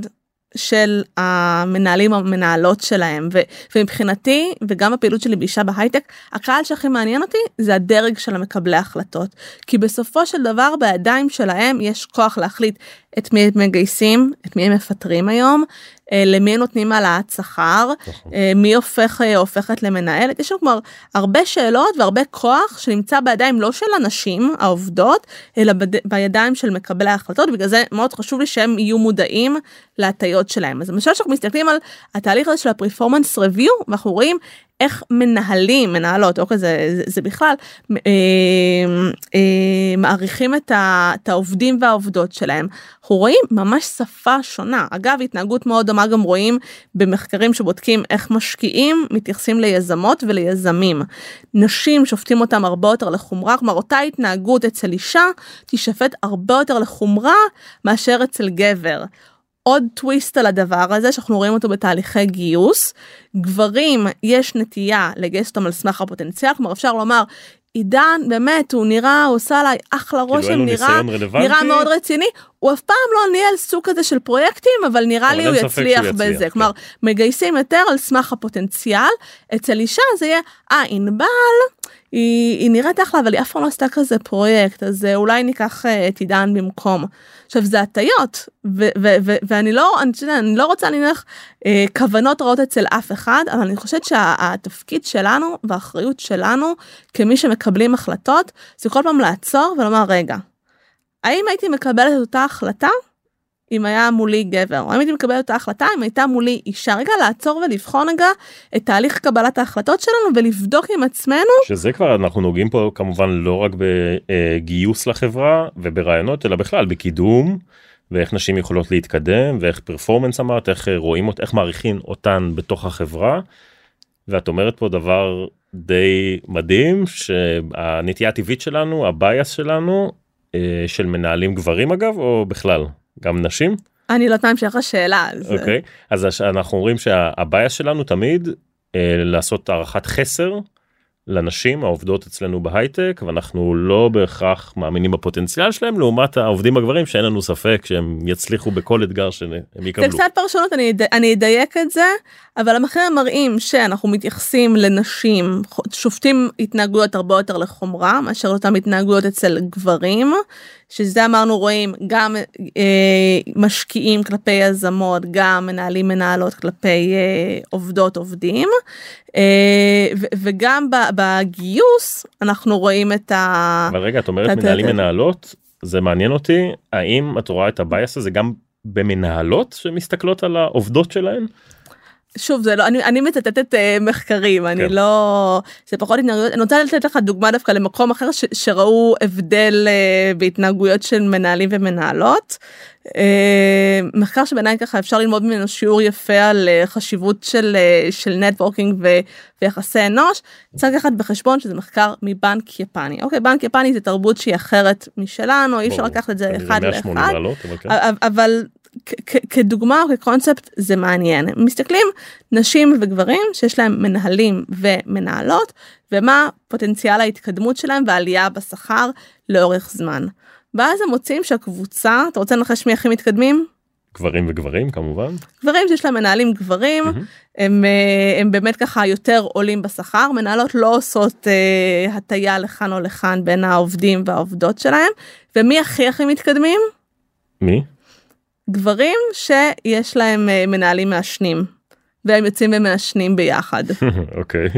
של 0.57 1.03
המנהלים 1.17 2.13
המנהלות 2.13 2.81
שלהם. 2.81 3.29
ו, 3.33 3.41
ומבחינתי 3.75 4.53
וגם 4.69 4.93
הפעילות 4.93 5.21
שלי 5.21 5.37
באישה 5.37 5.65
בהייטק 5.65 6.13
הקהל 6.33 6.65
שהכי 6.65 6.89
מעניין 6.89 7.23
אותי 7.23 7.39
זה 7.59 7.75
הדרג 7.75 8.19
של 8.19 8.35
המקבלי 8.35 8.77
ההחלטות. 8.77 9.29
כי 9.67 9.79
בסופו 9.79 10.27
של 10.27 10.43
דבר 10.43 10.75
בידיים 10.81 11.31
שלהם 11.31 11.81
יש 11.81 12.07
כוח 12.07 12.39
להחליט 12.39 12.79
את 13.19 13.33
מי 13.33 13.41
הם 13.41 13.51
מגייסים 13.55 14.33
את 14.47 14.57
מי 14.57 14.63
הם 14.63 14.73
מפטרים 14.73 15.29
היום 15.29 15.65
אה, 16.13 16.23
למי 16.27 16.57
נותנים 16.57 16.93
העלאת 16.93 17.31
שכר, 17.31 17.93
נכון. 18.09 18.33
אה, 18.35 18.53
מי 18.57 18.75
הופך, 18.75 19.21
אה, 19.25 19.37
הופכת 19.37 19.83
למנהלת, 19.83 20.41
יש 20.41 20.53
לנו 20.53 20.61
כלומר 20.61 20.79
הרבה 21.15 21.47
שאלות 21.47 21.97
והרבה 21.99 22.25
כוח 22.31 22.79
שנמצא 22.79 23.21
בידיים 23.21 23.61
לא 23.61 23.73
של 23.73 23.87
הנשים 23.97 24.55
העובדות, 24.59 25.27
אלא 25.59 25.73
בידיים 26.05 26.55
של 26.55 26.71
מקבלי 26.71 27.11
ההחלטות, 27.11 27.51
בגלל 27.53 27.69
זה 27.69 27.85
מאוד 27.93 28.13
חשוב 28.13 28.41
לי 28.41 28.47
שהם 28.47 28.79
יהיו 28.79 28.99
מודעים 28.99 29.57
להטיות 30.01 30.49
שלהם. 30.49 30.83
אז 30.83 30.91
למשל 30.91 31.15
שאנחנו 31.15 31.33
מסתכלים 31.33 31.69
על 31.69 31.77
התהליך 32.15 32.49
הזה 32.49 32.57
של 32.57 32.69
הפרפורמנס 32.69 33.39
רביו, 33.39 33.73
ואנחנו 33.89 34.13
רואים 34.13 34.39
איך 34.81 35.03
מנהלים 35.11 35.93
מנהלות 35.93 36.39
אוקיי 36.39 36.59
זה, 36.59 36.95
זה, 36.97 37.03
זה 37.07 37.23
בכלל 37.23 37.55
אה, 37.91 37.97
אה, 39.35 39.97
מעריכים 39.99 40.55
את, 40.55 40.71
ה, 40.71 41.13
את 41.15 41.29
העובדים 41.29 41.79
והעובדות 41.81 42.33
שלהם. 42.33 42.67
אנחנו 43.03 43.17
רואים 43.17 43.41
ממש 43.51 43.85
שפה 43.85 44.43
שונה 44.43 44.87
אגב 44.91 45.19
התנהגות 45.25 45.67
מאוד 45.67 45.87
דומה 45.87 46.07
גם 46.07 46.23
רואים 46.23 46.59
במחקרים 46.95 47.55
שבודקים 47.55 48.03
איך 48.11 48.31
משקיעים 48.31 49.07
מתייחסים 49.11 49.61
ליזמות 49.61 50.25
וליזמים. 50.29 51.03
נשים 51.55 52.07
שופטים 52.07 52.41
אותם 52.41 52.65
הרבה 52.65 52.89
יותר 52.89 53.11
לחומרה 53.11 53.59
כלומר 53.59 53.75
אותה 53.75 53.99
התנהגות 53.99 54.65
אצל 54.65 54.93
אישה 54.93 55.25
תישפט 55.67 56.15
הרבה 56.23 56.55
יותר 56.55 56.79
לחומרה 56.79 57.37
מאשר 57.85 58.21
אצל 58.25 58.49
גבר. 58.49 59.05
עוד 59.63 59.85
טוויסט 59.95 60.37
על 60.37 60.47
הדבר 60.47 60.87
הזה 60.91 61.13
שאנחנו 61.13 61.37
רואים 61.37 61.53
אותו 61.53 61.69
בתהליכי 61.69 62.27
גיוס. 62.27 62.95
גברים 63.37 64.07
יש 64.23 64.55
נטייה 64.55 65.13
לגייס 65.17 65.49
אותם 65.49 65.67
על 65.67 65.73
סמך 65.73 66.01
הפוטנציאל 66.01 66.55
כלומר 66.55 66.73
אפשר 66.73 66.93
לומר 66.93 67.23
עידן 67.75 68.21
באמת 68.29 68.73
הוא 68.73 68.87
נראה 68.87 69.25
הוא 69.25 69.37
עושה 69.37 69.61
עליי 69.61 69.79
אחלה 69.91 70.21
כאילו 70.21 70.37
רושם 70.37 70.65
נראה 70.65 71.03
נראה 71.35 71.63
מאוד 71.65 71.87
רציני 71.87 72.27
הוא 72.59 72.73
אף 72.73 72.81
פעם 72.81 72.97
לא 73.15 73.33
ניהל 73.33 73.57
סוג 73.57 73.85
כזה 73.85 74.03
של 74.03 74.19
פרויקטים 74.19 74.73
אבל 74.87 75.05
נראה 75.05 75.35
לי 75.35 75.47
הוא 75.47 75.55
יצליח 75.55 76.05
בזה 76.15 76.45
כן. 76.45 76.49
כלומר 76.49 76.71
מגייסים 77.03 77.57
יותר 77.57 77.83
על 77.91 77.99
סמך 77.99 78.33
הפוטנציאל 78.33 79.11
אצל 79.55 79.81
אישה 79.81 80.03
זה 80.19 80.27
יהיה 80.27 80.41
אה 80.73 80.83
ענבל 80.89 81.27
היא, 82.13 82.59
היא 82.59 82.71
נראית 82.71 83.01
אחלה 83.01 83.21
אבל 83.21 83.35
היא 83.35 83.41
אף 83.41 83.53
פעם 83.53 83.63
לא 83.63 83.69
עשתה 83.69 83.89
כזה 83.89 84.19
פרויקט 84.19 84.83
אז 84.83 85.05
אה, 85.05 85.15
אולי 85.15 85.43
ניקח 85.43 85.87
אה, 85.87 86.09
את 86.09 86.19
עידן 86.19 86.55
במקום. 86.55 87.05
עכשיו 87.47 87.65
זה 87.65 87.81
הטיות 87.81 88.49
ואני 89.49 89.73
לא 89.73 90.03
אני, 90.03 90.13
אני 90.39 90.57
לא 90.57 90.67
רוצה 90.67 90.91
נניח 90.91 91.25
אה, 91.67 91.85
כוונות 91.99 92.43
רעות 92.43 92.61
אצל 92.61 92.85
אף 92.87 93.13
אחד 93.13 93.45
אבל 93.53 93.61
אני 93.61 93.77
חושבת 93.77 94.05
שהתפקיד 94.05 95.05
שלנו 95.05 95.59
והאחריות 95.65 96.21
שלנו 96.21 96.73
כמי 97.15 97.37
שמקבלים 97.37 97.95
החלטות 97.95 98.53
זה 98.79 98.91
כל 98.91 99.01
פעם 99.03 99.19
לעצור 99.19 99.75
ולומר 99.79 100.05
רגע. 100.09 100.37
האם 101.25 101.45
הייתי 101.49 101.69
מקבלת 101.69 102.13
את 102.13 102.21
אותה 102.21 102.45
החלטה 102.45 102.89
אם 103.73 103.87
היה 103.87 104.11
מולי 104.11 104.45
גבר, 104.45 104.81
או 104.81 104.95
אם 104.95 104.99
הייתי 104.99 105.13
מקבלת 105.13 105.45
את 105.45 105.51
ההחלטה 105.51 105.87
אם 105.97 106.03
הייתה 106.03 106.27
מולי 106.27 106.61
אישה. 106.67 106.95
רגע 106.95 107.13
לעצור 107.21 107.57
ולבחון 107.57 108.09
רגע 108.09 108.27
את 108.77 108.87
תהליך 108.87 109.19
קבלת 109.19 109.59
ההחלטות 109.59 110.01
שלנו 110.01 110.37
ולבדוק 110.37 110.87
עם 110.97 111.03
עצמנו. 111.03 111.51
שזה 111.67 111.93
כבר 111.93 112.15
אנחנו 112.15 112.41
נוגעים 112.41 112.71
פה 112.71 112.91
כמובן 112.95 113.31
לא 113.31 113.57
רק 113.57 113.71
בגיוס 113.77 115.07
לחברה 115.07 115.69
וברעיונות 115.77 116.47
אלא 116.47 116.57
בכלל 116.57 116.87
בקידום. 116.87 117.59
ואיך 118.11 118.35
נשים 118.35 118.59
יכולות 118.59 118.91
להתקדם 118.91 119.59
ואיך 119.61 119.81
פרפורמנס 119.81 120.41
אמרת 120.41 120.69
איך 120.69 120.89
רואים 120.97 121.31
איך 121.41 121.55
מעריכים 121.55 122.01
אותן 122.05 122.53
בתוך 122.55 122.85
החברה. 122.85 123.41
ואת 124.29 124.49
אומרת 124.49 124.79
פה 124.79 124.89
דבר 124.89 125.47
די 125.75 126.41
מדהים 126.49 127.07
שהנטייה 127.07 128.31
הטבעית 128.31 128.61
שלנו 128.61 129.07
ה 129.07 129.15
bias 129.15 129.49
שלנו 129.49 130.13
אה, 130.55 130.85
של 130.87 131.07
מנהלים 131.07 131.55
גברים 131.55 131.93
אגב 131.93 132.19
או 132.19 132.45
בכלל 132.49 132.87
גם 133.23 133.43
נשים? 133.43 133.77
אני 134.11 134.29
לא 134.29 134.33
יודעת 134.35 134.45
מה 134.45 134.51
המשך 134.51 134.75
השאלה. 134.75 135.29
אוקיי, 135.51 135.79
okay. 135.85 135.89
אז 136.11 136.41
אנחנו 136.41 136.79
אומרים 136.79 136.99
שהבעיה 136.99 137.69
שלנו 137.69 138.05
תמיד 138.05 138.49
אה, 138.95 139.15
לעשות 139.25 139.69
הערכת 139.69 140.07
חסר 140.07 140.53
לנשים 141.27 141.85
העובדות 141.85 142.27
אצלנו 142.27 142.63
בהייטק 142.63 143.21
ואנחנו 143.27 143.75
לא 143.75 144.09
בהכרח 144.13 144.75
מאמינים 144.77 145.11
בפוטנציאל 145.11 145.73
שלהם 145.73 145.99
לעומת 145.99 146.37
העובדים 146.37 146.77
הגברים 146.77 147.07
שאין 147.07 147.25
לנו 147.25 147.43
ספק 147.43 147.83
שהם 147.85 148.29
יצליחו 148.29 148.71
בכל 148.71 149.05
אתגר 149.05 149.31
שהם 149.31 149.53
יקבלו. 149.83 150.11
זה 150.11 150.17
קצת 150.17 150.31
פרשנות 150.35 150.73
אני, 150.73 150.93
אני 151.13 151.35
אדייק 151.35 151.77
את 151.77 151.91
זה 151.91 152.07
אבל 152.57 152.77
המחקרים 152.77 153.15
מראים 153.15 153.61
שאנחנו 153.61 154.09
מתייחסים 154.09 154.77
לנשים 154.77 155.63
שופטים 155.93 156.51
התנהגויות 156.59 157.15
הרבה 157.15 157.35
יותר 157.35 157.57
לחומרה 157.57 158.21
מאשר 158.21 158.49
אותם 158.49 158.75
התנהגויות 158.75 159.25
אצל 159.25 159.59
גברים 159.61 160.33
שזה 160.91 161.27
אמרנו 161.27 161.59
רואים 161.59 161.93
גם 162.07 162.37
אה, 162.77 163.53
משקיעים 163.57 164.23
כלפי 164.23 164.51
יזמות 164.51 165.23
גם 165.31 165.67
מנהלים 165.67 166.09
מנהלות 166.09 166.55
כלפי 166.55 167.13
אה, 167.15 167.59
עובדות 167.71 168.17
עובדים 168.17 168.69
אה, 169.37 170.09
וגם 170.43 170.89
בגיוס 171.15 172.27
אנחנו 172.43 172.79
רואים 172.79 173.13
את 173.13 173.33
ה... 173.33 173.89
אבל 173.91 174.01
רגע 174.01 174.19
את 174.19 174.29
אומרת 174.29 174.59
מנהלים 174.59 174.87
מנהלות 174.87 175.55
זה 175.83 176.01
מעניין 176.01 176.33
אותי 176.33 176.69
האם 176.93 177.39
את 177.39 177.49
רואה 177.49 177.69
את 177.69 177.81
ה 177.81 177.88
bias 177.88 178.17
הזה 178.17 178.31
גם 178.31 178.53
במנהלות 178.85 179.77
שמסתכלות 179.79 180.43
על 180.43 180.57
העובדות 180.57 181.13
שלהן. 181.13 181.47
שוב 182.39 182.63
זה 182.63 182.77
לא 182.77 182.87
אני 182.87 183.05
אני 183.05 183.21
מצטטת 183.21 183.75
uh, 183.75 184.03
מחקרים 184.03 184.67
אני 184.67 184.89
כן. 184.89 184.93
לא 184.93 185.61
זה 185.89 185.97
פחות 185.97 186.19
התנהגויות 186.19 186.53
אני 186.53 186.63
רוצה 186.63 186.85
לתת 186.85 187.05
לך 187.05 187.17
דוגמה 187.23 187.51
דווקא 187.51 187.73
למקום 187.73 188.11
אחר 188.11 188.31
ש, 188.33 188.45
שראו 188.53 189.15
הבדל 189.21 189.89
uh, 189.89 190.39
בהתנהגויות 190.39 191.03
של 191.03 191.23
מנהלים 191.23 191.69
ומנהלות. 191.73 192.59
Uh, 193.09 193.13
מחקר 194.15 194.45
שבעיניי 194.45 194.79
ככה 194.79 194.99
אפשר 194.99 195.19
ללמוד 195.19 195.45
ממנו 195.45 195.69
שיעור 195.69 196.03
יפה 196.03 196.41
על 196.41 196.69
uh, 196.69 196.87
חשיבות 196.87 197.43
של 197.45 197.77
uh, 198.09 198.13
של 198.13 198.37
networking 198.37 199.05
ויחסי 199.63 200.07
אנוש 200.07 200.43
צריך 200.77 200.95
לקחת 200.95 201.13
בחשבון 201.13 201.61
שזה 201.61 201.75
מחקר 201.75 202.15
מבנק 202.23 202.81
יפני 202.81 203.23
אוקיי 203.23 203.41
בנק 203.41 203.63
יפני 203.63 203.93
זה 203.93 204.01
תרבות 204.01 204.37
שהיא 204.37 204.55
אחרת 204.55 205.09
משלנו 205.17 205.81
אי 205.81 205.89
אפשר 205.89 206.03
לקחת 206.03 206.31
את 206.31 206.39
זה 206.39 206.53
אחד 206.57 206.85
לאחד 206.85 207.03
כן. 207.81 207.89
אבל 208.23 208.65
כדוגמה 209.51 210.03
או 210.03 210.17
כקונספט 210.17 210.71
זה 210.77 210.97
מעניין 210.97 211.47
מסתכלים 211.57 212.07
נשים 212.53 212.99
וגברים 213.01 213.41
שיש 213.53 213.79
להם 213.79 214.03
מנהלים 214.03 214.65
ומנהלות 214.69 215.73
ומה 216.13 216.49
פוטנציאל 216.69 217.21
ההתקדמות 217.21 217.77
שלהם 217.77 218.05
ועלייה 218.07 218.49
בשכר 218.49 219.11
לאורך 219.49 219.91
זמן. 219.93 220.27
ואז 220.75 221.01
הם 221.01 221.11
מוצאים 221.11 221.45
שהקבוצה 221.45 222.25
אתה 222.33 222.41
רוצה 222.41 222.57
לנחש 222.57 222.87
מי 222.87 222.93
הכי 222.93 223.09
מתקדמים? 223.09 223.67
גברים 224.15 224.47
וגברים 224.49 224.91
כמובן. 224.91 225.35
גברים 225.63 225.89
שיש 225.89 226.05
להם 226.05 226.15
מנהלים 226.15 226.53
גברים 226.53 227.05
mm-hmm. 227.05 227.21
הם, 227.59 227.85
אה, 227.85 228.41
הם 228.41 228.51
באמת 228.51 228.77
ככה 228.77 229.07
יותר 229.07 229.47
עולים 229.53 229.83
בשכר 229.83 230.33
מנהלות 230.33 230.75
לא 230.75 230.97
עושות 230.97 231.47
uh, 231.47 232.17
הטיה 232.17 232.59
לכאן 232.59 232.93
או 232.93 233.01
לכאן 233.01 233.45
בין 233.45 233.65
העובדים 233.65 234.23
והעובדות 234.27 234.79
שלהם 234.79 235.13
ומי 235.57 235.79
הכי 235.79 236.09
הכי 236.09 236.25
מתקדמים? 236.25 236.81
מי? 237.61 237.85
גברים 238.71 239.19
שיש 239.33 240.17
להם 240.17 240.49
אה, 240.49 240.65
מנהלים 240.67 241.11
מעשנים 241.11 241.65
והם 242.25 242.45
יוצאים 242.45 242.71
ומעשנים 242.77 243.37
ביחד. 243.37 243.85
אוקיי. 244.41 244.69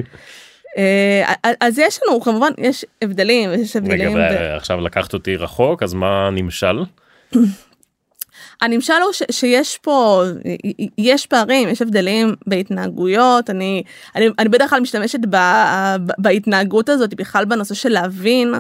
אה, 0.79 1.33
אז 1.61 1.79
יש 1.79 2.01
לנו 2.03 2.21
כמובן 2.21 2.51
יש 2.59 2.85
הבדלים 3.03 3.51
יש 3.53 3.77
הבדלים. 3.77 4.17
רגע, 4.17 4.57
עכשיו 4.57 4.81
לקחת 4.81 5.15
אותי 5.15 5.37
רחוק 5.37 5.83
אז 5.83 5.95
מה 5.95 6.31
נמשל? 6.33 6.83
הנמשל 8.63 8.93
הוא 9.05 9.13
ש, 9.13 9.23
שיש 9.31 9.79
פה 9.79 10.23
יש 10.99 11.27
פערים 11.27 11.69
יש 11.69 11.83
הבדלים 11.83 12.35
בהתנהגויות 12.47 13.51
אני 13.51 13.83
אני, 14.17 14.29
אני 14.39 14.49
בדרך 14.49 14.71
כלל 14.71 14.81
משתמשת 14.81 15.19
ב, 15.31 15.37
ב, 15.37 16.13
בהתנהגות 16.19 16.89
הזאת 16.89 17.15
בכלל 17.15 17.45
בנושא 17.45 17.75
של 17.75 17.89
להבין 17.89 18.55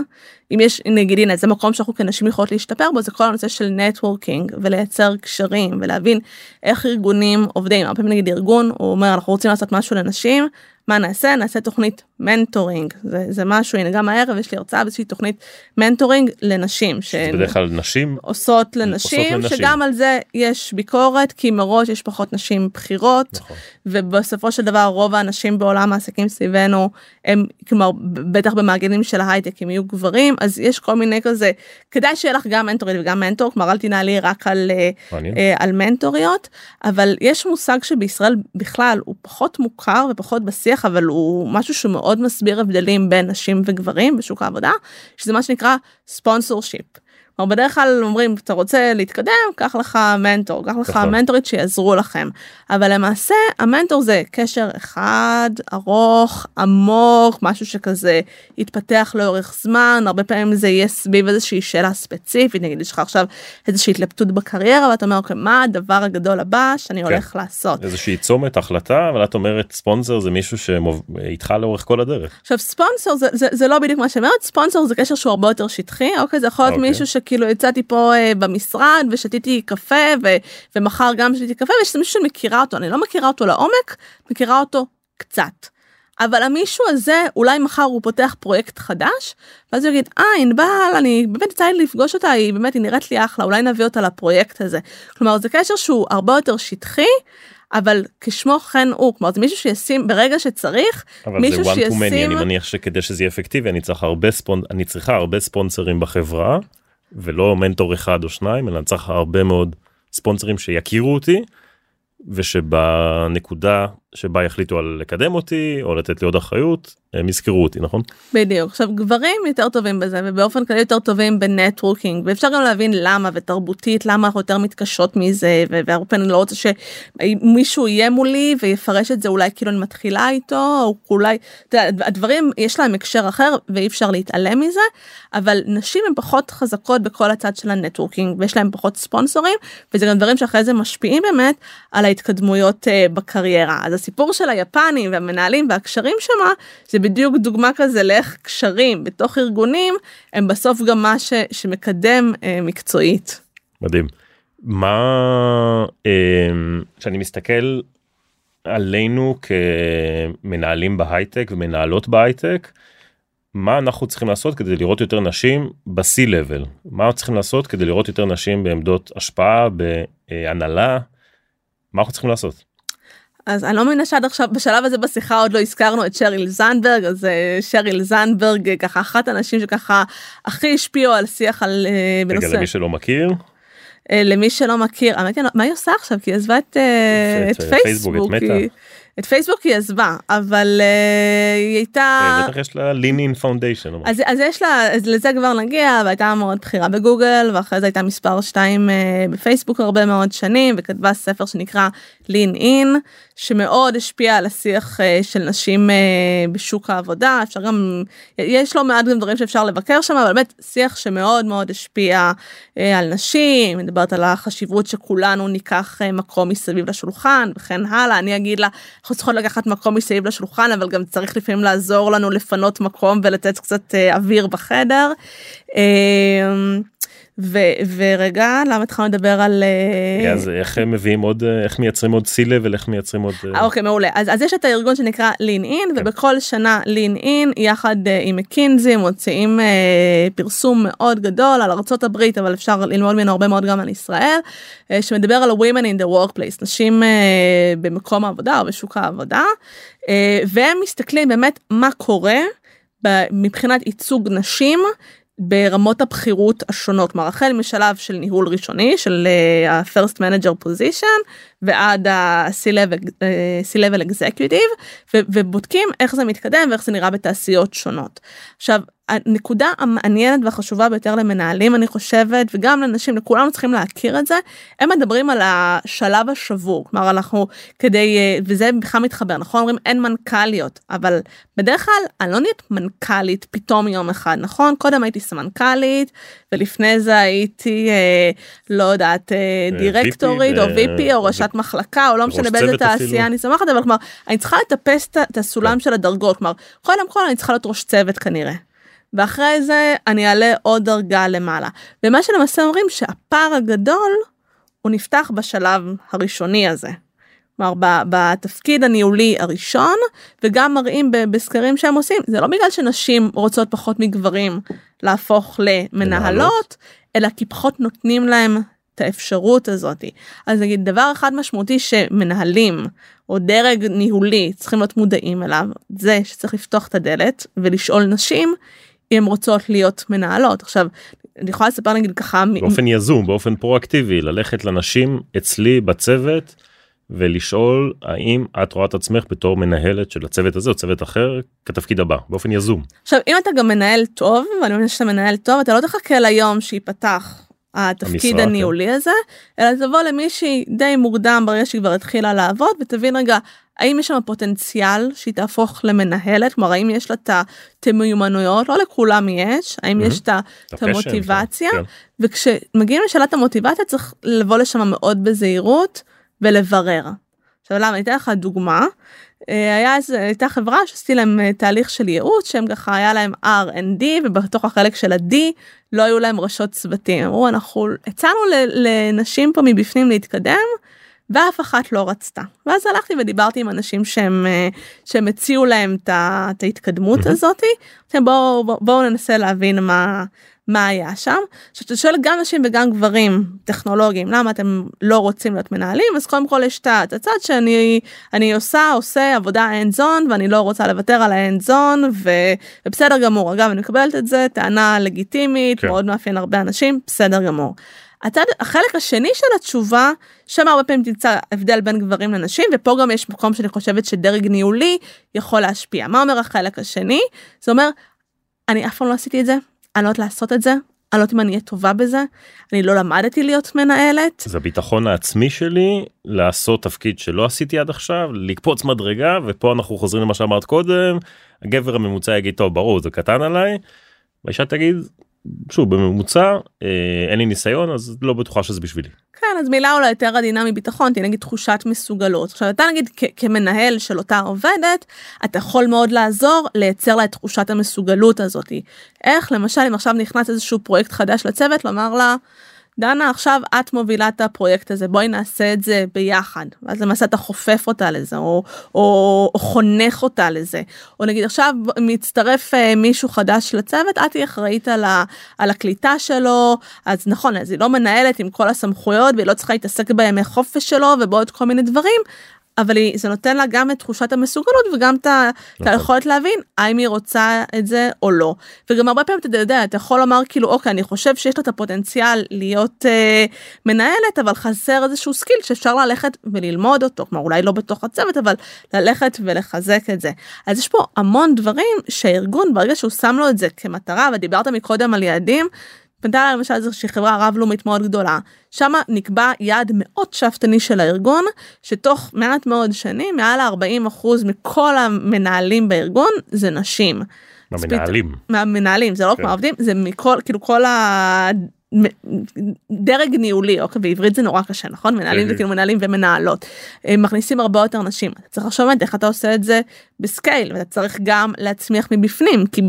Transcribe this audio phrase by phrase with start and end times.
[0.55, 3.68] אם יש נגיד הנה זה מקום שאנחנו כנשים יכולות להשתפר בו זה כל הנושא של
[3.68, 6.18] networking ולייצר קשרים ולהבין
[6.62, 10.48] איך ארגונים עובדים הרבה פעמים נגיד ארגון הוא אומר אנחנו רוצים לעשות משהו לנשים
[10.88, 11.36] מה נעשה?
[11.36, 15.44] נעשה תוכנית mentoring, זה, זה משהו, הנה גם הערב יש לי הרצאה באיזושהי תוכנית
[15.78, 17.03] מנטורינג לנשים.
[17.03, 18.18] שהן בדרך כלל נשים?
[18.22, 23.28] עושות לנשים, עושות לנשים, שגם על זה יש ביקורת, כי מראש יש פחות נשים בכירות,
[23.32, 23.57] נכון.
[23.86, 26.90] ובסופו של דבר רוב האנשים בעולם העסקים סביבנו,
[27.24, 27.90] הם כלומר
[28.32, 31.51] בטח במארגנים של ההייטק הם יהיו גברים, אז יש כל מיני כזה,
[31.90, 34.70] כדאי שיהיה לך גם מנטורית וגם מנטור, כלומר אל תנהלי רק על,
[35.36, 36.49] אה, על מנטוריות,
[36.84, 42.61] אבל יש מושג שבישראל בכלל הוא פחות מוכר ופחות בשיח, אבל הוא משהו שמאוד מסביר
[42.61, 44.70] הבדלים בין נשים וגברים בשוק העבודה,
[45.16, 45.76] שזה מה שנקרא
[46.09, 47.01] ספונסור שיפ.
[47.36, 51.10] כלומר בדרך כלל אומרים אתה רוצה להתקדם קח לך מנטור קח לך נכון.
[51.10, 52.28] מנטורית שיעזרו לכם
[52.70, 58.20] אבל למעשה המנטור זה קשר אחד ארוך עמוק משהו שכזה
[58.58, 63.26] יתפתח לאורך זמן הרבה פעמים זה יהיה סביב איזושהי שאלה ספציפית נגיד יש לך עכשיו
[63.68, 67.06] איזושהי התלבטות בקריירה ואתה אומר אוקיי מה הדבר הגדול הבא שאני כן.
[67.06, 72.38] הולך לעשות איזושהי צומת החלטה אבל את אומרת ספונסר זה מישהו שאיתך לאורך כל הדרך
[72.40, 75.66] עכשיו ספונסר זה, זה, זה לא בדיוק מה שאומרת ספונסר זה קשר שהוא הרבה יותר
[75.66, 76.90] שטחי אוקיי זה יכול להיות אוקיי.
[76.90, 80.28] מישהו כאילו יצאתי פה uh, במשרד ושתיתי קפה ו,
[80.76, 83.96] ומחר גם שתיתי קפה ויש מישהו שאני מכירה אותו אני לא מכירה אותו לעומק
[84.30, 85.66] מכירה אותו קצת.
[86.20, 89.34] אבל המישהו הזה אולי מחר הוא פותח פרויקט חדש
[89.72, 93.10] ואז הוא יגיד אה ענבל אני באמת יצא לי לפגוש אותה היא באמת היא נראית
[93.10, 94.78] לי אחלה אולי נביא אותה לפרויקט הזה.
[95.18, 97.02] כלומר זה קשר שהוא הרבה יותר שטחי
[97.72, 101.82] אבל כשמו כן הוא כלומר זה מישהו שישים ברגע שצריך מישהו שישים.
[101.82, 104.62] אבל זה one to many אני מניח שכדי שזה יהיה אפקטיבי אני צריך הרבה ספונ...
[104.70, 106.58] אני צריכה הרבה ספונסרים בחברה
[107.14, 109.76] ולא מנטור אחד או שניים אלא צריך הרבה מאוד
[110.12, 111.42] ספונסרים שיכירו אותי
[112.28, 118.02] ושבנקודה שבה יחליטו על לקדם אותי או לתת לי עוד אחריות הם יזכרו אותי נכון?
[118.34, 123.30] בדיוק עכשיו גברים יותר טובים בזה ובאופן כללי יותר טובים בנטוורקינג ואפשר גם להבין למה
[123.32, 129.22] ותרבותית למה אנחנו יותר מתקשות מזה והרבה פעמים לא רוצה שמישהו יהיה מולי ויפרש את
[129.22, 131.38] זה אולי כאילו אני מתחילה איתו או אולי
[131.72, 134.80] הדברים יש להם הקשר אחר ואי אפשר להתעלם מזה
[135.34, 139.54] אבל נשים הן פחות חזקות בכל הצד של הנטוורקינג ויש להם פחות ספונסורים
[139.94, 141.54] וזה גם דברים שאחרי זה משפיעים באמת
[141.92, 146.50] על ההתקדמויות uh, בקריירה אז הסיפור של היפנים והמנהלים והקשרים שמה
[146.88, 149.94] זה בדיוק דוגמה כזה לאיך קשרים בתוך ארגונים
[150.32, 153.40] הם בסוף גם מה ש, שמקדם אה, מקצועית.
[153.82, 154.07] מדהים.
[154.62, 156.48] מה אה,
[156.98, 157.80] כשאני מסתכל
[158.64, 159.36] עלינו
[160.42, 162.72] כמנהלים בהייטק ומנהלות בהייטק
[163.55, 168.09] מה אנחנו צריכים לעשות כדי לראות יותר נשים ב-C level מה צריכים לעשות כדי לראות
[168.09, 170.98] יותר נשים בעמדות השפעה בהנהלה
[171.92, 172.71] מה אנחנו צריכים לעשות.
[173.47, 177.05] אז אני לא מאמינה שעד עכשיו בשלב הזה בשיחה עוד לא הזכרנו את שריל זנדברג
[177.05, 180.05] אז אה, שריל זנדברג אה, ככה אחת הנשים שככה
[180.45, 182.47] הכי השפיעו על שיח על אה, בנושא.
[182.47, 183.30] רגע למי שלא מכיר.
[184.12, 185.16] למי שלא מכיר,
[185.55, 186.18] מה היא עושה עכשיו?
[186.22, 186.76] כי היא עזבה את,
[187.51, 188.66] את, את פייסבוק, את מטא.
[189.18, 194.22] את פייסבוק היא עזבה אבל uh, היא הייתה בטח יש לה Lean In Foundation אז,
[194.26, 198.40] אז יש לה אז לזה כבר נגיע והייתה מאוד בכירה בגוגל ואחרי זה הייתה מספר
[198.40, 201.88] 2 uh, בפייסבוק הרבה מאוד שנים וכתבה ספר שנקרא
[202.28, 202.96] Lean In
[203.36, 207.40] שמאוד השפיע על השיח uh, של נשים uh, בשוק העבודה.
[207.42, 208.02] אפשר גם
[208.38, 212.32] יש לא מעט גם דברים שאפשר לבקר שם אבל באמת שיח שמאוד מאוד השפיע
[212.78, 218.18] uh, על נשים מדברת על החשיבות שכולנו ניקח uh, מקום מסביב לשולחן וכן הלאה.
[218.18, 218.68] אני אגיד לה
[219.03, 223.59] אנחנו צריכות לקחת מקום מסביב לשולחן אבל גם צריך לפעמים לעזור לנו לפנות מקום ולתת
[223.59, 225.12] קצת אה, אוויר בחדר.
[227.38, 232.26] אה, ו- ורגע למה התחלנו לדבר על אה, אז איך מביאים עוד איך מייצרים עוד
[232.46, 236.00] לבל איך מייצרים עוד אוקיי מעולה אז, אז יש את הארגון שנקרא לין אין כן.
[236.00, 241.70] ובכל שנה לין אין יחד עם מקינזי מוציאים אה, פרסום מאוד גדול על
[242.02, 244.38] הברית אבל אפשר ללמוד ממנו הרבה מאוד גם על ישראל
[244.90, 249.44] אה, שמדבר על ה-women in the workplace נשים אה, במקום העבודה או בשוק העבודה
[250.08, 252.38] אה, והם מסתכלים באמת מה קורה
[253.30, 254.78] מבחינת ייצוג נשים
[255.38, 259.28] ברמות הבכירות השונות, כלומר החל משלב של ניהול ראשוני של
[259.68, 261.28] ה-first manager position
[261.62, 264.82] ועד ה-C-level executive
[265.14, 268.20] ובודקים איך זה מתקדם ואיך זה נראה בתעשיות שונות.
[268.56, 274.34] עכשיו הנקודה המעניינת והחשובה ביותר למנהלים אני חושבת וגם לנשים לכולנו צריכים להכיר את זה
[274.80, 276.84] הם מדברים על השלב השבור.
[276.84, 277.46] כלומר אנחנו
[277.78, 279.60] כדי אה, וזה בכלל מתחבר נכון?
[279.60, 281.20] אומרים אין מנכ"ליות אבל
[281.56, 284.74] בדרך כלל אני לא נהיית מנכ"לית פתאום יום אחד נכון?
[284.78, 286.12] קודם הייתי סמנכ"לית
[286.52, 288.30] ולפני זה הייתי אה,
[288.70, 293.26] לא יודעת אה, אה דירקטורית או VP או ראשת מחלקה או לא משנה באיזה תעשייה
[293.26, 293.96] אני שמחת אבל כלומר
[294.28, 295.80] אני צריכה לטפס את הסולם כן.
[295.80, 298.55] של הדרגות כלומר קודם כל אני צריכה להיות ראש צוות כנראה.
[299.12, 301.68] ואחרי זה אני אעלה עוד דרגה למעלה.
[302.07, 304.12] ומה שלמעשה אומרים שהפער הגדול
[304.82, 305.82] הוא נפתח בשלב
[306.12, 306.88] הראשוני הזה.
[307.57, 309.96] כלומר בתפקיד הניהולי הראשון
[310.44, 314.61] וגם מראים בסקרים שהם עושים זה לא בגלל שנשים רוצות פחות מגברים
[315.03, 316.76] להפוך למנהלות
[317.16, 318.59] אלא כי פחות נותנים להם
[319.03, 320.11] האפשרות הזאתי
[320.46, 322.86] אז נגיד דבר אחד משמעותי שמנהלים
[323.28, 325.66] או דרג ניהולי צריכים להיות מודעים אליו
[325.98, 328.55] זה שצריך לפתוח את הדלת ולשאול נשים
[329.12, 330.62] אם הן רוצות להיות מנהלות.
[330.62, 330.86] עכשיו
[331.38, 336.55] אני יכולה לספר נגיד ככה באופן יזום באופן פרואקטיבי ללכת לנשים אצלי בצוות
[337.11, 341.40] ולשאול האם את רואה את עצמך בתור מנהלת של הצוות הזה או צוות אחר?
[341.66, 342.82] כתפקיד הבא באופן יזום.
[343.03, 346.61] עכשיו אם אתה גם מנהל טוב ואני מבין שאתה מנהל טוב אתה לא תחכה ליום
[346.61, 348.92] שייפתח התפקיד הניהולי כן.
[348.92, 349.10] הזה
[349.58, 353.38] אלא תבוא למישהי די מוקדם ברגע שהיא כבר התחילה לעבוד ותבין רגע
[353.78, 359.28] האם יש שם פוטנציאל שהיא תהפוך למנהלת כלומר האם יש לה את המיומנויות לא לכולם
[359.28, 360.04] יש האם mm-hmm.
[360.04, 361.82] יש את המוטיבציה כן.
[362.20, 366.02] וכשמגיעים לשאלת המוטיבציה צריך לבוא לשם מאוד בזהירות
[366.40, 367.04] ולברר.
[367.62, 368.86] עכשיו למה אני אתן לך דוגמה
[369.49, 374.05] היה איזה הייתה חברה שעשיתי להם אה, תהליך של ייעוץ שהם ככה היה להם R&D
[374.24, 375.34] ובתוך החלק של ה-D
[375.93, 377.24] לא היו להם ראשות צוותים.
[377.24, 378.38] אמרו אנחנו הצענו
[378.74, 380.57] לנשים פה מבפנים להתקדם
[381.30, 382.43] ואף אחת לא רצתה.
[382.66, 384.68] ואז הלכתי ודיברתי עם אנשים שהם אה,
[385.05, 387.66] שהם הציעו להם את ההתקדמות הזאתי
[388.14, 390.24] בואו בואו ננסה להבין מה
[390.68, 391.38] מה היה שם.
[391.74, 396.48] כשאתה שואל גם נשים וגם גברים טכנולוגיים למה אתם לא רוצים להיות מנהלים אז קודם
[396.48, 398.00] כל יש את הצד שאני
[398.32, 402.28] אני עושה עושה עבודה end zone ואני לא רוצה לוותר על ה-end zone
[402.86, 405.86] ובסדר גמור אגב אני מקבלת את זה טענה לגיטימית כן.
[405.86, 407.74] מאוד מאפיין הרבה אנשים בסדר גמור.
[408.22, 410.12] הצד החלק השני של התשובה
[410.46, 414.46] שם הרבה פעמים תמצא הבדל בין גברים לנשים ופה גם יש מקום שאני חושבת שדרג
[414.46, 414.98] ניהולי
[415.34, 417.20] יכול להשפיע מה אומר החלק השני
[417.62, 417.88] זה אומר
[418.68, 419.56] אני אף פעם לא עשיתי את זה
[419.97, 422.24] אני לא יודעת לעשות את זה, אני לא יודעת אם אני אהיה טובה בזה,
[422.72, 424.43] אני לא למדתי להיות מנהלת.
[424.47, 430.22] זה הביטחון העצמי שלי לעשות תפקיד שלא עשיתי עד עכשיו, לקפוץ מדרגה ופה אנחנו חוזרים
[430.22, 431.18] למה שאמרת קודם,
[431.62, 433.78] הגבר הממוצע יגיד טוב ברור זה קטן עליי,
[434.45, 434.97] והאישה תגיד
[435.72, 439.09] שוב בממוצע אה, אין לי ניסיון אז לא בטוחה שזה בשבילי.
[439.43, 443.99] כן אז מילה אולי יותר עדינה מביטחון תהיה נגיד תחושת מסוגלות עכשיו אתה נגיד כמנהל
[443.99, 445.05] של אותה עובדת
[445.45, 448.82] אתה יכול מאוד לעזור לייצר לה את תחושת המסוגלות הזאתי
[449.24, 452.36] איך למשל אם עכשיו נכנס איזשהו פרויקט חדש לצוות לומר לה.
[452.99, 456.66] דנה עכשיו את מובילה את הפרויקט הזה בואי נעשה את זה ביחד.
[456.82, 458.62] ואז למעשה אתה חופף אותה לזה או,
[458.95, 460.82] או, או חונך אותה לזה.
[461.20, 465.24] או נגיד עכשיו מצטרף uh, מישהו חדש לצוות את תהיי אחראית על, ה,
[465.59, 466.76] על הקליטה שלו.
[467.05, 470.90] אז נכון אז היא לא מנהלת עם כל הסמכויות והיא לא צריכה להתעסק בימי חופש
[470.90, 472.20] שלו ובעוד כל מיני דברים
[472.78, 475.92] אבל היא, זה נותן לה גם את תחושת המסוגלות וגם את נכון.
[475.92, 478.54] היכולת להבין האם היא רוצה את זה או לא.
[478.90, 481.68] וגם הרבה פעמים אתה יודע, אתה יכול לומר כאילו אוקיי אני חושב שיש לה את
[481.68, 483.44] הפוטנציאל להיות אה,
[483.86, 488.54] מנהלת אבל חסר איזשהו skill שאפשר ללכת וללמוד אותו, כלומר אולי לא בתוך הצוות אבל
[488.94, 490.30] ללכת ולחזק את זה.
[490.66, 495.14] אז יש פה המון דברים שהארגון ברגע שהוא שם לו את זה כמטרה ודיברת מקודם
[495.14, 495.68] על יעדים
[496.22, 498.38] פנתה אליי למשל איזושהי חברה רב לאומית מאוד גדולה
[498.70, 501.44] שם נקבע יעד מאוד שאפתני של הארגון
[501.82, 507.22] שתוך מעט מאוד שנים מעל 40 אחוז מכל המנהלים בארגון זה נשים.
[507.70, 508.34] מהמנהלים.
[508.48, 509.42] מהמנהלים זה לא רק כן.
[509.42, 511.50] מהעובדים זה מכל כאילו כל ה...
[512.90, 515.14] דרג ניהולי אוקיי בעברית זה נורא קשה נכון?
[515.14, 516.66] מנהלים זה כאילו מנהלים ומנהלות.
[517.18, 518.32] מכניסים הרבה יותר נשים.
[518.32, 519.80] אתה צריך לחשוב איך אתה עושה את זה
[520.20, 522.82] בסקייל ואתה צריך גם להצמיח מבפנים כי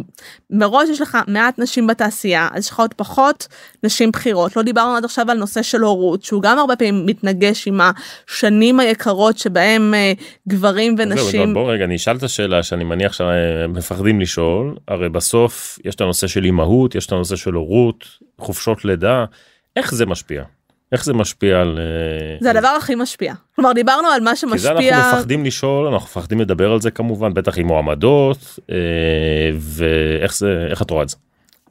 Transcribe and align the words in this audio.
מראש 0.49 0.89
יש 0.89 1.01
לך 1.01 1.17
מעט 1.27 1.59
נשים 1.59 1.87
בתעשייה 1.87 2.47
אז 2.53 2.63
יש 2.63 2.69
לך 2.69 2.79
עוד 2.79 2.93
פחות 2.93 3.47
נשים 3.83 4.11
בכירות. 4.11 4.55
לא 4.55 4.61
דיברנו 4.61 4.95
עד 4.95 5.05
עכשיו 5.05 5.31
על 5.31 5.37
נושא 5.37 5.61
של 5.61 5.81
הורות 5.81 6.23
שהוא 6.23 6.41
גם 6.41 6.59
הרבה 6.59 6.75
פעמים 6.75 7.05
מתנגש 7.05 7.67
עם 7.67 7.79
השנים 7.81 8.79
היקרות 8.79 9.37
שבהם 9.37 9.93
אה, 9.93 10.13
גברים 10.47 10.95
ונשים. 10.97 11.53
בוא 11.53 11.71
רגע 11.71 11.85
אני 11.85 11.95
אשאל 11.95 12.15
את 12.15 12.23
השאלה 12.23 12.63
שאני 12.63 12.83
מניח 12.83 13.13
שמפחדים 13.13 14.21
לשאול. 14.21 14.75
הרי 14.87 15.09
בסוף 15.09 15.79
יש 15.85 15.95
את 15.95 16.01
הנושא 16.01 16.27
של 16.27 16.45
אימהות 16.45 16.95
יש 16.95 17.05
את 17.05 17.11
הנושא 17.11 17.35
של 17.35 17.53
הורות 17.53 18.07
חופשות 18.43 18.85
לידה 18.85 19.25
איך 19.75 19.93
זה 19.93 20.05
משפיע. 20.05 20.43
איך 20.91 21.05
זה 21.05 21.13
משפיע 21.13 21.61
על 21.61 21.79
אה, 21.79 22.37
זה 22.41 22.51
הדבר 22.51 22.67
הכי 22.67 22.95
משפיע 22.95 23.33
כלומר 23.55 23.73
דיברנו 23.73 24.07
על 24.07 24.21
מה 24.21 24.35
שמשפיע 24.35 24.77
כי 24.77 24.89
זה 24.89 24.97
אנחנו 24.97 25.17
מפחדים 25.17 25.45
לשאול 25.45 25.87
אנחנו 25.87 26.05
מפחדים 26.05 26.39
לדבר 26.41 26.71
על 26.71 26.81
זה 26.81 26.91
כמובן 26.91 27.33
בטח 27.33 27.57
עם 27.57 27.67
מועמדות 27.67 28.59
אה, 28.69 28.75
ואיך 29.59 30.35
זה 30.35 30.67
איך 30.69 30.81
את 30.81 30.89
רואה 30.89 31.03
את 31.03 31.09
זה. 31.09 31.15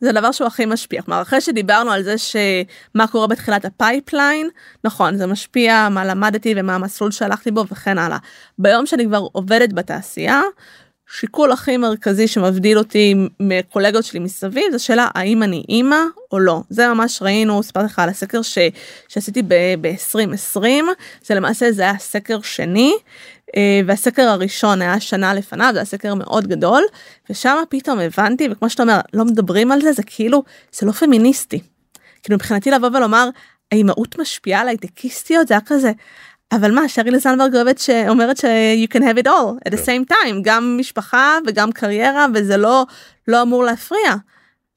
זה 0.01 0.11
הדבר 0.11 0.33
שהוא 0.33 0.47
הכי 0.47 0.67
משפיע 0.67 1.03
כלומר 1.03 1.23
אחרי 1.23 1.41
שדיברנו 1.41 1.91
על 1.91 2.03
זה 2.03 2.15
שמה 2.19 3.07
קורה 3.07 3.27
בתחילת 3.27 3.65
ה 3.65 3.74
pipeline 3.74 4.49
נכון 4.85 5.17
זה 5.17 5.27
משפיע 5.27 5.89
מה 5.91 6.05
למדתי 6.05 6.55
ומה 6.57 6.75
המסלול 6.75 7.11
שהלכתי 7.11 7.51
בו 7.51 7.65
וכן 7.71 7.99
הלאה 7.99 8.19
ביום 8.59 8.87
שאני 8.87 9.05
כבר 9.05 9.27
עובדת 9.33 9.73
בתעשייה 9.73 10.43
שיקול 11.13 11.53
הכי 11.53 11.77
מרכזי 11.77 12.29
שמבדיל 12.29 12.79
אותי 12.79 13.15
מקולגות 13.41 14.05
שלי 14.05 14.21
מסביב 14.21 14.73
זה 14.73 14.79
שאלה 14.79 15.09
האם 15.15 15.43
אני 15.43 15.65
אימא 15.69 16.01
או 16.33 16.39
לא 16.39 16.61
זה 16.71 16.89
ממש 16.89 17.23
ראינו 17.23 17.63
סיפרתי 17.63 17.87
לך 17.87 17.99
על 17.99 18.09
הסקר 18.09 18.43
ש, 18.43 18.59
שעשיתי 19.09 19.43
ב-2020 19.49 20.61
זה 21.25 21.35
למעשה 21.35 21.73
זה 21.73 21.83
היה 21.83 21.99
סקר 21.99 22.41
שני 22.43 22.93
אה, 23.57 23.81
והסקר 23.87 24.23
הראשון 24.23 24.83
היה 24.83 25.01
שנה 25.01 25.35
לפניו 25.35 25.71
זה 25.73 25.79
היה 25.79 25.85
סקר 25.85 26.15
מאוד 26.15 26.47
גדול 26.47 26.83
ושם 27.31 27.57
פתאום 27.69 27.99
הבנתי 27.99 28.49
וכמו 28.53 28.71
שאתה 28.71 28.83
אומר 28.83 29.01
לא 29.13 29.25
מדברים 29.25 29.73
על 29.73 29.81
זה 29.81 29.93
זה 29.93 30.03
כאילו 30.03 30.43
זה 30.73 30.87
לא 30.87 30.93
פמיניסטי. 30.93 31.61
כאילו 32.23 32.37
מבחינתי 32.37 32.71
לבוא 32.71 32.89
ולומר 32.89 33.29
האימהות 33.73 34.19
משפיעה 34.19 34.61
על 34.61 34.69
הייטקיסטיות 34.69 35.49
זה 35.49 35.55
היה 35.55 35.61
כזה 35.67 35.93
אבל 36.53 36.75
מה 36.75 36.89
שריל 36.89 37.19
זנברג 37.19 37.55
אוהבת 37.55 37.79
שאומרת 37.79 38.37
ש 38.37 38.45
you 38.85 38.95
can 38.95 39.01
have 39.01 39.25
it 39.25 39.27
all 39.27 39.69
at 39.69 39.73
the 39.73 39.87
כן. 39.87 40.03
same 40.03 40.13
time 40.13 40.35
גם 40.43 40.77
משפחה 40.81 41.39
וגם 41.47 41.73
קריירה 41.73 42.27
וזה 42.35 42.57
לא 42.57 42.87
לא 43.29 43.43
אמור 43.43 43.65
להפריע. 43.65 44.15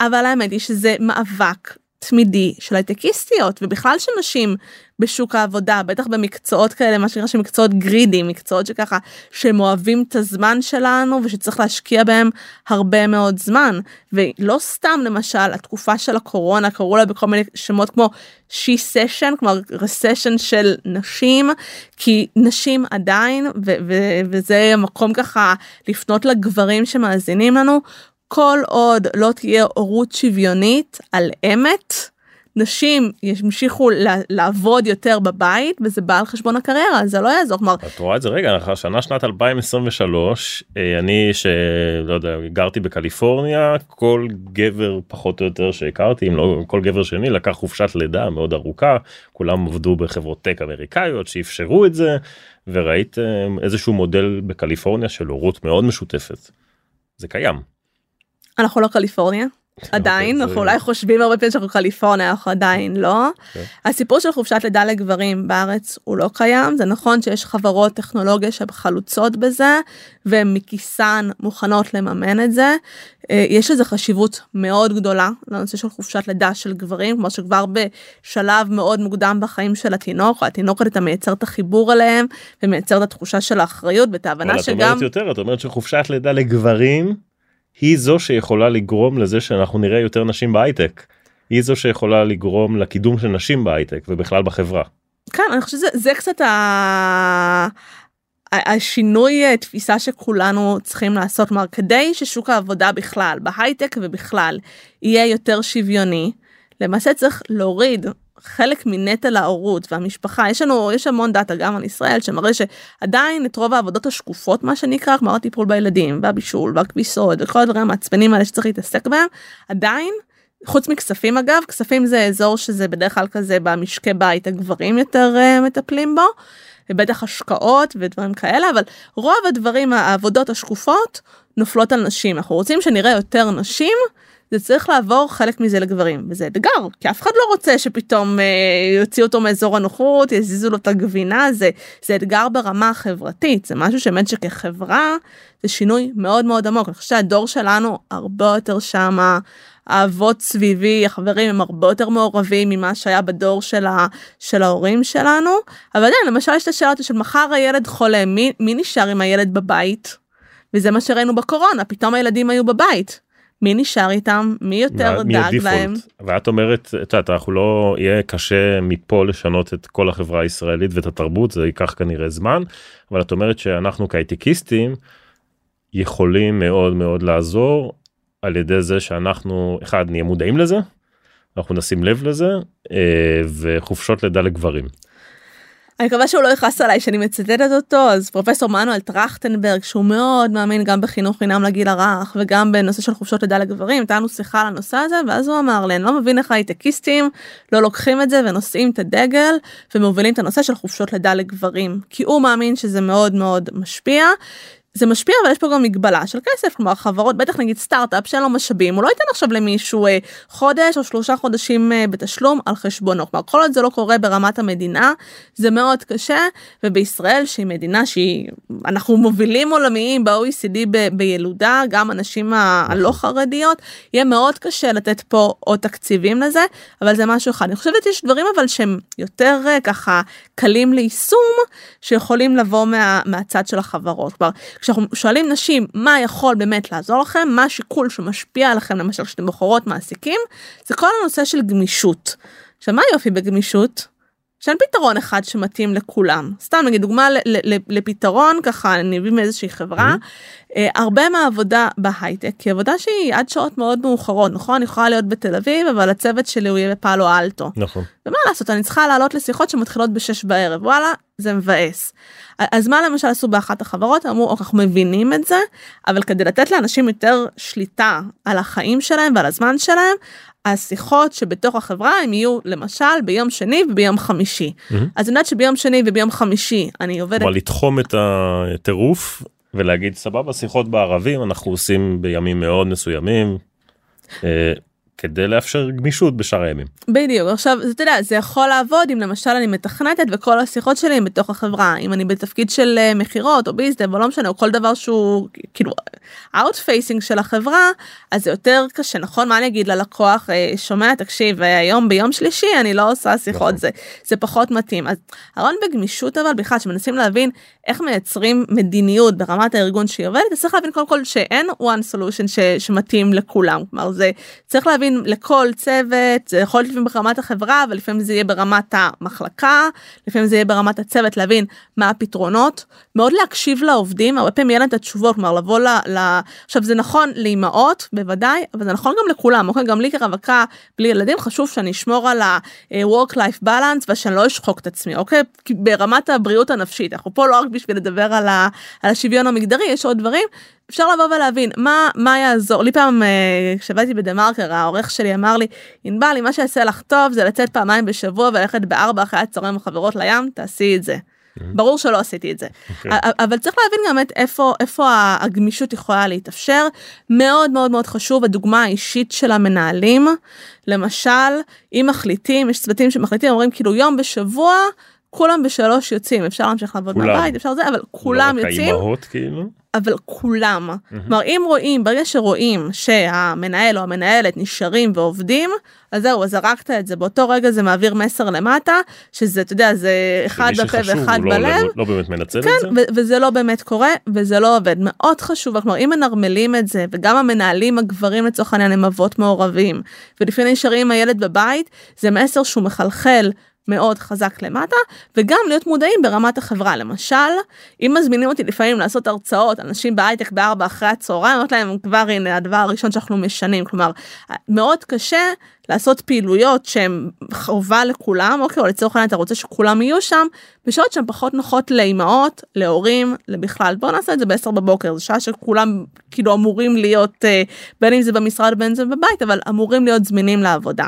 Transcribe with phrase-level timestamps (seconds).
[0.02, 4.56] אבל האמת היא שזה מאבק תמידי של הייטקיסטיות ובכלל של נשים
[5.00, 8.98] בשוק העבודה בטח במקצועות כאלה מה שנקרא שמקצועות גרידים מקצועות שככה
[9.32, 12.30] שהם אוהבים את הזמן שלנו ושצריך להשקיע בהם
[12.70, 13.80] הרבה מאוד זמן
[14.14, 18.10] ולא סתם למשל התקופה של הקורונה קראו לה בכל מיני שמות כמו
[18.50, 21.50] she session כלומר recession של נשים
[21.98, 25.54] כי נשים עדיין ו- ו- וזה המקום ככה
[25.88, 27.82] לפנות לגברים שמאזינים לנו
[28.28, 32.15] כל עוד לא תהיה הורות שוויונית על אמת.
[32.56, 33.90] נשים ימשיכו
[34.30, 38.22] לעבוד יותר בבית וזה בא על חשבון הקריירה זה לא יעזור כלומר את רואה את
[38.22, 45.42] זה רגע אחר שנה שנת 2023 אה, אני שלא יודע גרתי בקליפורניה כל גבר פחות
[45.42, 48.98] או יותר שהכרתי אם לא כל גבר שני לקח חופשת לידה מאוד ארוכה
[49.34, 52.18] כולם עבדו בחברות טק אמריקאיות שאפשרו את זה
[52.68, 53.18] וראית
[53.62, 56.52] איזשהו מודל בקליפורניה של הורות מאוד משותפת.
[57.18, 57.56] זה קיים.
[58.60, 59.46] אנחנו לא קליפורניה.
[59.92, 63.66] עדיין אנחנו אולי חושבים הרבה פעמים שאנחנו קליפורניה אנחנו עדיין לא אוקיי.
[63.86, 69.38] הסיפור של חופשת לידה לגברים בארץ הוא לא קיים זה נכון שיש חברות טכנולוגיה שחלוצות
[69.38, 69.80] בזה
[70.26, 72.76] והן מכיסן מוכנות לממן את זה
[73.32, 78.72] אה, יש לזה חשיבות מאוד גדולה לנושא של חופשת לידה של גברים כמו שכבר בשלב
[78.72, 82.26] מאוד מוקדם בחיים של התינוק התינוקת אתה מייצר את החיבור אליהם
[82.64, 84.78] ומייצר את התחושה של האחריות ואת ההבנה שגם.
[84.78, 87.35] את אומרת יותר את אומרת שחופשת לידה לגברים.
[87.82, 91.06] היא זו שיכולה לגרום לזה שאנחנו נראה יותר נשים בהייטק.
[91.50, 94.84] היא זו שיכולה לגרום לקידום של נשים בהייטק ובכלל בחברה.
[95.34, 97.68] כן אני חושבת שזה קצת ה...
[98.52, 104.60] השינוי אה, תפיסה שכולנו צריכים לעשות כלומר כדי ששוק העבודה בכלל בהייטק ובכלל
[105.02, 106.32] יהיה יותר שוויוני
[106.82, 108.06] למעשה צריך להוריד
[108.40, 113.56] חלק מנטל ההורות והמשפחה יש לנו יש המון דאטה גם על ישראל שמראה שעדיין את
[113.56, 118.66] רוב העבודות השקופות מה שנקרא כמו הטיפול בילדים והבישול והכביסות וכל הדברים המעצבנים האלה שצריך
[118.66, 119.28] להתעסק בהם
[119.70, 120.14] עדיין.
[120.66, 125.66] חוץ מכספים אגב כספים זה אזור שזה בדרך כלל כזה במשקי בית הגברים יותר uh,
[125.66, 126.26] מטפלים בו.
[126.90, 128.82] ובטח השקעות ודברים כאלה אבל
[129.16, 131.22] רוב הדברים העבודות השקופות
[131.58, 133.98] נופלות על נשים אנחנו רוצים שנראה יותר נשים
[134.52, 138.46] זה צריך לעבור חלק מזה לגברים וזה אתגר כי אף אחד לא רוצה שפתאום אה,
[139.00, 141.70] יוציאו אותו מאזור הנוחות יזיזו לו את הגבינה זה
[142.06, 145.18] זה אתגר ברמה החברתית זה משהו שבאמת שכחברה
[145.66, 146.88] זה שינוי מאוד מאוד עמוק.
[146.88, 149.40] אני חושבת שהדור שלנו הרבה יותר שמה
[149.88, 154.08] האבות סביבי החברים הם הרבה יותר מעורבים ממה שהיה בדור של, ה,
[154.40, 155.52] של ההורים שלנו.
[155.96, 159.54] אבל עדיין למשל יש את השאלה של מחר הילד חולה מי, מי נשאר עם הילד
[159.54, 160.18] בבית.
[160.74, 163.20] וזה מה שראינו בקורונה פתאום הילדים היו בבית
[163.66, 165.94] מי נשאר איתם מי יותר מי דאג להם.
[166.26, 171.06] ואת אומרת את יודעת אנחנו לא יהיה קשה מפה לשנות את כל החברה הישראלית ואת
[171.06, 172.64] התרבות זה ייקח כנראה זמן
[173.12, 174.96] אבל את אומרת שאנחנו כהייטקיסטים
[175.94, 177.94] יכולים מאוד מאוד לעזור
[178.42, 180.78] על ידי זה שאנחנו אחד נהיה מודעים לזה
[181.58, 182.50] אנחנו נשים לב לזה
[182.92, 184.86] אה, וחופשות לידה לגברים.
[186.00, 190.52] אני מקווה שהוא לא יכעס עליי שאני מצטטת אותו אז פרופסור מנואל טרכטנברג שהוא מאוד
[190.52, 194.62] מאמין גם בחינוך חינם לגיל הרך וגם בנושא של חופשות לידה לגברים הייתה לנו שיחה
[194.62, 197.30] על הנושא הזה ואז הוא אמר לי אני לא מבין איך הייטקיסטים
[197.72, 199.56] לא לוקחים את זה ונושאים את הדגל
[199.96, 204.26] ומובילים את הנושא של חופשות לידה לגברים כי הוא מאמין שזה מאוד מאוד משפיע
[204.98, 208.44] זה משפיע אבל יש פה גם מגבלה של כסף כלומר חברות בטח נגיד סטארט-אפ שאין
[208.44, 210.18] לו משאבים הוא לא ייתן עכשיו למישהו אה,
[210.50, 214.60] חודש או שלושה חודשים אה, בתשלום על חשבונו כלומר כל עוד זה לא קורה ברמת
[214.60, 215.14] המדינה
[215.56, 216.48] זה מאוד קשה
[216.84, 218.48] ובישראל שהיא מדינה שהיא
[218.86, 223.32] אנחנו מובילים עולמיים ב-OECD ב- בילודה גם הנשים הלא נכון.
[223.32, 223.82] חרדיות
[224.14, 226.66] יהיה מאוד קשה לתת פה עוד תקציבים לזה
[227.02, 230.22] אבל זה משהו אחד אני חושבת יש דברים אבל שהם יותר אה, ככה
[230.56, 231.40] קלים ליישום
[232.02, 234.34] שיכולים לבוא מה, מהצד של החברות.
[234.34, 234.50] כבר
[234.86, 239.88] כשאנחנו שואלים נשים מה יכול באמת לעזור לכם, מה השיקול שמשפיע עליכם למשל כשאתם בוחרות
[239.88, 240.40] מעסיקים,
[240.88, 242.36] זה כל הנושא של גמישות.
[242.78, 244.08] עכשיו מה יופי בגמישות?
[244.60, 247.28] שאין פתרון אחד שמתאים לכולם סתם נגיד דוגמה
[247.90, 250.80] לפתרון ככה אני מביא מאיזושהי חברה mm-hmm.
[250.96, 255.56] הרבה מהעבודה בהייטק היא עבודה שהיא עד שעות מאוד מאוחרות נכון אני יכולה להיות בתל
[255.56, 259.70] אביב אבל הצוות שלי הוא יהיה בפאלו אלטו נכון ומה לעשות אני צריכה לעלות לשיחות
[259.70, 262.14] שמתחילות בשש בערב וואלה זה מבאס.
[262.60, 265.60] אז מה למשל עשו באחת החברות אמרו אנחנו מבינים את זה
[266.08, 270.16] אבל כדי לתת לאנשים יותר שליטה על החיים שלהם ועל הזמן שלהם
[270.66, 274.74] השיחות שבתוך החברה הם יהיו למשל ביום שני וביום חמישי.
[274.78, 274.96] Mm-hmm.
[275.16, 277.40] אז אני יודעת שביום שני וביום חמישי אני עובדת.
[277.40, 279.44] כלומר לתחום את הטירוף
[279.74, 283.58] ולהגיד סבבה שיחות בערבים אנחנו עושים בימים מאוד מסוימים.
[285.18, 286.88] כדי לאפשר גמישות בשאר הימים.
[287.08, 291.26] בדיוק עכשיו אתה יודע זה יכול לעבוד אם למשל אני מתכנתת וכל השיחות שלי הם
[291.26, 294.72] בתוך החברה אם אני בתפקיד של אה, מכירות או ביזנס או לא משנה או כל
[294.72, 295.92] דבר שהוא כאילו
[296.86, 297.90] facing של החברה
[298.32, 302.32] אז זה יותר קשה נכון מה אני אגיד ללקוח אה, שומע תקשיב אה, היום ביום
[302.32, 303.78] שלישי אני לא עושה שיחות נכון.
[303.78, 303.90] זה
[304.26, 305.18] זה פחות מתאים אז
[305.56, 307.50] הרעיון בגמישות אבל בכלל שמנסים להבין
[307.88, 312.60] איך מייצרים מדיניות ברמת הארגון שהיא עובדת צריך להבין קודם כל שאין one solution ש,
[312.60, 314.32] שמתאים לכולם כלומר זה
[314.68, 315.05] צריך להבין.
[315.06, 319.90] להבין לכל צוות זה יכול להיות לפעמים ברמת החברה אבל לפעמים זה יהיה ברמת המחלקה
[320.28, 321.66] לפעמים זה יהיה ברמת הצוות להבין
[321.98, 322.86] מה הפתרונות.
[323.16, 325.88] מאוד להקשיב לעובדים הרבה פעמים יהיה להם את התשובות כלומר לבוא ל...
[325.88, 326.40] ל...
[326.66, 329.84] עכשיו זה נכון לאימהות בוודאי אבל זה נכון גם לכולם אוקיי?
[329.84, 330.66] גם לי כרווקה
[330.98, 335.42] בלי ילדים חשוב שאני אשמור על ה-work life balance ושאני לא אשחוק את עצמי אוקיי?
[335.70, 338.68] ברמת הבריאות הנפשית אנחנו פה לא רק בשביל לדבר על, ה...
[339.04, 340.48] על השוויון המגדרי יש עוד דברים
[340.90, 345.58] אפשר לבוא ולהבין מה מה יעזור לי פעם אה, כשעבדתי בדה מרקר העורך שלי אמר
[345.58, 345.68] לי
[346.04, 350.50] ענבל מה שיעשה לך טוב זה לצאת פעמיים בשבוע וללכת בארבע אחרי הצהריים החברות לים
[350.54, 351.18] תעשי את זה.
[351.60, 351.64] Mm-hmm.
[351.76, 353.06] ברור שלא עשיתי את זה okay.
[353.06, 353.20] אוקיי.
[353.40, 355.08] אבל צריך להבין גם את איפה איפה
[355.40, 356.88] הגמישות יכולה להתאפשר
[357.30, 360.28] מאוד מאוד מאוד חשוב הדוגמה האישית של המנהלים
[360.88, 361.30] למשל
[361.94, 364.76] אם מחליטים יש צוותים שמחליטים אומרים כאילו יום בשבוע
[365.36, 368.82] כולם בשלוש יוצאים אפשר להמשיך לעבוד מהבית אפשר זה אבל כולם לא יוצאים.
[368.82, 369.70] האימהות כאילו.
[369.96, 370.90] אבל כולם.
[371.10, 375.70] כלומר אם רואים ברגע שרואים שהמנהל או המנהלת נשארים ועובדים
[376.12, 378.94] אז זהו אז זרקת את זה באותו רגע זה מעביר מסר למטה
[379.32, 381.84] שזה אתה יודע זה אחד בפה ואחד לא, בלב.
[381.84, 383.04] לא, לא באמת מנצל כן, את זה.
[383.16, 387.38] וזה לא באמת קורה וזה לא עובד מאוד חשוב כלומר אם מנרמלים את זה וגם
[387.38, 390.02] המנהלים הגברים לצורך העניין הם אבות מעורבים
[390.42, 393.52] ולפעמים נשארים עם הילד בבית זה מסר שהוא מחלחל
[393.88, 394.96] מאוד חזק למטה
[395.38, 396.96] וגם להיות מודעים ברמת החברה.
[396.96, 397.36] למשל
[398.02, 402.58] אם מזמינים אותי לפעמים לעשות הרצאות אנשים בהייטק בארבע אחרי הצהריים אומרת להם כבר הנה
[402.58, 403.86] הדבר הראשון שאנחנו משנים.
[403.86, 404.12] כלומר
[404.70, 405.54] מאוד קשה
[405.90, 410.48] לעשות פעילויות שהן חובה לכולם אוקיי או לצורך העניין אתה רוצה שכולם יהיו שם
[410.86, 415.40] בשעות שהן פחות נוחות לאימהות להורים לבכלל בוא נעשה את זה ב-10 בבוקר זו שעה
[415.40, 417.64] שכולם כאילו אמורים להיות אה,
[418.02, 421.08] בין אם זה במשרד בין אם זה בבית אבל אמורים להיות זמינים לעבודה.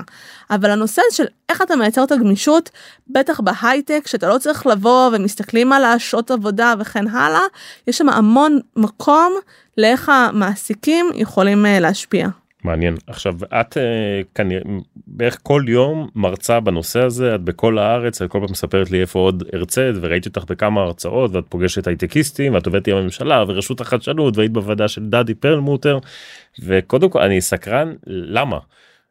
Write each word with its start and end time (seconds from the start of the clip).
אבל 0.49 0.69
הנושא 0.69 1.01
של 1.11 1.25
איך 1.49 1.61
אתה 1.61 1.75
מייצר 1.75 2.03
את 2.03 2.11
הגמישות 2.11 2.69
בטח 3.07 3.39
בהייטק 3.39 4.07
שאתה 4.07 4.29
לא 4.29 4.37
צריך 4.37 4.67
לבוא 4.67 5.09
ומסתכלים 5.13 5.73
על 5.73 5.83
השעות 5.85 6.31
עבודה 6.31 6.73
וכן 6.79 7.07
הלאה 7.07 7.41
יש 7.87 7.97
שם 7.97 8.09
המון 8.09 8.59
מקום 8.75 9.33
לאיך 9.77 10.09
המעסיקים 10.09 11.09
יכולים 11.15 11.65
אה, 11.65 11.79
להשפיע. 11.79 12.27
מעניין 12.67 12.95
עכשיו 13.07 13.33
את 13.61 13.77
אה, 13.77 14.21
כנראה 14.35 14.61
בערך 15.07 15.37
כל 15.43 15.63
יום 15.67 16.09
מרצה 16.15 16.59
בנושא 16.59 16.99
הזה 16.99 17.35
את 17.35 17.41
בכל 17.41 17.77
הארץ 17.77 18.21
את 18.21 18.31
כל 18.31 18.39
פעם 18.39 18.51
מספרת 18.51 18.91
לי 18.91 19.01
איפה 19.01 19.19
עוד 19.19 19.43
הרצית 19.53 19.95
וראיתי 20.01 20.29
אותך 20.29 20.43
בכמה 20.47 20.81
הרצאות 20.81 21.31
ואת 21.35 21.43
פוגשת 21.49 21.87
הייטקיסטים 21.87 22.53
ואת 22.53 22.65
עובדת 22.65 22.87
עם 22.87 22.97
הממשלה 22.97 23.43
ורשות 23.47 23.81
החדשנות 23.81 24.37
והיית 24.37 24.51
בוועדה 24.51 24.87
של 24.87 25.05
דדי 25.09 25.33
פרלמוטר 25.33 25.97
וקודם 26.63 27.09
כל 27.09 27.21
אני 27.21 27.41
סקרן 27.41 27.93
למה. 28.07 28.59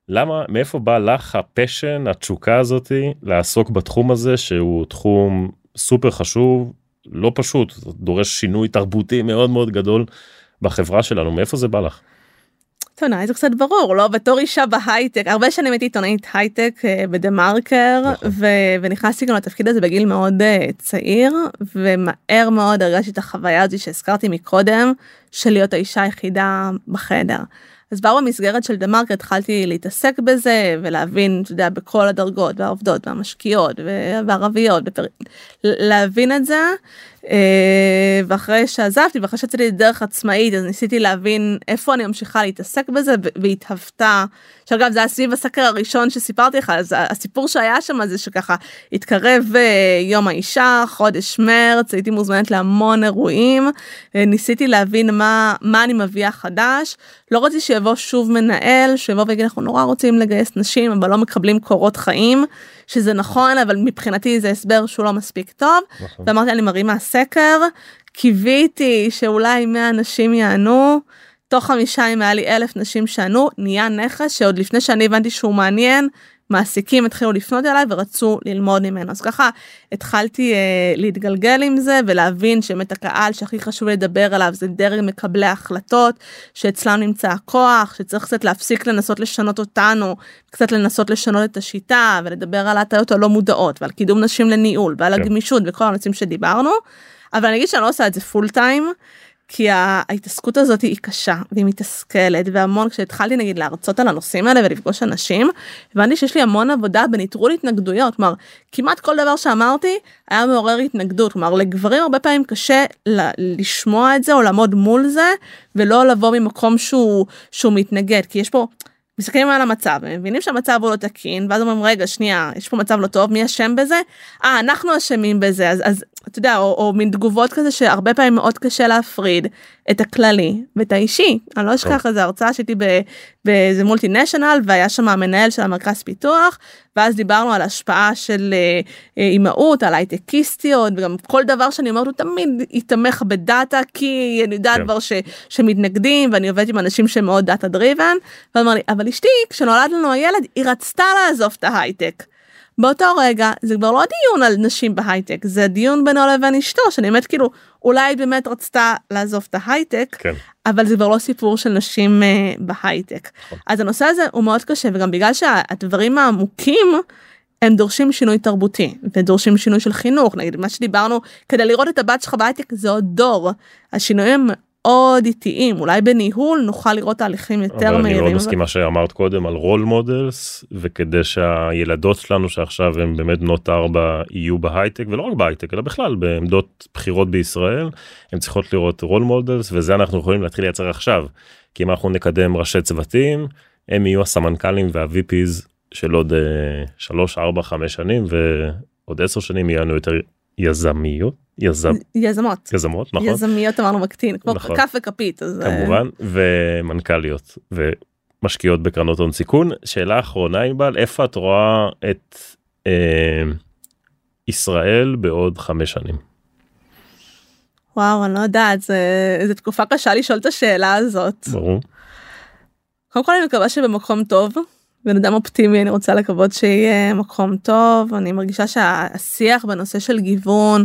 למה 0.09 0.45
מאיפה 0.49 0.79
בא 0.79 0.99
לך 0.99 1.35
ה 1.37 1.45
passion 1.45 2.05
התשוקה 2.07 2.59
הזאתי 2.59 3.15
לעסוק 3.23 3.71
בתחום 3.71 4.11
הזה 4.11 4.37
שהוא 4.37 4.87
תחום 4.87 5.51
סופר 5.77 6.11
חשוב 6.11 6.73
לא 7.13 7.33
פשוט 7.35 7.75
דורש 7.87 8.29
שינוי 8.41 8.69
תרבותי 8.69 9.23
מאוד 9.23 9.51
מאוד 9.51 9.71
גדול 9.71 10.05
בחברה 10.63 11.03
שלנו 11.03 11.33
מאיפה 11.33 11.57
זה 11.57 11.69
בא 11.69 11.81
לך. 11.81 12.01
טוב, 12.99 13.09
זה 13.27 13.35
קצת 13.35 13.51
ברור, 13.59 13.97
לא? 13.97 14.09
בתור 14.09 14.39
אישה 14.39 14.67
בהייטק, 14.67 15.23
הרבה 15.27 15.51
שנים 15.51 15.73
הייתי 15.73 15.85
עיתונאית 15.85 16.27
הייטק 16.33 16.81
אה, 16.85 17.05
בדה 17.11 17.31
מרקר, 17.31 18.03
נכון. 18.13 18.31
ונכנסתי 18.81 19.27
גם 19.27 19.37
לתפקיד 19.37 19.69
הזה 19.69 19.81
בגיל 19.81 20.05
מאוד 20.05 20.35
uh, 20.43 20.73
צעיר, 20.79 21.33
ומהר 21.75 22.51
מאוד 22.51 22.83
הרגשתי 22.83 23.11
את 23.11 23.19
החוויה 23.19 23.63
הזו 23.63 23.79
שהזכרתי 23.83 24.29
מקודם, 24.29 24.93
של 25.37 25.51
להיות 25.51 25.73
האישה 25.73 26.03
היחידה 26.03 26.71
בחדר. 26.89 27.39
אז 27.91 28.01
כבר 28.01 28.17
במסגרת 28.17 28.65
של 28.65 28.77
דה 28.77 28.87
מרקר 28.87 29.15
התחלתי 29.15 29.67
להתעסק 29.67 30.19
בזה 30.19 30.77
ולהבין, 30.83 31.43
אתה 31.45 31.53
יודע, 31.53 31.69
בכל 31.69 32.09
הדרגות 32.09 32.61
והעובדות 32.61 33.07
והמשקיעות 33.07 33.77
והערביות, 34.27 34.85
בפר... 34.85 35.05
להבין 35.65 36.33
את 36.33 36.47
זה. 36.47 36.61
אה, 37.31 38.21
ואחרי 38.27 38.67
שעזבתי 38.67 39.19
ואחרי 39.19 39.39
שיצאתי 39.39 39.67
לדרך 39.67 40.03
עצמאית 40.03 40.55
אז 40.55 40.65
ניסיתי 40.65 40.99
להבין 40.99 41.59
איפה 41.69 41.95
אני 41.95 42.07
ממשיכה 42.07 42.43
להתעסק 42.43 42.89
בזה 42.89 43.15
והתהוותה. 43.43 44.25
שאגב 44.69 44.93
זה 44.93 44.99
היה 44.99 45.09
סביב 45.09 45.33
הסקר 45.33 45.63
הראשון 45.63 46.11
שסיפרתי 46.11 46.59
לך 46.59 46.73
אז 46.77 46.95
הסיפור 46.99 47.49
שהיה 47.49 47.81
שם 47.81 48.07
זה 48.07 48.19
שככה 48.19 48.57
התקרב 48.93 49.45
אה, 49.57 50.01
יום 50.03 50.29
האישה 50.29 50.85
חודש 50.89 51.39
מרץ 51.39 51.95
הייתי 51.95 52.11
מוזמנת 52.11 52.51
להמון 52.51 53.05
אירועים 53.05 53.71
אה, 54.17 54.25
ניסיתי 54.25 54.69
להבין 54.69 55.15
מה 55.15 55.26
מה 55.61 55.85
אני 55.85 55.93
מביאה 55.93 56.33
חדש 56.33 56.97
לא 57.31 57.45
רציתי 57.45 57.61
שיבוא 57.61 57.95
שוב 57.95 58.33
מנהל 58.33 58.97
שיבוא 58.97 59.25
ויגיד 59.29 59.45
אנחנו 59.45 59.63
נורא 59.63 59.83
רוצים 59.83 60.19
לגייס 60.19 60.51
נשים 60.57 60.93
אבל 60.93 61.11
לא 61.11 61.19
מקבלים 61.19 61.61
קורות 61.61 61.97
חיים. 61.97 62.45
שזה 62.87 63.13
נכון 63.13 63.59
אבל 63.59 63.77
מבחינתי 63.77 64.41
זה 64.41 64.51
הסבר 64.51 64.87
שהוא 64.87 65.05
לא 65.05 65.13
מספיק 65.13 65.53
טוב 65.53 65.81
נכון. 66.01 66.25
ואמרתי 66.29 66.51
אני 66.51 66.63
מרימה 66.63 66.99
סקר 66.99 67.61
קיוויתי 68.13 69.11
שאולי 69.11 69.67
100 69.67 69.89
אנשים 69.89 70.35
יענו. 70.35 71.01
תוך 71.49 71.65
חמישה 71.65 72.03
ימים 72.03 72.23
היה 72.23 72.35
לי 72.35 72.47
אלף 72.47 72.77
נשים 72.77 73.07
שענו 73.07 73.49
נהיה 73.59 73.89
נכס 73.89 74.33
שעוד 74.33 74.59
לפני 74.59 74.81
שאני 74.81 75.05
הבנתי 75.05 75.31
שהוא 75.31 75.55
מעניין 75.55 76.09
מעסיקים 76.51 77.05
התחילו 77.05 77.33
לפנות 77.33 77.65
אליי 77.65 77.85
ורצו 77.91 78.39
ללמוד 78.45 78.83
ממנו 78.83 79.11
אז 79.11 79.21
ככה 79.21 79.51
התחלתי 79.93 80.55
אה, 80.55 80.93
להתגלגל 80.97 81.63
עם 81.63 81.77
זה 81.77 82.01
ולהבין 82.07 82.63
שבאמת 82.63 82.93
הקהל 82.93 83.33
שהכי 83.33 83.61
חשוב 83.61 83.89
לדבר 83.89 84.35
עליו 84.35 84.51
זה 84.53 84.67
דרג 84.67 85.01
מקבלי 85.03 85.47
ההחלטות 85.47 86.15
שאצלם 86.55 87.01
נמצא 87.01 87.29
הכוח 87.29 87.95
שצריך 87.99 88.25
קצת 88.25 88.45
להפסיק 88.45 88.87
לנסות 88.87 89.21
לשנות 89.21 89.59
אותנו 89.59 90.17
קצת 90.51 90.73
לנסות 90.73 91.11
לשנות 91.11 91.51
את 91.51 91.57
השיטה 91.57 92.21
ולדבר 92.25 92.69
על 92.69 92.77
ההטיות 92.77 93.13
הלא 93.13 93.29
מודעות 93.29 93.83
ועל 93.83 93.91
קידום 93.91 94.21
נשים 94.21 94.51
לניהול 94.51 94.95
ועל 94.99 95.17
כן. 95.17 95.23
הגמישות 95.23 95.63
וכל 95.67 95.85
הנושאים 95.85 96.15
שדיברנו 96.15 96.71
אבל 97.35 97.47
אני 97.47 97.57
אגיד 97.57 97.69
שאני 97.69 97.83
לא 97.83 97.89
עושה 97.89 98.07
את 98.07 98.15
זה 98.15 98.21
full 98.21 98.49
time. 98.49 98.93
כי 99.49 99.71
ההתעסקות 99.71 100.57
הזאת 100.57 100.83
היא 100.83 100.97
קשה 101.01 101.37
והיא 101.53 101.65
מתסכלת 101.65 102.47
והמון 102.53 102.89
כשהתחלתי 102.89 103.37
נגיד 103.37 103.59
להרצות 103.59 104.01
על 104.01 104.09
הנושאים 104.09 104.47
האלה 104.47 104.61
ולפגוש 104.65 105.03
אנשים 105.03 105.51
הבנתי 105.95 106.17
שיש 106.17 106.35
לי 106.35 106.43
המון 106.43 106.71
עבודה 106.71 107.05
בנטרול 107.11 107.53
התנגדויות. 107.53 108.15
כלומר 108.17 108.35
כמעט 108.73 109.01
כל 109.01 109.17
דבר 109.17 109.37
שאמרתי 109.37 109.99
היה 110.31 110.47
מעורר 110.47 110.77
התנגדות. 110.77 111.33
כלומר 111.33 111.55
לגברים 111.55 112.03
הרבה 112.03 112.19
פעמים 112.19 112.45
קשה 112.45 112.85
לשמוע 113.39 114.17
את 114.17 114.25
זה 114.25 114.33
או 114.33 114.43
לעמוד 114.43 114.75
מול 114.75 115.09
זה 115.09 115.33
ולא 115.77 116.07
לבוא 116.07 116.39
ממקום 116.39 116.79
שהוא 116.79 117.27
שהוא 117.51 117.73
מתנגד. 117.73 118.23
כי 118.29 118.39
יש 118.39 118.51
פה. 118.51 118.67
מסתכלים 119.19 119.49
על 119.49 119.61
המצב 119.61 120.01
מבינים 120.03 120.43
שהמצב 120.43 120.79
הוא 120.83 120.91
לא 120.91 120.97
תקין 120.97 121.47
ואז 121.51 121.63
אומרים 121.63 121.83
רגע 121.83 122.07
שנייה 122.07 122.53
יש 122.57 122.69
פה 122.69 122.77
מצב 122.77 123.01
לא 123.01 123.07
טוב 123.07 123.33
מי 123.33 123.45
אשם 123.45 123.77
בזה? 123.77 124.01
אה 124.45 124.61
אנחנו 124.61 124.97
אשמים 124.97 125.41
בזה. 125.41 125.71
אז 125.71 125.83
אז 125.85 126.05
אתה 126.29 126.39
יודע, 126.39 126.57
או, 126.57 126.75
או 126.79 126.93
מין 126.93 127.11
תגובות 127.11 127.53
כזה 127.53 127.71
שהרבה 127.71 128.15
פעמים 128.15 128.35
מאוד 128.35 128.59
קשה 128.59 128.87
להפריד 128.87 129.47
את 129.91 130.01
הכללי 130.01 130.63
ואת 130.77 130.93
האישי. 130.93 131.39
אני 131.57 131.67
לא 131.67 131.75
אשכח 131.75 132.07
איזה 132.07 132.23
הרצאה 132.23 132.53
שהייתי 132.53 132.75
באיזה 133.45 133.85
מולטינשיונל 133.85 134.61
והיה 134.65 134.89
שם 134.89 135.09
המנהל 135.09 135.51
של 135.51 135.63
המרכז 135.63 136.03
פיתוח 136.03 136.59
ואז 136.97 137.15
דיברנו 137.17 137.53
על 137.53 137.63
השפעה 137.63 138.15
של 138.15 138.55
אה, 138.55 138.81
אה, 139.19 139.29
אימהות 139.29 139.83
על 139.83 139.95
הייטקיסטיות 139.95 140.93
וגם 140.97 141.17
כל 141.27 141.43
דבר 141.45 141.71
שאני 141.71 141.91
אומרת 141.91 142.07
הוא 142.07 142.15
תמיד 142.15 142.49
יתמך 142.71 143.23
בדאטה 143.27 143.81
כי 143.95 144.43
אני 144.45 144.55
יודעת 144.55 144.77
כן. 144.77 144.85
כבר 144.85 144.99
ש, 144.99 145.13
שמתנגדים 145.49 146.33
ואני 146.33 146.49
עובדת 146.49 146.69
עם 146.69 146.79
אנשים 146.79 147.09
שהם 147.09 147.25
מאוד 147.25 147.47
data 147.47 147.69
driven. 147.69 148.17
ואמר 148.55 148.75
לי 148.75 148.81
אבל 148.89 149.09
אשתי 149.09 149.29
כשנולד 149.51 149.91
לנו 149.93 150.13
הילד 150.13 150.47
היא 150.55 150.65
רצתה 150.67 151.05
לעזוב 151.17 151.57
את 151.59 151.65
ההייטק. 151.65 152.23
באותו 152.79 153.05
רגע 153.19 153.53
זה 153.63 153.75
כבר 153.75 153.91
לא 153.91 154.03
דיון 154.03 154.43
על 154.43 154.57
נשים 154.57 154.95
בהייטק 154.95 155.41
זה 155.45 155.69
דיון 155.69 156.05
בינו 156.05 156.21
לבין 156.35 156.55
אשתו 156.55 156.83
שאני 156.91 157.11
באמת 157.11 157.27
כאילו 157.27 157.51
אולי 157.85 158.17
באמת 158.17 158.47
רצתה 158.47 158.95
לעזוב 159.11 159.47
את 159.51 159.55
ההייטק 159.59 160.17
כן. 160.19 160.33
אבל 160.67 160.87
זה 160.87 160.97
כבר 160.97 161.09
לא 161.09 161.19
סיפור 161.19 161.57
של 161.57 161.71
נשים 161.71 162.23
uh, 162.23 162.61
בהייטק 162.61 163.31
נכון. 163.47 163.59
אז 163.67 163.81
הנושא 163.81 164.05
הזה 164.05 164.23
הוא 164.33 164.45
מאוד 164.45 164.65
קשה 164.65 164.89
וגם 164.95 165.11
בגלל 165.11 165.33
שהדברים 165.35 166.19
העמוקים 166.19 167.01
הם 167.63 167.77
דורשים 167.77 168.13
שינוי 168.13 168.39
תרבותי 168.39 168.95
ודורשים 169.17 169.57
שינוי 169.57 169.81
של 169.81 169.93
חינוך 169.93 170.37
נגיד 170.37 170.57
מה 170.57 170.69
שדיברנו 170.69 171.21
כדי 171.49 171.65
לראות 171.65 171.89
את 171.89 171.99
הבת 171.99 172.23
שלך 172.23 172.35
בהייטק 172.35 172.73
זה 172.73 172.91
עוד 172.91 173.05
דור 173.05 173.51
השינויים 173.93 174.51
מאוד 174.87 175.27
איטיים 175.27 175.81
אולי 175.81 176.01
בניהול 176.01 176.63
נוכל 176.67 176.93
לראות 176.93 177.19
תהליכים 177.19 177.63
יותר 177.63 177.79
מהירים. 177.79 177.97
אבל 177.97 178.11
אני 178.11 178.21
מאוד 178.21 178.35
מסכים 178.35 178.59
מה 178.59 178.67
שאמרת 178.67 179.13
קודם 179.13 179.47
על 179.47 179.55
role 179.55 179.81
models 179.81 180.65
וכדי 180.73 181.25
שהילדות 181.25 182.17
שלנו 182.17 182.49
שעכשיו 182.49 183.01
הם 183.01 183.17
באמת 183.17 183.39
בנות 183.39 183.69
ארבע 183.69 184.23
יהיו 184.31 184.59
בהייטק 184.59 185.05
ולא 185.11 185.23
רק 185.23 185.35
בהייטק 185.37 185.75
אלא 185.75 185.83
בכלל 185.83 186.15
בעמדות 186.15 186.89
בחירות 186.95 187.31
בישראל 187.31 187.91
הם 188.33 188.39
צריכות 188.39 188.73
לראות 188.73 189.03
role 189.03 189.23
models 189.23 189.73
וזה 189.73 189.95
אנחנו 189.95 190.19
יכולים 190.19 190.43
להתחיל 190.43 190.65
לייצר 190.65 190.89
עכשיו 190.89 191.27
כי 191.75 191.83
אם 191.83 191.91
אנחנו 191.91 192.11
נקדם 192.11 192.57
ראשי 192.57 192.83
צוותים 192.83 193.47
הם 193.89 194.07
יהיו 194.07 194.23
הסמנכ"לים 194.23 194.89
וה-VPs 194.93 195.67
של 195.95 196.11
עוד 196.11 196.33
3 196.97 197.39
4 197.39 197.63
5 197.63 197.95
שנים 197.95 198.25
ועוד 198.29 199.23
10 199.23 199.41
שנים 199.41 199.71
יהיו 199.71 199.81
לנו 199.81 199.95
יותר 199.95 200.13
יזמיות 200.59 201.35
יזם 201.59 201.93
יזמות 202.15 202.71
יזמות 202.73 203.15
נכון 203.15 203.29
יזמיות 203.29 203.81
אמרנו 203.81 203.99
מקטין 203.99 204.39
כמו 204.39 204.55
נכון. 204.55 204.77
כף 204.77 204.93
וכפית 204.97 205.43
אז 205.43 205.61
אה, 205.61 205.77
כמובן 205.77 206.09
ומנכ"ליות 206.21 207.59
ומשקיעות 207.73 208.83
בקרנות 208.83 209.19
הון 209.19 209.33
סיכון 209.33 209.71
שאלה 209.85 210.21
אחרונה 210.21 210.61
ענבל 210.61 210.97
איפה 210.97 211.25
את 211.25 211.35
רואה 211.35 211.89
את 212.11 212.39
אה, 212.87 213.43
ישראל 214.49 215.17
בעוד 215.17 215.59
חמש 215.59 215.93
שנים. 215.93 216.17
וואו 217.97 218.25
אני 218.25 218.35
לא 218.35 218.39
יודעת 218.39 218.83
זה, 218.83 218.99
זה 219.47 219.55
תקופה 219.55 219.87
קשה 219.87 220.15
לשאול 220.15 220.39
את 220.39 220.47
השאלה 220.47 220.95
הזאת. 220.95 221.49
ברור. 221.53 221.81
קודם 223.09 223.25
כל 223.25 223.33
אני 223.33 223.47
מקווה 223.47 223.69
שבמקום 223.69 224.25
טוב 224.25 224.53
בן 225.07 225.17
אדם 225.17 225.35
אופטימי 225.35 225.83
אני 225.83 225.91
רוצה 225.91 226.15
לקוות 226.15 226.53
שיהיה 226.53 227.15
מקום 227.15 227.57
טוב. 227.57 228.15
אני 228.15 228.33
מרגישה 228.33 228.67
שהשיח 228.67 229.65
בנושא 229.65 229.99
של 229.99 230.21
גיוון 230.21 230.85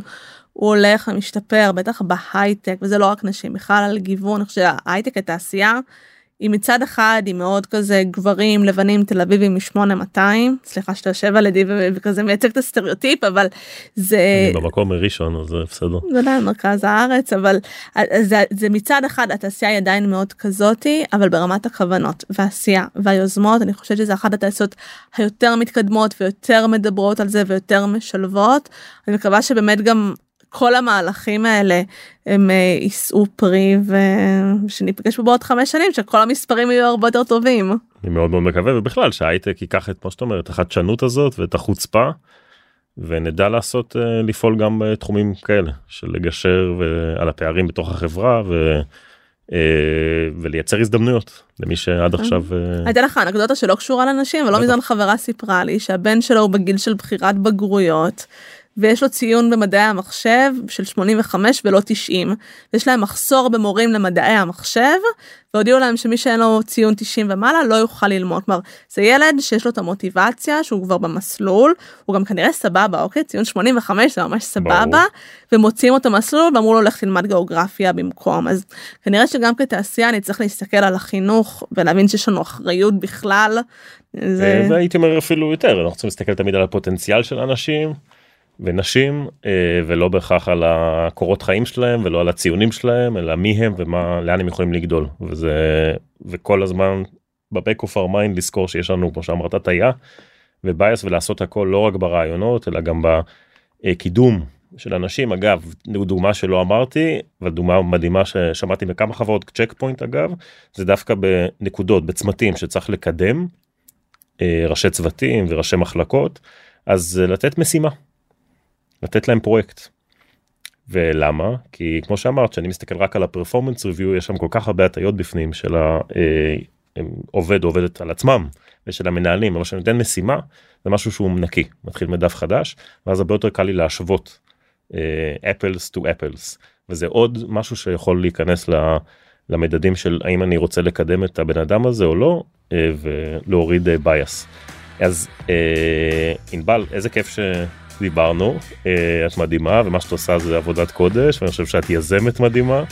הוא 0.54 0.70
הולך 0.70 1.10
ומשתפר 1.14 1.72
בטח 1.72 2.02
בהייטק 2.02 2.76
וזה 2.82 2.98
לא 2.98 3.06
רק 3.06 3.24
נשים 3.24 3.54
בכלל 3.54 3.84
על 3.90 3.98
גיוון. 3.98 4.36
אני 4.36 4.46
חושבת 4.46 4.66
שההייטק 4.86 5.18
התעשייה 5.18 5.80
היא 6.42 6.50
מצד 6.50 6.82
אחד 6.84 7.24
היא 7.26 7.36
מאוד 7.36 7.66
כזה 7.66 8.04
גברים 8.12 8.64
לבנים 8.64 9.04
תל 9.04 9.22
אביבים 9.22 9.54
מ-8200 9.54 10.20
סליחה 10.66 10.96
שאתה 10.96 11.10
יושב 11.10 11.36
על 11.36 11.46
ידי 11.46 11.64
וכזה 11.68 12.24
מייצג 12.24 12.50
את 12.50 12.58
הסטריאוטיפ 12.58 13.24
אבל 13.24 13.48
זה 13.96 14.50
אני 14.54 14.62
במקום 14.62 14.90
מראשון 14.90 15.36
אז 15.36 15.48
זה 15.48 15.56
בסדר. 15.68 16.00
זה 16.12 16.20
עדיין 16.20 16.44
מרכז 16.44 16.84
הארץ 16.84 17.34
אבל 17.34 17.58
זה, 18.22 18.44
זה 18.50 18.70
מצד 18.70 19.02
אחד 19.06 19.32
התעשייה 19.32 19.72
היא 19.72 19.78
עדיין 19.78 20.10
מאוד 20.10 20.34
כזאתי 20.34 21.04
אבל 21.14 21.30
ברמת 21.30 21.66
הכוונות 21.66 22.24
והעשייה 22.30 22.86
והיוזמות 22.96 23.62
אני 23.62 23.74
חושבת 23.74 23.98
שזה 23.98 24.14
אחת 24.14 24.34
התעשיות 24.34 24.76
היותר 25.18 25.56
מתקדמות 25.56 26.16
ויותר 26.22 26.68
מדברות 26.68 27.20
על 27.20 27.28
זה 27.28 27.44
ויותר 27.48 27.86
משלבות 27.86 28.70
אני 29.08 29.16
מקווה 29.16 29.42
שבאמת 29.42 29.82
גם 29.82 30.14
כל 30.54 30.76
המהלכים 30.76 31.46
האלה 31.46 31.82
הם 32.26 32.50
אה, 32.50 32.78
יישאו 32.82 33.26
פרי 33.36 33.78
ושניפגש 34.66 35.16
פה 35.16 35.24
בעוד 35.24 35.44
חמש 35.44 35.72
שנים 35.72 35.92
שכל 35.94 36.18
המספרים 36.18 36.72
יהיו 36.72 36.86
הרבה 36.86 37.08
יותר 37.08 37.24
טובים. 37.24 37.72
אני 38.04 38.12
מאוד 38.12 38.30
מאוד 38.30 38.44
מקווה 38.44 38.78
ובכלל 38.78 39.12
שההייטק 39.12 39.62
ייקח 39.62 39.90
את 39.90 40.06
מה 40.06 40.12
שאת 40.12 40.22
אומרת 40.22 40.50
החדשנות 40.50 41.04
הזאת 41.04 41.40
ואת 41.40 41.54
החוצפה 41.54 42.10
ונדע 42.98 43.50
לעשות 43.50 43.96
אה, 43.96 44.22
לפעול 44.22 44.58
גם 44.58 44.82
בתחומים 44.86 45.34
כאלה 45.36 45.72
של 45.88 46.08
לגשר 46.14 46.74
על 47.18 47.30
הפערים 47.30 47.68
בתוך 47.68 47.92
החברה 47.92 48.42
ו... 48.46 48.80
אה, 49.54 49.58
ולייצר 50.42 50.80
הזדמנויות 50.80 51.44
למי 51.60 51.76
שעד 51.76 52.16
עכשיו. 52.16 52.44
הייתה 52.86 53.02
לך 53.02 53.18
אנקדוטה 53.18 53.56
שלא 53.56 53.76
קשורה 53.76 54.06
לנשים 54.06 54.48
ולא 54.48 54.60
מזמן 54.60 54.82
חברה 54.82 55.18
סיפרה 55.18 55.64
לי 55.64 55.80
שהבן 55.80 56.22
שלו 56.22 56.42
הוא 56.42 56.50
בגיל 56.50 56.78
של 56.78 56.94
בחירת 56.94 57.38
בגרויות 57.38 58.26
ויש 58.78 59.04
לו 59.04 59.10
ציון 59.10 59.50
במדעי 59.50 59.82
המחשב 59.82 60.52
של 60.68 60.84
85 60.84 61.62
ולא 61.66 61.80
90 61.86 62.36
יש 62.74 62.88
להם 62.88 63.02
מחסור 63.02 63.50
במורים 63.50 63.92
למדעי 63.92 64.36
המחשב 64.36 64.98
והודיעו 65.54 65.80
להם 65.80 65.98
שמי 65.98 66.18
שאין 66.18 66.40
לו 66.40 66.60
ציון 66.64 66.94
90 66.98 67.28
ומעלה 67.30 67.64
לא 67.64 67.76
יוכל 67.76 68.08
ללמוד 68.08 68.44
כלומר 68.44 68.60
זה 68.90 69.02
ילד 69.02 69.36
שיש 69.40 69.66
לו 69.66 69.72
את 69.72 69.78
המוטיבציה 69.78 70.64
שהוא 70.64 70.84
כבר 70.84 70.98
במסלול 70.98 71.74
הוא 72.06 72.16
גם 72.16 72.24
כנראה 72.26 72.54
סבבה 72.54 73.02
אוקיי 73.02 73.24
ציון 73.24 73.46
85 73.46 74.16
זה 74.16 74.24
ממש 74.24 74.44
סבבה 74.44 74.86
ברור. 74.86 75.04
ומוציאים 75.52 75.94
אותו 75.94 76.12
מסלול 76.12 76.52
ואמרו 76.56 76.74
לו 76.74 76.82
לך 76.82 76.98
תלמד 76.98 77.28
גיאוגרפיה 77.28 77.94
במקום 77.94 78.48
אז 78.48 78.66
כנראה 79.04 79.28
שגם 79.28 79.56
כתעשייה 79.56 80.10
אני 80.10 80.22
צריך 80.22 80.42
להסתכל 80.42 80.78
על 80.78 80.96
החינוך 80.96 81.64
ולהבין 81.72 82.08
שיש 82.08 82.30
לנו 82.30 82.42
אחריות 82.42 83.00
בכלל. 83.00 83.58
זה... 84.14 84.68
והייתי 84.70 84.98
אומר 84.98 85.18
אפילו 85.18 85.52
יותר 85.52 85.72
אנחנו 85.72 85.92
צריכים 85.92 86.08
להסתכל 86.08 86.34
תמיד 86.34 86.56
על 86.56 86.62
הפוטנציאל 86.62 87.24
של 87.24 87.40
אנשים. 87.40 87.94
ונשים 88.62 89.28
אה, 89.46 89.52
ולא 89.86 90.08
בהכרח 90.08 90.48
על 90.48 90.64
הקורות 90.66 91.42
חיים 91.42 91.66
שלהם 91.66 92.02
ולא 92.06 92.22
על 92.22 92.30
הציונים 92.30 92.72
שלהם 92.72 93.18
אלא 93.18 93.36
מי 93.36 93.66
הם 93.66 93.74
ומה 93.78 94.22
לאן 94.22 94.40
הם 94.40 94.48
יכולים 94.48 94.74
לגדול. 94.74 95.08
וזה 95.22 95.54
וכל 96.26 96.64
הזמן 96.64 97.04
ב 97.52 97.58
back 97.58 97.84
of 97.84 97.98
mind 97.98 98.38
לזכור 98.38 98.68
שיש 98.68 98.90
לנו 98.90 99.14
כמו 99.14 99.24
שאמרת 99.24 99.54
הטיה 99.54 99.92
ו 100.64 100.72
bias 100.72 101.04
ולעשות 101.04 101.42
הכל 101.42 101.68
לא 101.72 101.78
רק 101.78 101.94
ברעיונות 101.94 102.68
אלא 102.68 102.82
גם 102.82 103.02
בקידום 103.84 104.46
של 104.78 104.94
אנשים. 104.94 105.32
אגב 105.32 105.74
דוגמה 105.88 106.34
שלא 106.34 106.62
אמרתי 106.62 107.20
ודוגמה 107.42 107.82
מדהימה 107.82 108.26
ששמעתי 108.26 108.86
בכמה 108.86 109.14
חברות 109.14 109.52
צ'ק 109.54 109.74
פוינט 109.78 110.02
אגב 110.02 110.34
זה 110.74 110.86
דווקא 110.86 111.14
בנקודות 111.16 112.06
בצמתים 112.06 112.56
שצריך 112.56 112.90
לקדם 112.90 113.46
אה, 114.42 114.66
ראשי 114.68 114.90
צוותים 114.90 115.46
וראשי 115.50 115.76
מחלקות 115.76 116.40
אז 116.86 117.22
לתת 117.28 117.58
משימה 117.58 117.90
לתת 119.04 119.28
להם 119.28 119.40
פרויקט. 119.40 119.88
ולמה? 120.90 121.56
כי 121.72 122.02
כמו 122.04 122.18
שאמרת 122.18 122.54
שאני 122.54 122.68
מסתכל 122.68 122.98
רק 122.98 123.16
על 123.16 123.24
ה 123.24 123.29
performance 123.29 123.86
review 123.86 124.16
יש 124.16 124.26
שם 124.26 124.38
כל 124.38 124.48
כך 124.52 124.68
הרבה 124.68 124.86
הטיות 124.86 125.16
בפנים 125.16 125.54
של 125.54 125.76
העובד 125.76 127.64
אה, 127.64 127.68
עובדת 127.68 128.02
על 128.02 128.12
עצמם 128.12 128.48
ושל 128.88 129.08
המנהלים 129.08 129.56
אבל 129.56 129.64
שאני 129.64 129.80
נותן 129.80 129.98
משימה 129.98 130.40
זה 130.84 130.90
משהו 130.90 131.12
שהוא 131.12 131.40
נקי 131.40 131.64
מתחיל 131.84 132.08
מדף 132.08 132.36
חדש 132.36 132.76
ואז 133.08 133.20
הרבה 133.20 133.36
יותר 133.36 133.50
קל 133.50 133.64
לי 133.64 133.74
להשוות 133.74 134.40
apples 135.52 135.90
to 135.90 136.02
apples 136.12 136.58
וזה 136.90 137.08
עוד 137.08 137.46
משהו 137.50 137.76
שיכול 137.76 138.22
להיכנס 138.22 138.70
למדדים 139.50 139.96
של 139.96 140.20
האם 140.24 140.44
אני 140.44 140.58
רוצה 140.58 140.82
לקדם 140.82 141.24
את 141.24 141.40
הבן 141.40 141.58
אדם 141.58 141.86
הזה 141.86 142.06
או 142.06 142.16
לא 142.16 142.44
אה, 142.72 142.92
ולהוריד 142.98 143.90
bias. 144.04 144.48
אה, 145.02 145.06
אז 145.06 145.28
ענבל 146.52 146.86
איזה 146.92 147.10
כיף 147.10 147.30
ש... 147.30 147.40
דיברנו, 148.02 148.58
אה, 148.86 148.92
את 149.28 149.38
מדהימה 149.38 149.82
ומה 149.86 150.02
שאת 150.02 150.12
עושה 150.12 150.40
זה 150.40 150.58
עבודת 150.58 150.92
קודש 150.92 151.42
ואני 151.42 151.52
חושב 151.52 151.66
שאת 151.66 151.90
יזמת 151.90 152.40
מדהימה. 152.40 152.84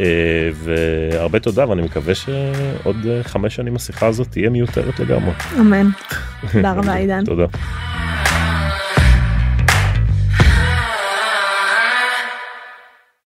אה, 0.00 0.50
והרבה 0.54 1.38
תודה 1.38 1.68
ואני 1.68 1.82
מקווה 1.82 2.14
שעוד 2.14 3.06
אה, 3.06 3.22
חמש 3.22 3.56
שנים 3.56 3.76
השיחה 3.76 4.06
הזאת 4.06 4.28
תהיה 4.30 4.50
מיותרת 4.50 5.00
לגמרי. 5.00 5.32
אמן. 5.60 5.88
תודה 6.52 6.72
רבה 6.72 6.94
עידן. 6.94 7.24
תודה. 7.24 7.46